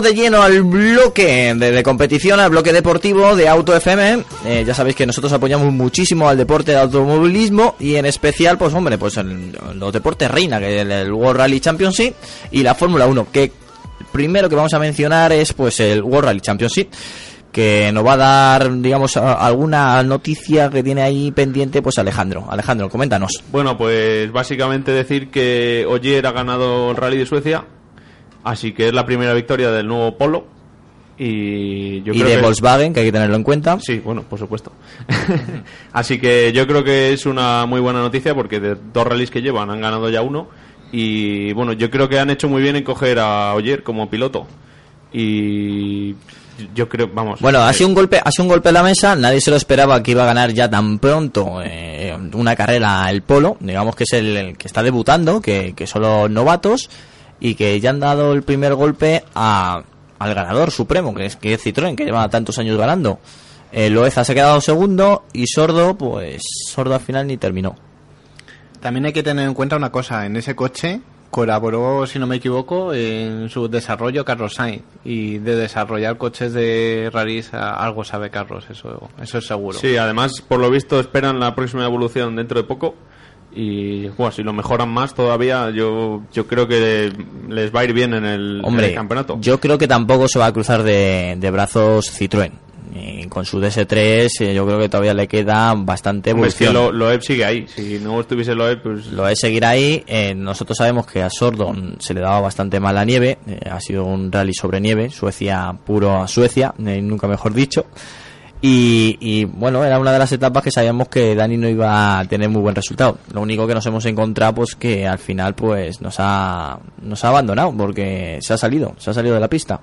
[0.00, 4.24] De lleno al bloque de, competición, al bloque deportivo de Auto FM.
[4.46, 8.72] Eh, ya sabéis que nosotros apoyamos muchísimo al deporte de automovilismo y en especial, pues
[8.74, 12.14] hombre, pues el- los deportes reina, que el, el World Rally Championship
[12.50, 13.50] y la Fórmula 1, que
[14.12, 16.88] primero que vamos a mencionar es pues el World Rally Championship
[17.52, 22.46] que nos va a dar, digamos, alguna noticia que tiene ahí pendiente, pues Alejandro.
[22.50, 23.30] Alejandro, coméntanos.
[23.52, 27.64] Bueno, pues básicamente decir que Ogier ha ganado el Rally de Suecia,
[28.44, 30.46] así que es la primera victoria del nuevo Polo.
[31.16, 32.42] Y yo y creo de que...
[32.42, 33.78] Volkswagen, que hay que tenerlo en cuenta.
[33.80, 34.72] Sí, bueno, por supuesto.
[35.92, 39.42] así que yo creo que es una muy buena noticia porque de dos rallies que
[39.42, 40.48] llevan han ganado ya uno.
[40.92, 44.46] Y bueno, yo creo que han hecho muy bien en coger a Ogier como piloto.
[45.12, 46.14] Y
[46.74, 47.40] yo creo, vamos.
[47.40, 49.14] Bueno, ha sido un golpe, ha sido un golpe a la mesa.
[49.14, 53.22] Nadie se lo esperaba que iba a ganar ya tan pronto eh, una carrera el
[53.22, 53.56] Polo.
[53.60, 56.90] Digamos que es el, el que está debutando, que, que son los novatos
[57.46, 59.82] y que ya han dado el primer golpe a,
[60.18, 63.18] al ganador supremo, que es que es Citroën, que lleva tantos años ganando.
[63.70, 66.40] Eh, Loeza se ha quedado segundo y Sordo, pues
[66.70, 67.76] Sordo al final ni terminó.
[68.80, 71.00] También hay que tener en cuenta una cosa, en ese coche
[71.30, 77.10] colaboró, si no me equivoco, en su desarrollo Carlos Sainz y de desarrollar coches de
[77.12, 79.76] rallies a- algo sabe Carlos, eso, eso es seguro.
[79.78, 82.94] Sí, además, por lo visto, esperan la próxima evolución dentro de poco.
[83.54, 87.12] Y bueno, si lo mejoran más todavía, yo, yo creo que
[87.48, 89.38] les va a ir bien en el, en Hombre, el campeonato.
[89.40, 92.52] yo creo que tampoco se va a cruzar de, de brazos Citroën.
[92.96, 96.70] Y con su DS3 eh, yo creo que todavía le queda bastante Hombre, es que
[96.70, 97.66] lo, Loeb sigue ahí.
[97.66, 101.96] Si no estuviese Loeb, pues Lo de seguir ahí, eh, nosotros sabemos que a Sordon
[101.98, 105.74] se le daba bastante mal la nieve, eh, ha sido un rally sobre nieve, Suecia
[105.84, 107.86] puro a Suecia, eh, nunca mejor dicho.
[108.66, 112.24] Y, y, bueno, era una de las etapas que sabíamos que Dani no iba a
[112.24, 113.18] tener muy buen resultado.
[113.34, 117.28] Lo único que nos hemos encontrado pues que al final pues nos ha nos ha
[117.28, 119.82] abandonado porque se ha salido, se ha salido de la pista.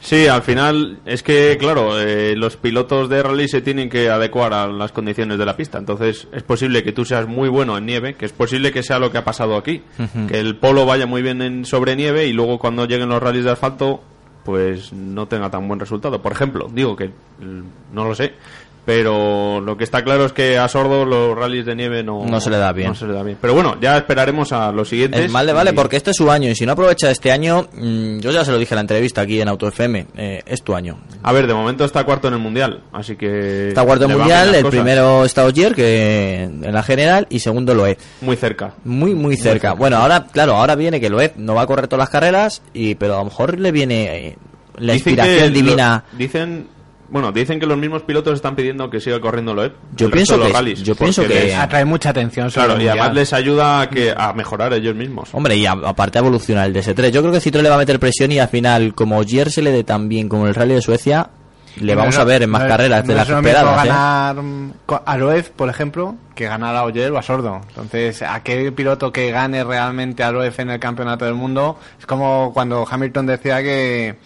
[0.00, 4.54] Sí, al final es que, claro, eh, los pilotos de rally se tienen que adecuar
[4.54, 5.76] a las condiciones de la pista.
[5.76, 8.98] Entonces, es posible que tú seas muy bueno en nieve, que es posible que sea
[8.98, 9.82] lo que ha pasado aquí.
[10.26, 13.44] Que el polo vaya muy bien en sobre nieve y luego cuando lleguen los rallies
[13.44, 14.02] de asfalto,
[14.50, 16.20] pues no tenga tan buen resultado.
[16.20, 18.32] Por ejemplo, digo que mm, no lo sé.
[18.86, 22.40] Pero lo que está claro es que a Sordo los rallies de nieve no, No
[22.40, 22.88] se le da bien.
[22.88, 23.36] no se le da bien.
[23.40, 25.20] Pero bueno, ya esperaremos a los siguientes.
[25.26, 27.68] Es vale, vale, y- porque este es su año y si no aprovecha este año,
[27.72, 30.62] mm, yo ya se lo dije en la entrevista aquí en Auto FM, eh, es
[30.62, 30.98] tu año.
[31.22, 33.68] A ver, de momento está cuarto en el mundial, así que.
[33.68, 37.40] Está cuarto en le van mundial, el primero está Ogier, que en la general, y
[37.40, 37.98] segundo Loeb.
[38.22, 38.74] Muy cerca.
[38.84, 39.74] Muy, muy cerca.
[39.74, 42.94] Bueno, ahora, claro, ahora viene que Loeb no va a correr todas las carreras, y
[42.94, 44.36] pero a lo mejor le viene eh,
[44.78, 46.04] la Dicen inspiración divina.
[46.12, 46.79] lo- dicen.
[47.10, 49.72] Bueno, dicen que los mismos pilotos están pidiendo que siga corriendo Loeb.
[49.96, 53.14] Yo pienso que- rallies, yo pienso que- les- Atrae mucha atención sobre claro, y además
[53.14, 55.28] les ayuda a, que, a mejorar ellos mismos.
[55.32, 57.10] Hombre, y a- aparte a evolucionar el DS3.
[57.12, 59.60] Yo creo que Citroën le va a meter presión y al final, como Ogier se
[59.60, 61.30] le dé tan bien como el Rally de Suecia,
[61.80, 63.48] le vamos No, a ver en más no, carreras de no las es lo mismo
[63.48, 63.84] esperadas.
[63.84, 63.88] ¿eh?
[63.88, 64.36] ganar
[65.06, 67.60] a Loeb, por ejemplo, que ganar a Oyer o a Sordo.
[67.70, 72.52] Entonces, aquel piloto que gane realmente a Loeb en el campeonato del mundo es como
[72.54, 74.16] cuando Hamilton decía que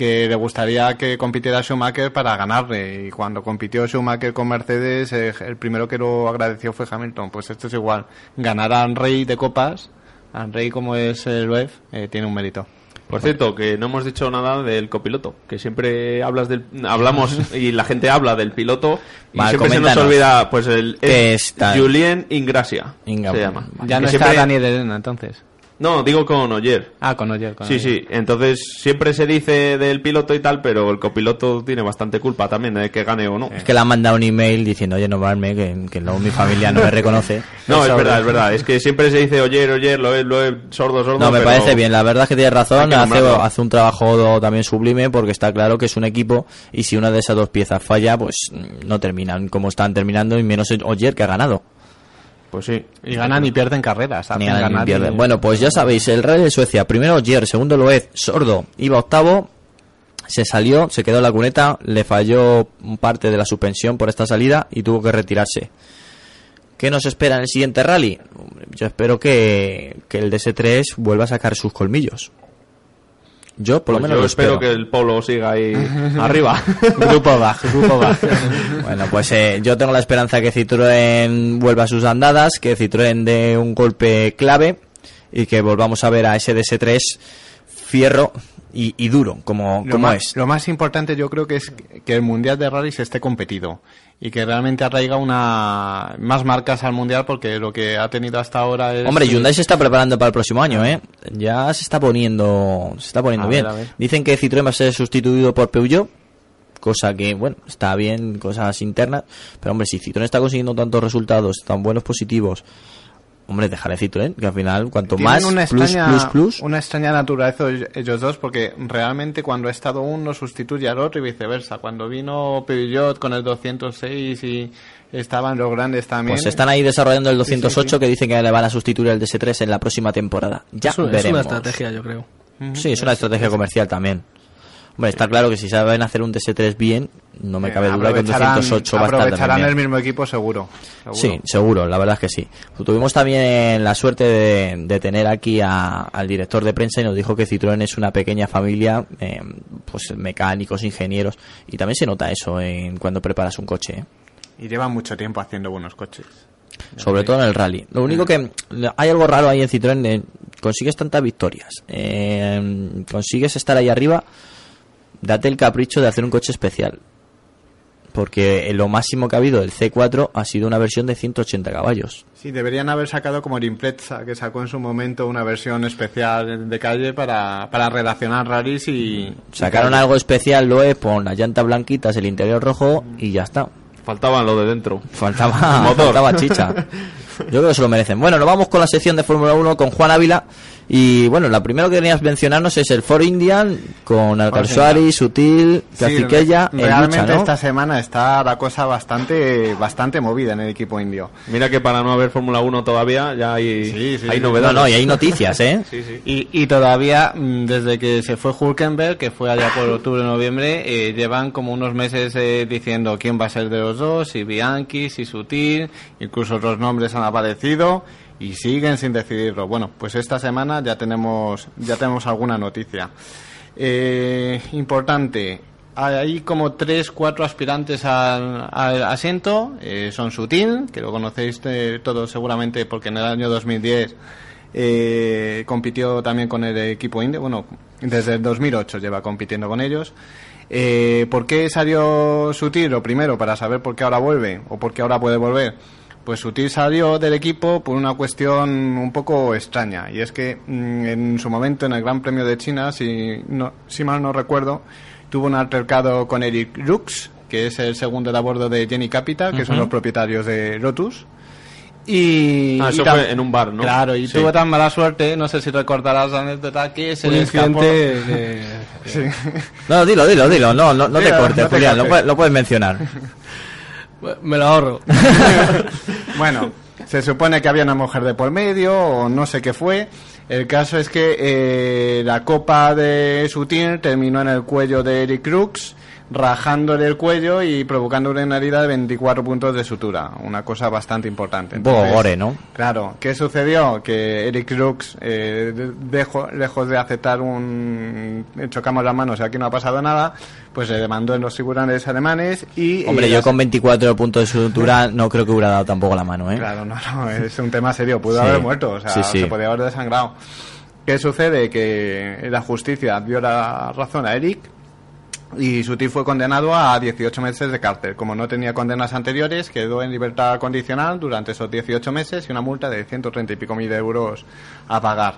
[0.00, 3.08] que le gustaría que compitiera Schumacher para ganarle.
[3.08, 7.28] Y cuando compitió Schumacher con Mercedes eh, el primero que lo agradeció fue Hamilton.
[7.28, 8.06] Pues esto es igual.
[8.38, 9.90] Ganar a Rey de copas
[10.32, 12.66] a Rey como es el Loeb eh, tiene un mérito.
[13.10, 17.72] Por cierto, que no hemos dicho nada del copiloto, que siempre hablas del, hablamos y
[17.72, 19.00] la gente habla del piloto
[19.34, 21.76] y Vale, siempre se nos olvida, pues el ¿Qué es está?
[21.76, 23.66] Julien Ingracia Inga- se llama.
[23.84, 25.42] ya no está siempre- Dani de Elena entonces
[25.80, 26.92] No, digo con Oyer.
[27.00, 27.80] ah con Oyer con Sí, Oyer.
[28.02, 28.06] sí.
[28.10, 32.74] Entonces siempre se dice del piloto y tal, pero el copiloto tiene bastante culpa también
[32.74, 33.46] de que gane o no.
[33.50, 36.28] Es que le han mandado un email diciendo, oye, no valme, que, que luego mi
[36.30, 37.42] familia no me reconoce.
[37.66, 38.52] No, es verdad, es verdad.
[38.54, 41.18] Es que siempre se dice oyer, oyer, lo es, lo es, sordo, sordo.
[41.20, 41.92] No, me pero- parece bien.
[41.92, 42.88] La verdad es que tienes razón.
[42.90, 46.82] que Hace, hace un trabajo también sublime porque está claro que es un equipo y
[46.82, 48.36] si una de esas dos piezas falla, pues
[48.84, 51.62] no terminan como están terminando y menos Oyer que ha ganado.
[52.50, 52.84] Pues sí.
[53.04, 54.28] Y ganan y pierden carreras.
[54.38, 55.16] Ni ganan ni y- pierden.
[55.16, 59.48] Bueno, pues ya sabéis, el Rally de Suecia, primero Oyer, segundo Loez, sordo, iba octavo,
[60.26, 62.68] se salió, se quedó en la cuneta, le falló
[62.98, 65.70] parte de la suspensión por esta salida y tuvo que retirarse.
[66.76, 68.18] ¿Qué nos espera en el siguiente rally?
[68.74, 72.32] Yo espero que, que el DS3 vuelva a sacar sus colmillos.
[73.62, 74.60] Yo por lo Pues menos yo lo espero espero.
[74.60, 75.74] que el polo siga ahí
[76.18, 76.62] arriba.
[76.96, 78.26] Grupo bajo, grupo bajo.
[78.82, 83.22] Bueno, pues eh, yo tengo la esperanza que Citroën vuelva a sus andadas, que Citroën
[83.24, 84.76] dé un golpe clave
[85.30, 86.98] y que volvamos a ver a ese DS3
[87.86, 88.32] fierro
[88.72, 90.36] y, y duro, como, Lo como más, es.
[90.36, 91.72] lo más importante yo creo que es
[92.04, 93.80] que el Mundial de Rallys esté competido
[94.20, 98.58] y que realmente atraiga una más marcas al Mundial porque lo que ha tenido hasta
[98.58, 99.06] ahora es...
[99.08, 101.00] Hombre, Hyundai se está preparando para el próximo año, ¿eh?
[101.32, 103.64] Ya se está poniendo, se está poniendo A bien.
[103.64, 103.88] ver.
[103.98, 106.08] Dicen que Citroën va a ser sustituido por Peugeot,
[106.80, 109.24] cosa que, bueno, está bien, cosas internas.
[109.58, 112.62] Pero, hombre, si Citroën está consiguiendo tantos resultados, tan buenos positivos,
[113.50, 116.78] hombre, dejaré Citroën, que al final, cuanto Tienen más una plus, extraña, plus, plus, una
[116.78, 121.78] extraña naturaleza ellos- dos porque realmente cuando ha estado uno sustituye al otro y viceversa.
[121.78, 124.72] Cuando vino Peugeot con el 206 y
[125.12, 126.36] estaban los grandes también.
[126.36, 128.00] pues están ahí desarrollando el Sí, sí, 208 sí.
[128.00, 130.64] que dicen que le van a sustituir el DS3 en la próxima temporada.
[130.72, 131.30] Ya es, un- es veremos.
[131.32, 132.24] una estrategia, yo creo.
[132.74, 134.22] Sí, es una estrategia comercial también.
[134.96, 137.08] Hombre, está claro que si saben hacer un DS3 bien,
[137.42, 140.26] no me Eh, cabe duda que aprovecharán- 208 va a estar aprovecharán el mismo equipo
[140.26, 140.68] seguro.
[141.02, 141.14] seguro.
[141.16, 142.48] Sí, seguro, la verdad es que sí.
[142.84, 147.14] Tuvimos también la suerte de, de tener aquí a- al director de prensa y nos
[147.16, 149.40] dijo que Citroën es una pequeña familia, eh,
[149.90, 154.04] pues mecánicos, ingenieros, y también se nota eso en cuando preparas un coche, ¿eh?
[154.58, 156.26] Y llevan mucho tiempo haciendo buenos coches.
[156.96, 157.86] sobre todo en el rally.
[157.92, 158.50] Lo único que
[158.96, 160.22] hay algo raro ahí en Citroën, eh,
[160.62, 164.24] consigues tantas victorias, eh, consigues estar ahí arriba,
[165.22, 167.00] date el capricho de hacer un coche especial.
[168.12, 172.26] Porque lo máximo que ha habido del C4 ha sido una versión de 180 caballos.
[172.34, 176.68] Sí, deberían haber sacado como el Impreza, que sacó en su momento una versión especial
[176.68, 179.32] de calle para, para relacionar rallies y...
[179.52, 183.68] Sacaron y algo especial, Loe, con las llantas blanquitas, el interior rojo y ya está.
[184.04, 185.00] Faltaba lo de dentro.
[185.12, 186.06] Faltaba, Motor.
[186.06, 186.74] faltaba chicha.
[187.44, 188.18] Yo creo que se lo merecen.
[188.18, 190.44] Bueno, nos vamos con la sección de Fórmula 1 con Juan Ávila.
[190.92, 196.04] Y bueno, la primero que tenías mencionarnos es el Ford Indian con Alcalsuari, Sutil, Sí,
[196.04, 197.34] en realmente lucha, ¿no?
[197.34, 201.30] esta semana está la cosa bastante bastante movida en el equipo indio.
[201.46, 204.40] Mira que para no haber Fórmula 1 todavía ya hay, Sí, sí, hay.
[204.40, 204.74] No, novedades.
[204.74, 205.84] no, y hay noticias, ¿eh?
[205.90, 206.22] Sí, sí.
[206.24, 210.82] Y, y todavía, mm, desde que se fue Hulkenberg, que fue allá por octubre noviembre,
[210.86, 214.42] eh, llevan como unos meses eh, diciendo quién va a ser de los dos, si
[214.42, 215.88] Bianchi, si Sutil,
[216.18, 218.04] incluso otros nombres han aparecido
[218.40, 219.68] y siguen sin decidirlo.
[219.68, 223.10] Bueno, pues esta semana ya tenemos, ya tenemos alguna noticia.
[223.76, 225.60] Eh, importante,
[225.94, 229.74] hay como tres, cuatro aspirantes al, al asiento.
[229.80, 234.16] eh, son Sutil, que lo conocéis eh, todos seguramente porque en el año 2010
[234.72, 237.40] eh, compitió también con el equipo indio.
[237.42, 237.66] Bueno,
[238.00, 240.14] desde el 2008 lleva compitiendo con ellos.
[240.70, 242.90] Eh, ¿Por qué salió Sutil?
[242.90, 245.74] Lo primero, para saber por qué ahora vuelve o por qué ahora puede volver.
[246.24, 250.10] Pues Sutil salió del equipo por una cuestión un poco extraña.
[250.10, 253.72] Y es que mm, en su momento, en el Gran Premio de China, si, no,
[253.88, 254.82] si mal no recuerdo,
[255.30, 259.08] tuvo un altercado con Eric Rux, que es el segundo de a bordo de Jenny
[259.08, 261.26] Capital, que son los propietarios de Lotus.
[262.06, 263.82] Y, Ah, eso y fue en un bar, ¿no?
[263.82, 264.34] Claro, y Sí.
[264.38, 267.82] tuvo tan mala suerte, no sé si recordarás la anécdota, que se Un le escapó-
[269.04, 269.20] Sí.
[269.88, 270.74] No, dilo, dilo, dilo.
[270.74, 272.98] No, no, no te cortes, no te Julián, lo, lo puedes mencionar.
[274.42, 275.00] Me lo ahorro.
[276.38, 276.70] bueno,
[277.06, 280.08] se supone que había una mujer de por medio o no sé qué fue.
[280.48, 285.42] El caso es que eh, la copa de Sutil terminó en el cuello de Eric
[285.42, 285.94] Crux,
[286.32, 290.30] rajándole el cuello y provocándole una herida de 24 puntos de sutura.
[290.44, 291.76] Una cosa bastante importante.
[291.76, 292.56] Un poco Entonces, gore, ¿no?
[292.72, 294.00] Claro, ¿qué sucedió?
[294.02, 299.58] Que Eric Crux, eh, de- dejo- lejos de aceptar un chocamos las manos y aquí
[299.58, 300.34] no ha pasado nada,
[300.72, 303.04] pues se demandó en los tribunales alemanes y...
[303.06, 306.24] Hombre, eh, yo con 24 puntos de sutura no creo que hubiera dado tampoco la
[306.24, 306.58] mano, ¿eh?
[306.58, 308.20] Claro, no, no, es un tema serio.
[308.20, 308.46] Pudo Sí.
[308.48, 309.40] haber muerto, o sea, Sí, sí.
[309.40, 310.34] se podía haber desangrado.
[311.04, 311.68] ¿Qué sucede?
[311.70, 314.60] Que la justicia dio la razón a Eric
[315.58, 318.14] y Sutil fue condenado a 18 meses de cárcel.
[318.14, 322.60] Como no tenía condenas anteriores, quedó en libertad condicional durante esos 18 meses y una
[322.60, 324.44] multa de 130 y pico mil euros
[324.88, 325.34] a pagar.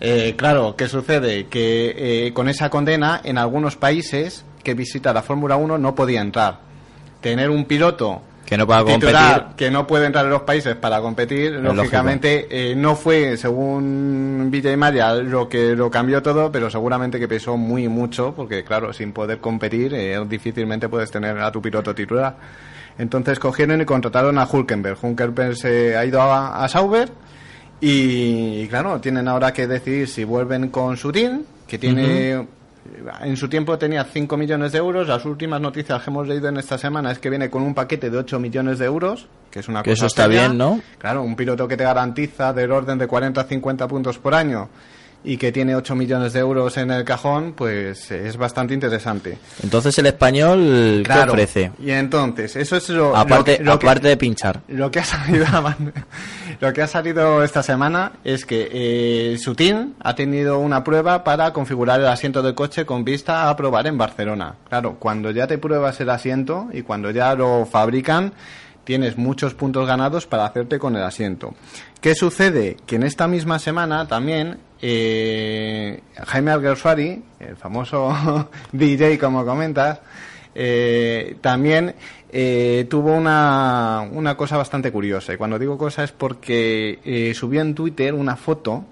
[0.00, 1.46] Eh, claro, ¿qué sucede?
[1.46, 6.20] Que eh, con esa condena, en algunos países que visita la Fórmula 1 no podía
[6.20, 6.60] entrar.
[7.20, 9.56] Tener un piloto Que no pueda titular competir.
[9.56, 14.72] que no puede entrar en los países para competir, lógicamente eh, no fue, según Villa
[14.72, 18.92] y María, lo que lo cambió todo, pero seguramente que pesó muy mucho, porque claro,
[18.92, 22.34] sin poder competir, eh, difícilmente puedes tener a tu piloto titular.
[22.98, 24.98] Entonces cogieron y contrataron a Hulkenberg.
[25.00, 27.08] Hulkenberg se ha ido a, a Sauber
[27.80, 32.48] y, claro, tienen ahora que decidir si vuelven con Sutil, que tiene...
[33.22, 35.06] En su tiempo tenía 5 millones de euros.
[35.08, 38.10] Las últimas noticias que hemos leído en esta semana es que viene con un paquete
[38.10, 40.46] de 8 millones de euros, que es una Que cosa eso está seria.
[40.48, 40.80] bien, ¿no?
[40.98, 44.68] Claro, un piloto que te garantiza del orden de 40 a 50 puntos por año
[45.22, 49.38] y que tiene 8 millones de euros en el cajón, pues es bastante interesante.
[49.62, 51.72] Entonces el español, ¿qué ofrece?
[51.78, 54.62] Y entonces, eso es lo, aparte, lo, aparte de pinchar.
[54.68, 55.46] Lo que ha salido,
[56.60, 61.52] lo que ha salido esta semana es que eh, Sutin ha tenido una prueba para
[61.52, 64.54] configurar el asiento del coche con vista a probar en Barcelona.
[64.68, 68.32] Claro, cuando ya te pruebas el asiento y cuando ya lo fabrican,
[68.84, 71.54] tienes muchos puntos ganados para hacerte con el asiento.
[72.00, 72.76] ¿Qué sucede?
[72.86, 80.00] Que en esta misma semana también eh, Jaime Alguersuari, el famoso DJ como comentas,
[80.54, 81.94] eh, también
[82.30, 85.34] eh, tuvo una, una, cosa bastante curiosa.
[85.34, 88.84] Y cuando digo cosa es porque subió en Twitter una foto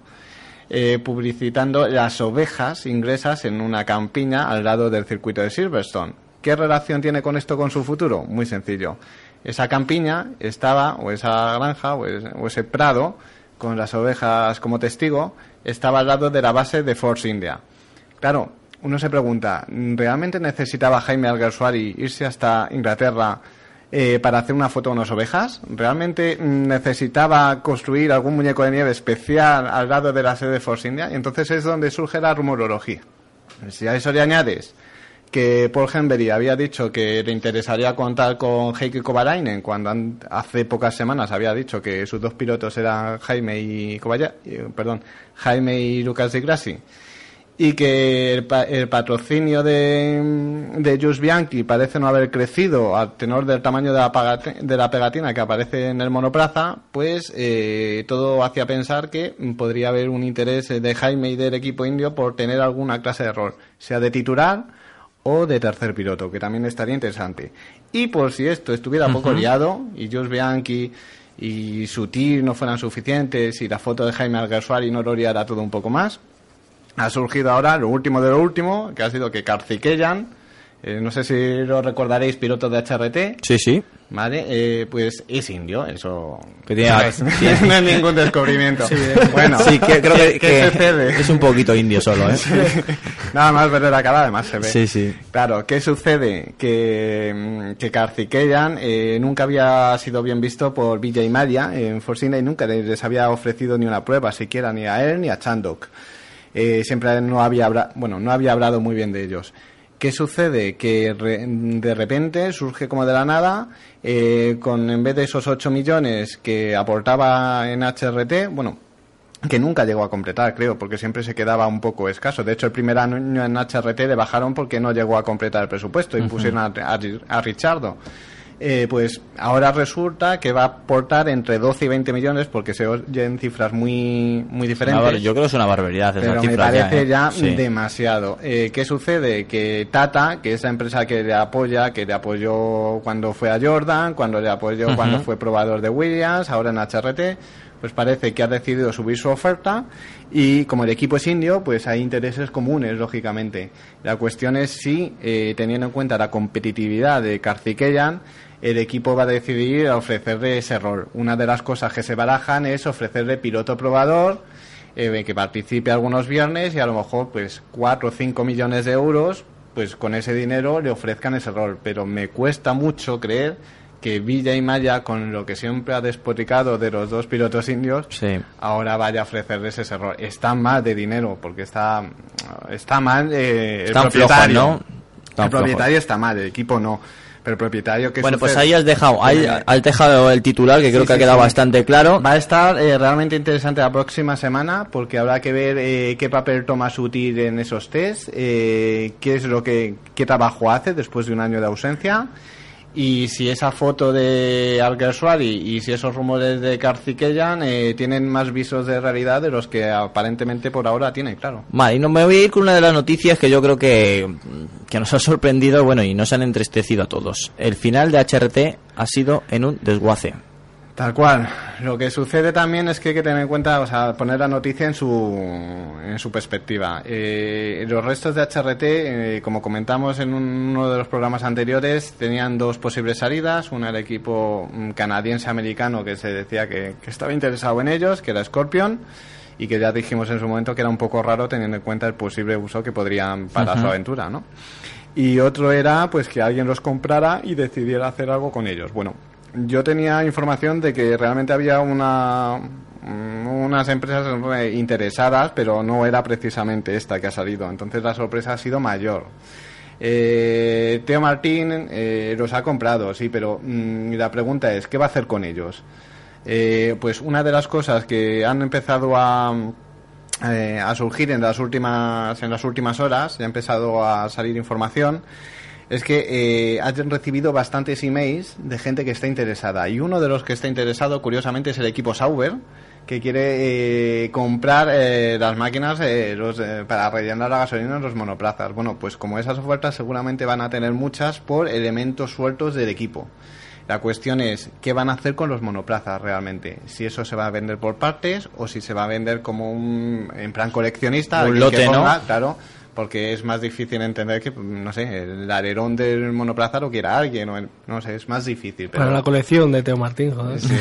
[1.02, 6.12] publicitando las ovejas ingresas en una campiña al lado del circuito de Silverstone.
[6.42, 8.24] ¿Qué relación tiene con esto con su futuro?
[8.24, 8.98] Muy sencillo.
[9.44, 13.16] Esa campiña estaba, o esa granja, o ese prado,
[13.58, 15.34] con las ovejas como testigo,
[15.70, 17.60] estaba al lado de la base de Force India.
[18.20, 23.40] Claro, uno se pregunta, ¿realmente necesitaba Jaime Alguersuari irse hasta Inglaterra
[23.90, 25.60] eh, para hacer una foto de unas ovejas?
[25.68, 30.88] ¿Realmente necesitaba construir algún muñeco de nieve especial al lado de la sede de Force
[30.88, 31.08] India?
[31.10, 33.00] Y entonces es donde surge la rumorología.
[33.68, 34.74] Si a eso le añades
[35.30, 39.92] que Paul Henry había dicho que le interesaría contar con Heikki Kovalainen cuando
[40.30, 44.00] hace pocas semanas había dicho que sus dos pilotos eran Jaime y
[44.74, 45.02] perdón,
[45.34, 46.42] Jaime y Lucas Di
[47.60, 53.60] y que el, patrocinio de, de Just Bianchi parece no haber crecido al tenor del
[53.60, 58.64] tamaño de la, de la pegatina que aparece en el monoplaza, pues eh, todo hacía
[58.64, 63.02] pensar que podría haber un interés de Jaime y del equipo indio por tener alguna
[63.02, 64.66] clase de rol, sea de titular
[65.28, 67.52] o de tercer piloto, que también estaría interesante.
[67.92, 70.92] Y por si esto estuviera poco liado y Jos Bianchi
[71.38, 75.44] y su tir no fueran suficientes y la foto de Jaime Alguersuari no lo liara
[75.44, 76.18] todo un poco más,
[76.96, 80.38] ha surgido ahora lo último de lo último, que ha sido que Karthikeyan
[80.82, 83.38] eh, no sé si lo recordaréis, piloto de HRT.
[83.42, 83.82] Sí, sí.
[84.10, 86.40] Vale, eh, pues es indio, eso.
[86.66, 88.86] Que tiene, no, es, ningún descubrimiento.
[89.32, 92.36] bueno, sí, que, creo que, es un poquito indio solo, ¿eh?
[93.34, 94.68] Nada más ver la cara, además se ve.
[94.68, 95.14] Sí, sí.
[95.30, 96.54] Claro, ¿qué sucede?
[96.56, 102.00] Que, mm, que Karthikeyan eh, nunca había sido bien visto por Villa y Maya en
[102.00, 105.38] Forcina y nunca les había ofrecido ni una prueba, siquiera ni a él ni a
[105.38, 105.86] Chandok.
[106.54, 109.52] siempre no había, bueno, no había hablado muy bien de ellos.
[109.98, 110.76] ¿Qué sucede?
[110.76, 113.68] Que de repente surge como de la nada,
[114.02, 118.78] eh, con en vez de esos 8 millones que aportaba en HRT, bueno,
[119.48, 122.44] que nunca llegó a completar, creo, porque siempre se quedaba un poco escaso.
[122.44, 125.68] De hecho, el primer año en HRT le bajaron porque no llegó a completar el
[125.68, 126.98] presupuesto y pusieron a, a,
[127.28, 127.98] a Richardo.
[128.60, 132.88] Eh, pues ahora resulta que va a aportar entre 12 y 20 millones porque se
[132.88, 135.22] oyen cifras muy muy diferentes.
[135.22, 136.12] yo creo que es una barbaridad.
[136.20, 137.54] Pero me parece ya, ¿eh?
[137.56, 138.38] demasiado.
[138.42, 139.46] Eh, ¿Qué sucede?
[139.46, 143.60] Que Tata, que es la empresa que le apoya, que le apoyó cuando fue a
[143.60, 147.38] Jordan, cuando le apoyó cuando fue probador de Williams, ahora en HRT,
[147.80, 149.84] pues parece que ha decidido subir su oferta
[150.32, 153.70] y como el equipo es indio, pues hay intereses comunes, lógicamente.
[154.02, 155.14] La cuestión es si,
[155.56, 158.20] teniendo en cuenta la competitividad de Karthikeyan,
[158.62, 161.08] el equipo va a decidir ofrecerle ese rol.
[161.14, 164.42] Una de las cosas que se barajan es ofrecerle piloto probador
[164.96, 168.92] eh, que participe algunos viernes y a lo mejor pues 4 o 5 millones de
[168.92, 169.44] euros
[169.74, 171.78] pues con ese dinero le ofrezcan ese rol.
[171.82, 173.58] Pero me cuesta mucho creer
[174.00, 178.06] que Villa y Maya, con lo que siempre ha despoticado de los dos pilotos indios,
[178.60, 180.14] ahora vaya a ofrecerles ese rol.
[180.18, 182.04] Está mal de dinero, porque está,
[182.70, 184.54] está mal eh, el propietario.
[185.36, 185.44] ¿no?
[185.44, 187.00] el propietario está mal, el equipo no
[187.50, 191.06] el propietario que Bueno, pues ahí has dejado, ahí has dejado el titular que creo
[191.06, 192.20] que ha quedado bastante claro.
[192.20, 196.28] Va a estar eh, realmente interesante la próxima semana porque habrá que ver eh, qué
[196.28, 201.26] papel toma Sutil en esos test, eh, qué es lo que qué trabajo hace después
[201.26, 202.28] de un año de ausencia
[202.98, 208.52] y si esa foto de Alguersuari y si esos rumores de Karthikeyan eh, tienen más
[208.52, 211.62] visos de realidad de los que aparentemente por ahora tienen, claro.
[211.70, 213.78] Vale, y no me voy a ir con una de las noticias que yo creo
[213.78, 214.28] que,
[214.90, 217.52] que nos ha sorprendido, bueno, y nos han entristecido a todos.
[217.56, 220.34] El final de HRT ha sido en un desguace.
[220.98, 221.48] Tal cual.
[221.80, 224.48] Lo que sucede también es que hay que tener en cuenta, o sea, poner la
[224.48, 225.06] noticia en su,
[226.04, 227.02] en su perspectiva.
[227.04, 232.58] Eh, los restos de HRT, eh, como comentamos en uno de los programas anteriores, tenían
[232.58, 233.70] dos posibles salidas.
[233.70, 238.42] Una el equipo mm, canadiense-americano que se decía que, estaba interesado en ellos, que era
[238.42, 238.98] Scorpion,
[239.56, 242.08] y que ya dijimos en su momento que era un poco raro teniendo en cuenta
[242.08, 244.42] el posible uso que podrían para su aventura, ¿no?
[245.14, 248.92] Y otro era, pues, que alguien los comprara y decidiera hacer algo con ellos.
[248.92, 249.14] Bueno,
[249.54, 252.58] yo tenía información de que realmente había una
[253.02, 254.26] mm, unas empresas
[254.56, 257.68] eh, interesadas, pero no era precisamente esta que ha salido.
[257.68, 259.26] Entonces la sorpresa ha sido mayor.
[260.00, 265.06] Eh, Teo Martín eh, los ha comprado, sí, pero mm, la pregunta es, ¿qué va
[265.06, 265.82] a hacer con ellos?
[266.44, 269.54] Eh, pues una de las cosas que han empezado a,
[270.44, 274.56] eh, a surgir en las últimas en las últimas horas, ya ha empezado a salir
[274.56, 275.22] información,
[275.90, 279.88] es que eh, han recibido bastantes emails de gente que está interesada.
[279.88, 282.54] Y uno de los que está interesado, curiosamente, es el equipo Sauber,
[283.06, 288.02] que quiere eh, comprar eh, las máquinas eh, los, eh, para rellenar la gasolina en
[288.02, 288.74] los monoplazas.
[288.74, 293.26] Bueno, pues como esas ofertas seguramente van a tener muchas por elementos sueltos del equipo.
[293.88, 296.80] La cuestión es qué van a hacer con los monoplazas realmente.
[296.84, 299.72] Si eso se va a vender por partes o si se va a vender como
[299.72, 301.38] un en plan coleccionista.
[301.38, 302.20] Un alguien que lote, ¿no?
[302.26, 302.58] Claro,
[302.98, 307.48] porque es más difícil entender que, no sé, el alerón del monoplaza lo quiera alguien
[307.48, 308.88] o el- no sé, es más difícil.
[308.90, 310.60] Pero Para la colección de Teo Martín, joder.
[310.60, 310.74] Sí.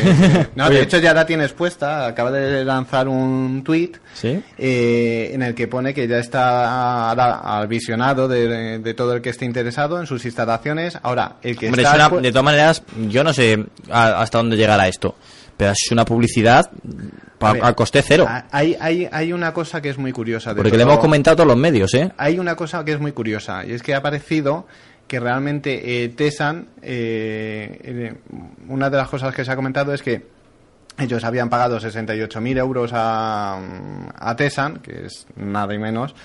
[0.55, 2.07] No, de hecho ya la tienes puesta.
[2.07, 4.41] Acaba de lanzar un tweet ¿Sí?
[4.57, 9.29] eh, en el que pone que ya está al visionado de, de todo el que
[9.29, 10.97] esté interesado en sus instalaciones.
[11.03, 14.21] Ahora, el que Hombre, está es una- pu- de todas maneras, yo no sé a-
[14.23, 15.15] hasta dónde llegará esto,
[15.55, 16.67] pero es una publicidad
[17.39, 18.27] A ver, a coste cero.
[18.51, 20.53] Hay, hay, hay una cosa que es muy curiosa.
[20.53, 22.11] de Porque le hemos comentado a todos los medios, ¿eh?
[22.17, 24.67] Hay una cosa que es muy curiosa y es que ha aparecido
[25.07, 28.15] que realmente eh, Tesan, eh, eh,
[28.67, 30.25] una de las cosas que se ha comentado es que
[30.99, 33.59] ellos habían pagado 68.000 euros a,
[34.15, 36.15] a Tesan, que es nada y menos,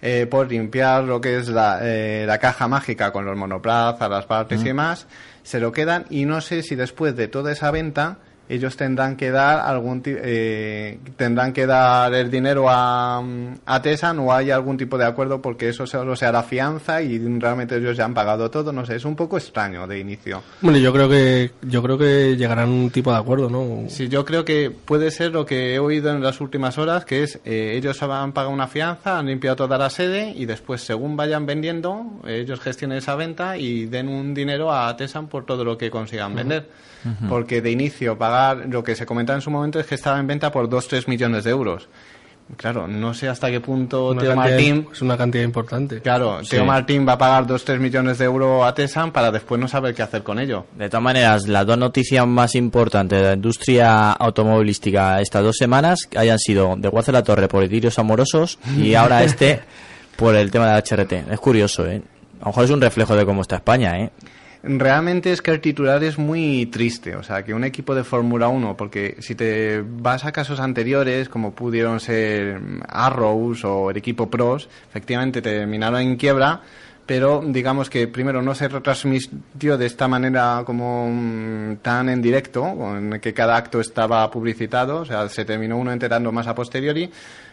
[0.00, 4.26] eh, por limpiar lo que es la, eh, la caja mágica con los monoplazas, las
[4.26, 5.06] partes y demás,
[5.44, 9.30] se lo quedan y no sé si después de toda esa venta ellos tendrán que
[9.30, 13.22] dar algún ti- eh, tendrán que dar el dinero a,
[13.66, 17.18] a Tesan o hay algún tipo de acuerdo porque eso solo se hará fianza y
[17.38, 20.78] realmente ellos ya han pagado todo no sé es un poco extraño de inicio Bueno,
[20.78, 23.88] yo creo que yo creo que llegarán a un tipo de acuerdo, ¿no?
[23.88, 27.22] Sí, yo creo que puede ser lo que he oído en las últimas horas, que
[27.22, 31.16] es eh, ellos han pagado una fianza, han limpiado toda la sede y después, según
[31.16, 35.78] vayan vendiendo, ellos gestionen esa venta y den un dinero a Tesan por todo lo
[35.78, 36.68] que consigan vender.
[37.28, 40.26] Porque de inicio pagar, lo que se comentaba en su momento es que estaba en
[40.26, 41.88] venta por 2-3 millones de euros.
[42.56, 46.00] Claro, no sé hasta qué punto Una Teo Martín es una cantidad importante.
[46.00, 46.50] Claro, Sí.
[46.50, 49.94] Teo Martín va a pagar 2-3 millones de euros a Tesan para después no saber
[49.94, 50.66] qué hacer con ello.
[50.76, 56.08] De todas maneras, las dos noticias más importantes de la industria automovilística estas dos semanas
[56.16, 59.60] hayan sido de Guace la Torre por litirios amorosos y ahora este
[60.16, 61.32] por el tema de la HRT.
[61.32, 62.02] Es curioso, ¿eh?
[62.40, 64.10] A lo mejor es un reflejo de cómo está España, ¿eh?
[64.64, 68.46] Realmente es que el titular es muy triste, o sea, que un equipo de Fórmula
[68.46, 74.30] 1, porque si te vas a casos anteriores, como pudieron ser Arrows o el equipo
[74.30, 76.60] Pros, efectivamente terminaron en quiebra,
[77.04, 82.96] pero digamos que primero no se retransmitió de esta manera como mm, tan en directo,
[82.96, 87.10] en que cada acto estaba publicitado, o sea, se terminó uno enterando más a posteriori,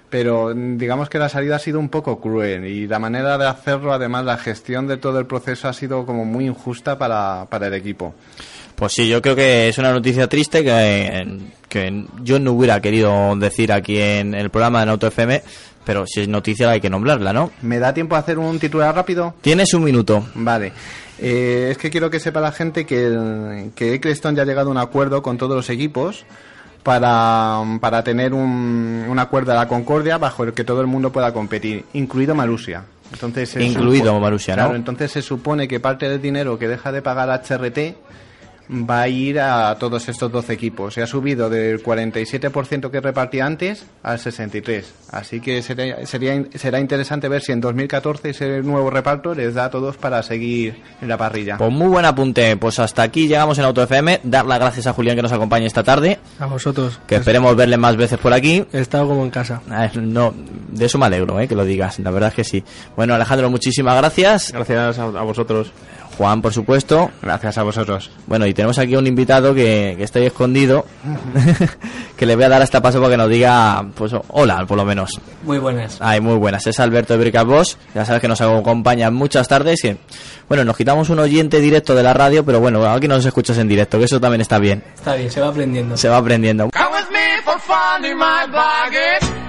[0.10, 3.94] pero digamos que la salida ha sido un poco cruel y la manera de hacerlo,
[3.94, 7.74] además la gestión de todo el proceso ha sido como muy injusta para, para el
[7.74, 8.14] equipo.
[8.76, 11.38] Pues sí, yo creo que es una noticia triste que,
[11.68, 15.44] que yo no hubiera querido decir aquí en el programa de Auto FM,
[15.86, 17.52] pero si es noticia hay que nombrarla, ¿no?
[17.62, 19.34] ¿Me da tiempo a hacer un titular rápido?
[19.42, 20.26] Tienes un minuto.
[20.36, 20.72] Vale.
[21.22, 24.70] Eh, es que quiero que sepa la gente que, el- que Eccleston ya ha llegado
[24.70, 26.26] a un acuerdo con todos los equipos
[26.84, 31.12] para, para tener un, un acuerdo a la concordia bajo el que todo el mundo
[31.12, 32.84] pueda competir, incluido Marusia.
[33.12, 34.64] Entonces se Incluido supo- Marussia, ¿no?
[34.64, 37.96] Claro, entonces se supone que parte del dinero que deja de pagar HRT
[38.72, 40.94] va a ir a todos estos 12 equipos.
[40.94, 44.84] Se ha subido del 47% que repartía antes al 63%.
[45.12, 49.66] Así que sería, sería, será interesante ver si en 2014 ese nuevo reparto les da
[49.66, 51.58] a todos para seguir en la parrilla.
[51.58, 52.58] Pues muy buen apunte.
[52.58, 54.22] Pues hasta aquí llegamos en Auto FM.
[54.24, 56.20] Dar las gracias a Julián que nos acompaña esta tarde.
[56.40, 57.00] A vosotros.
[57.08, 58.64] Que esperemos verle más veces por aquí.
[58.72, 59.62] He estado como en casa.
[59.70, 60.34] A ver, No,
[60.70, 61.48] de eso me alegro, ¿eh?
[61.48, 61.98] que lo digas.
[62.00, 62.64] La verdad es que sí.
[62.96, 64.52] Bueno, Alejandro, muchísimas gracias.
[64.52, 65.72] Gracias a, a vosotros.
[66.20, 67.12] Juan, por supuesto.
[67.22, 68.12] Gracias a vosotros.
[68.28, 70.86] Bueno, y tenemos aquí un invitado que, que está ahí escondido,
[72.18, 74.84] que le voy a dar hasta paso para que nos diga, pues, hola, por lo
[74.84, 75.18] menos.
[75.44, 75.96] Muy buenas.
[76.02, 76.68] Ay, muy buenas.
[76.68, 77.78] Es Alberto de Bricas Bosch.
[77.96, 79.82] Ya sabes que nos acompaña muchas tardes.
[79.86, 79.98] Y,
[80.50, 83.70] bueno, nos quitamos un oyente directo de la radio, pero bueno, aquí nos escuchas en
[83.70, 84.84] directo, que eso también está bien.
[84.96, 85.96] Está bien, se va aprendiendo.
[85.96, 86.70] Se va aprendiendo.
[86.72, 89.49] Come with me for fun in my.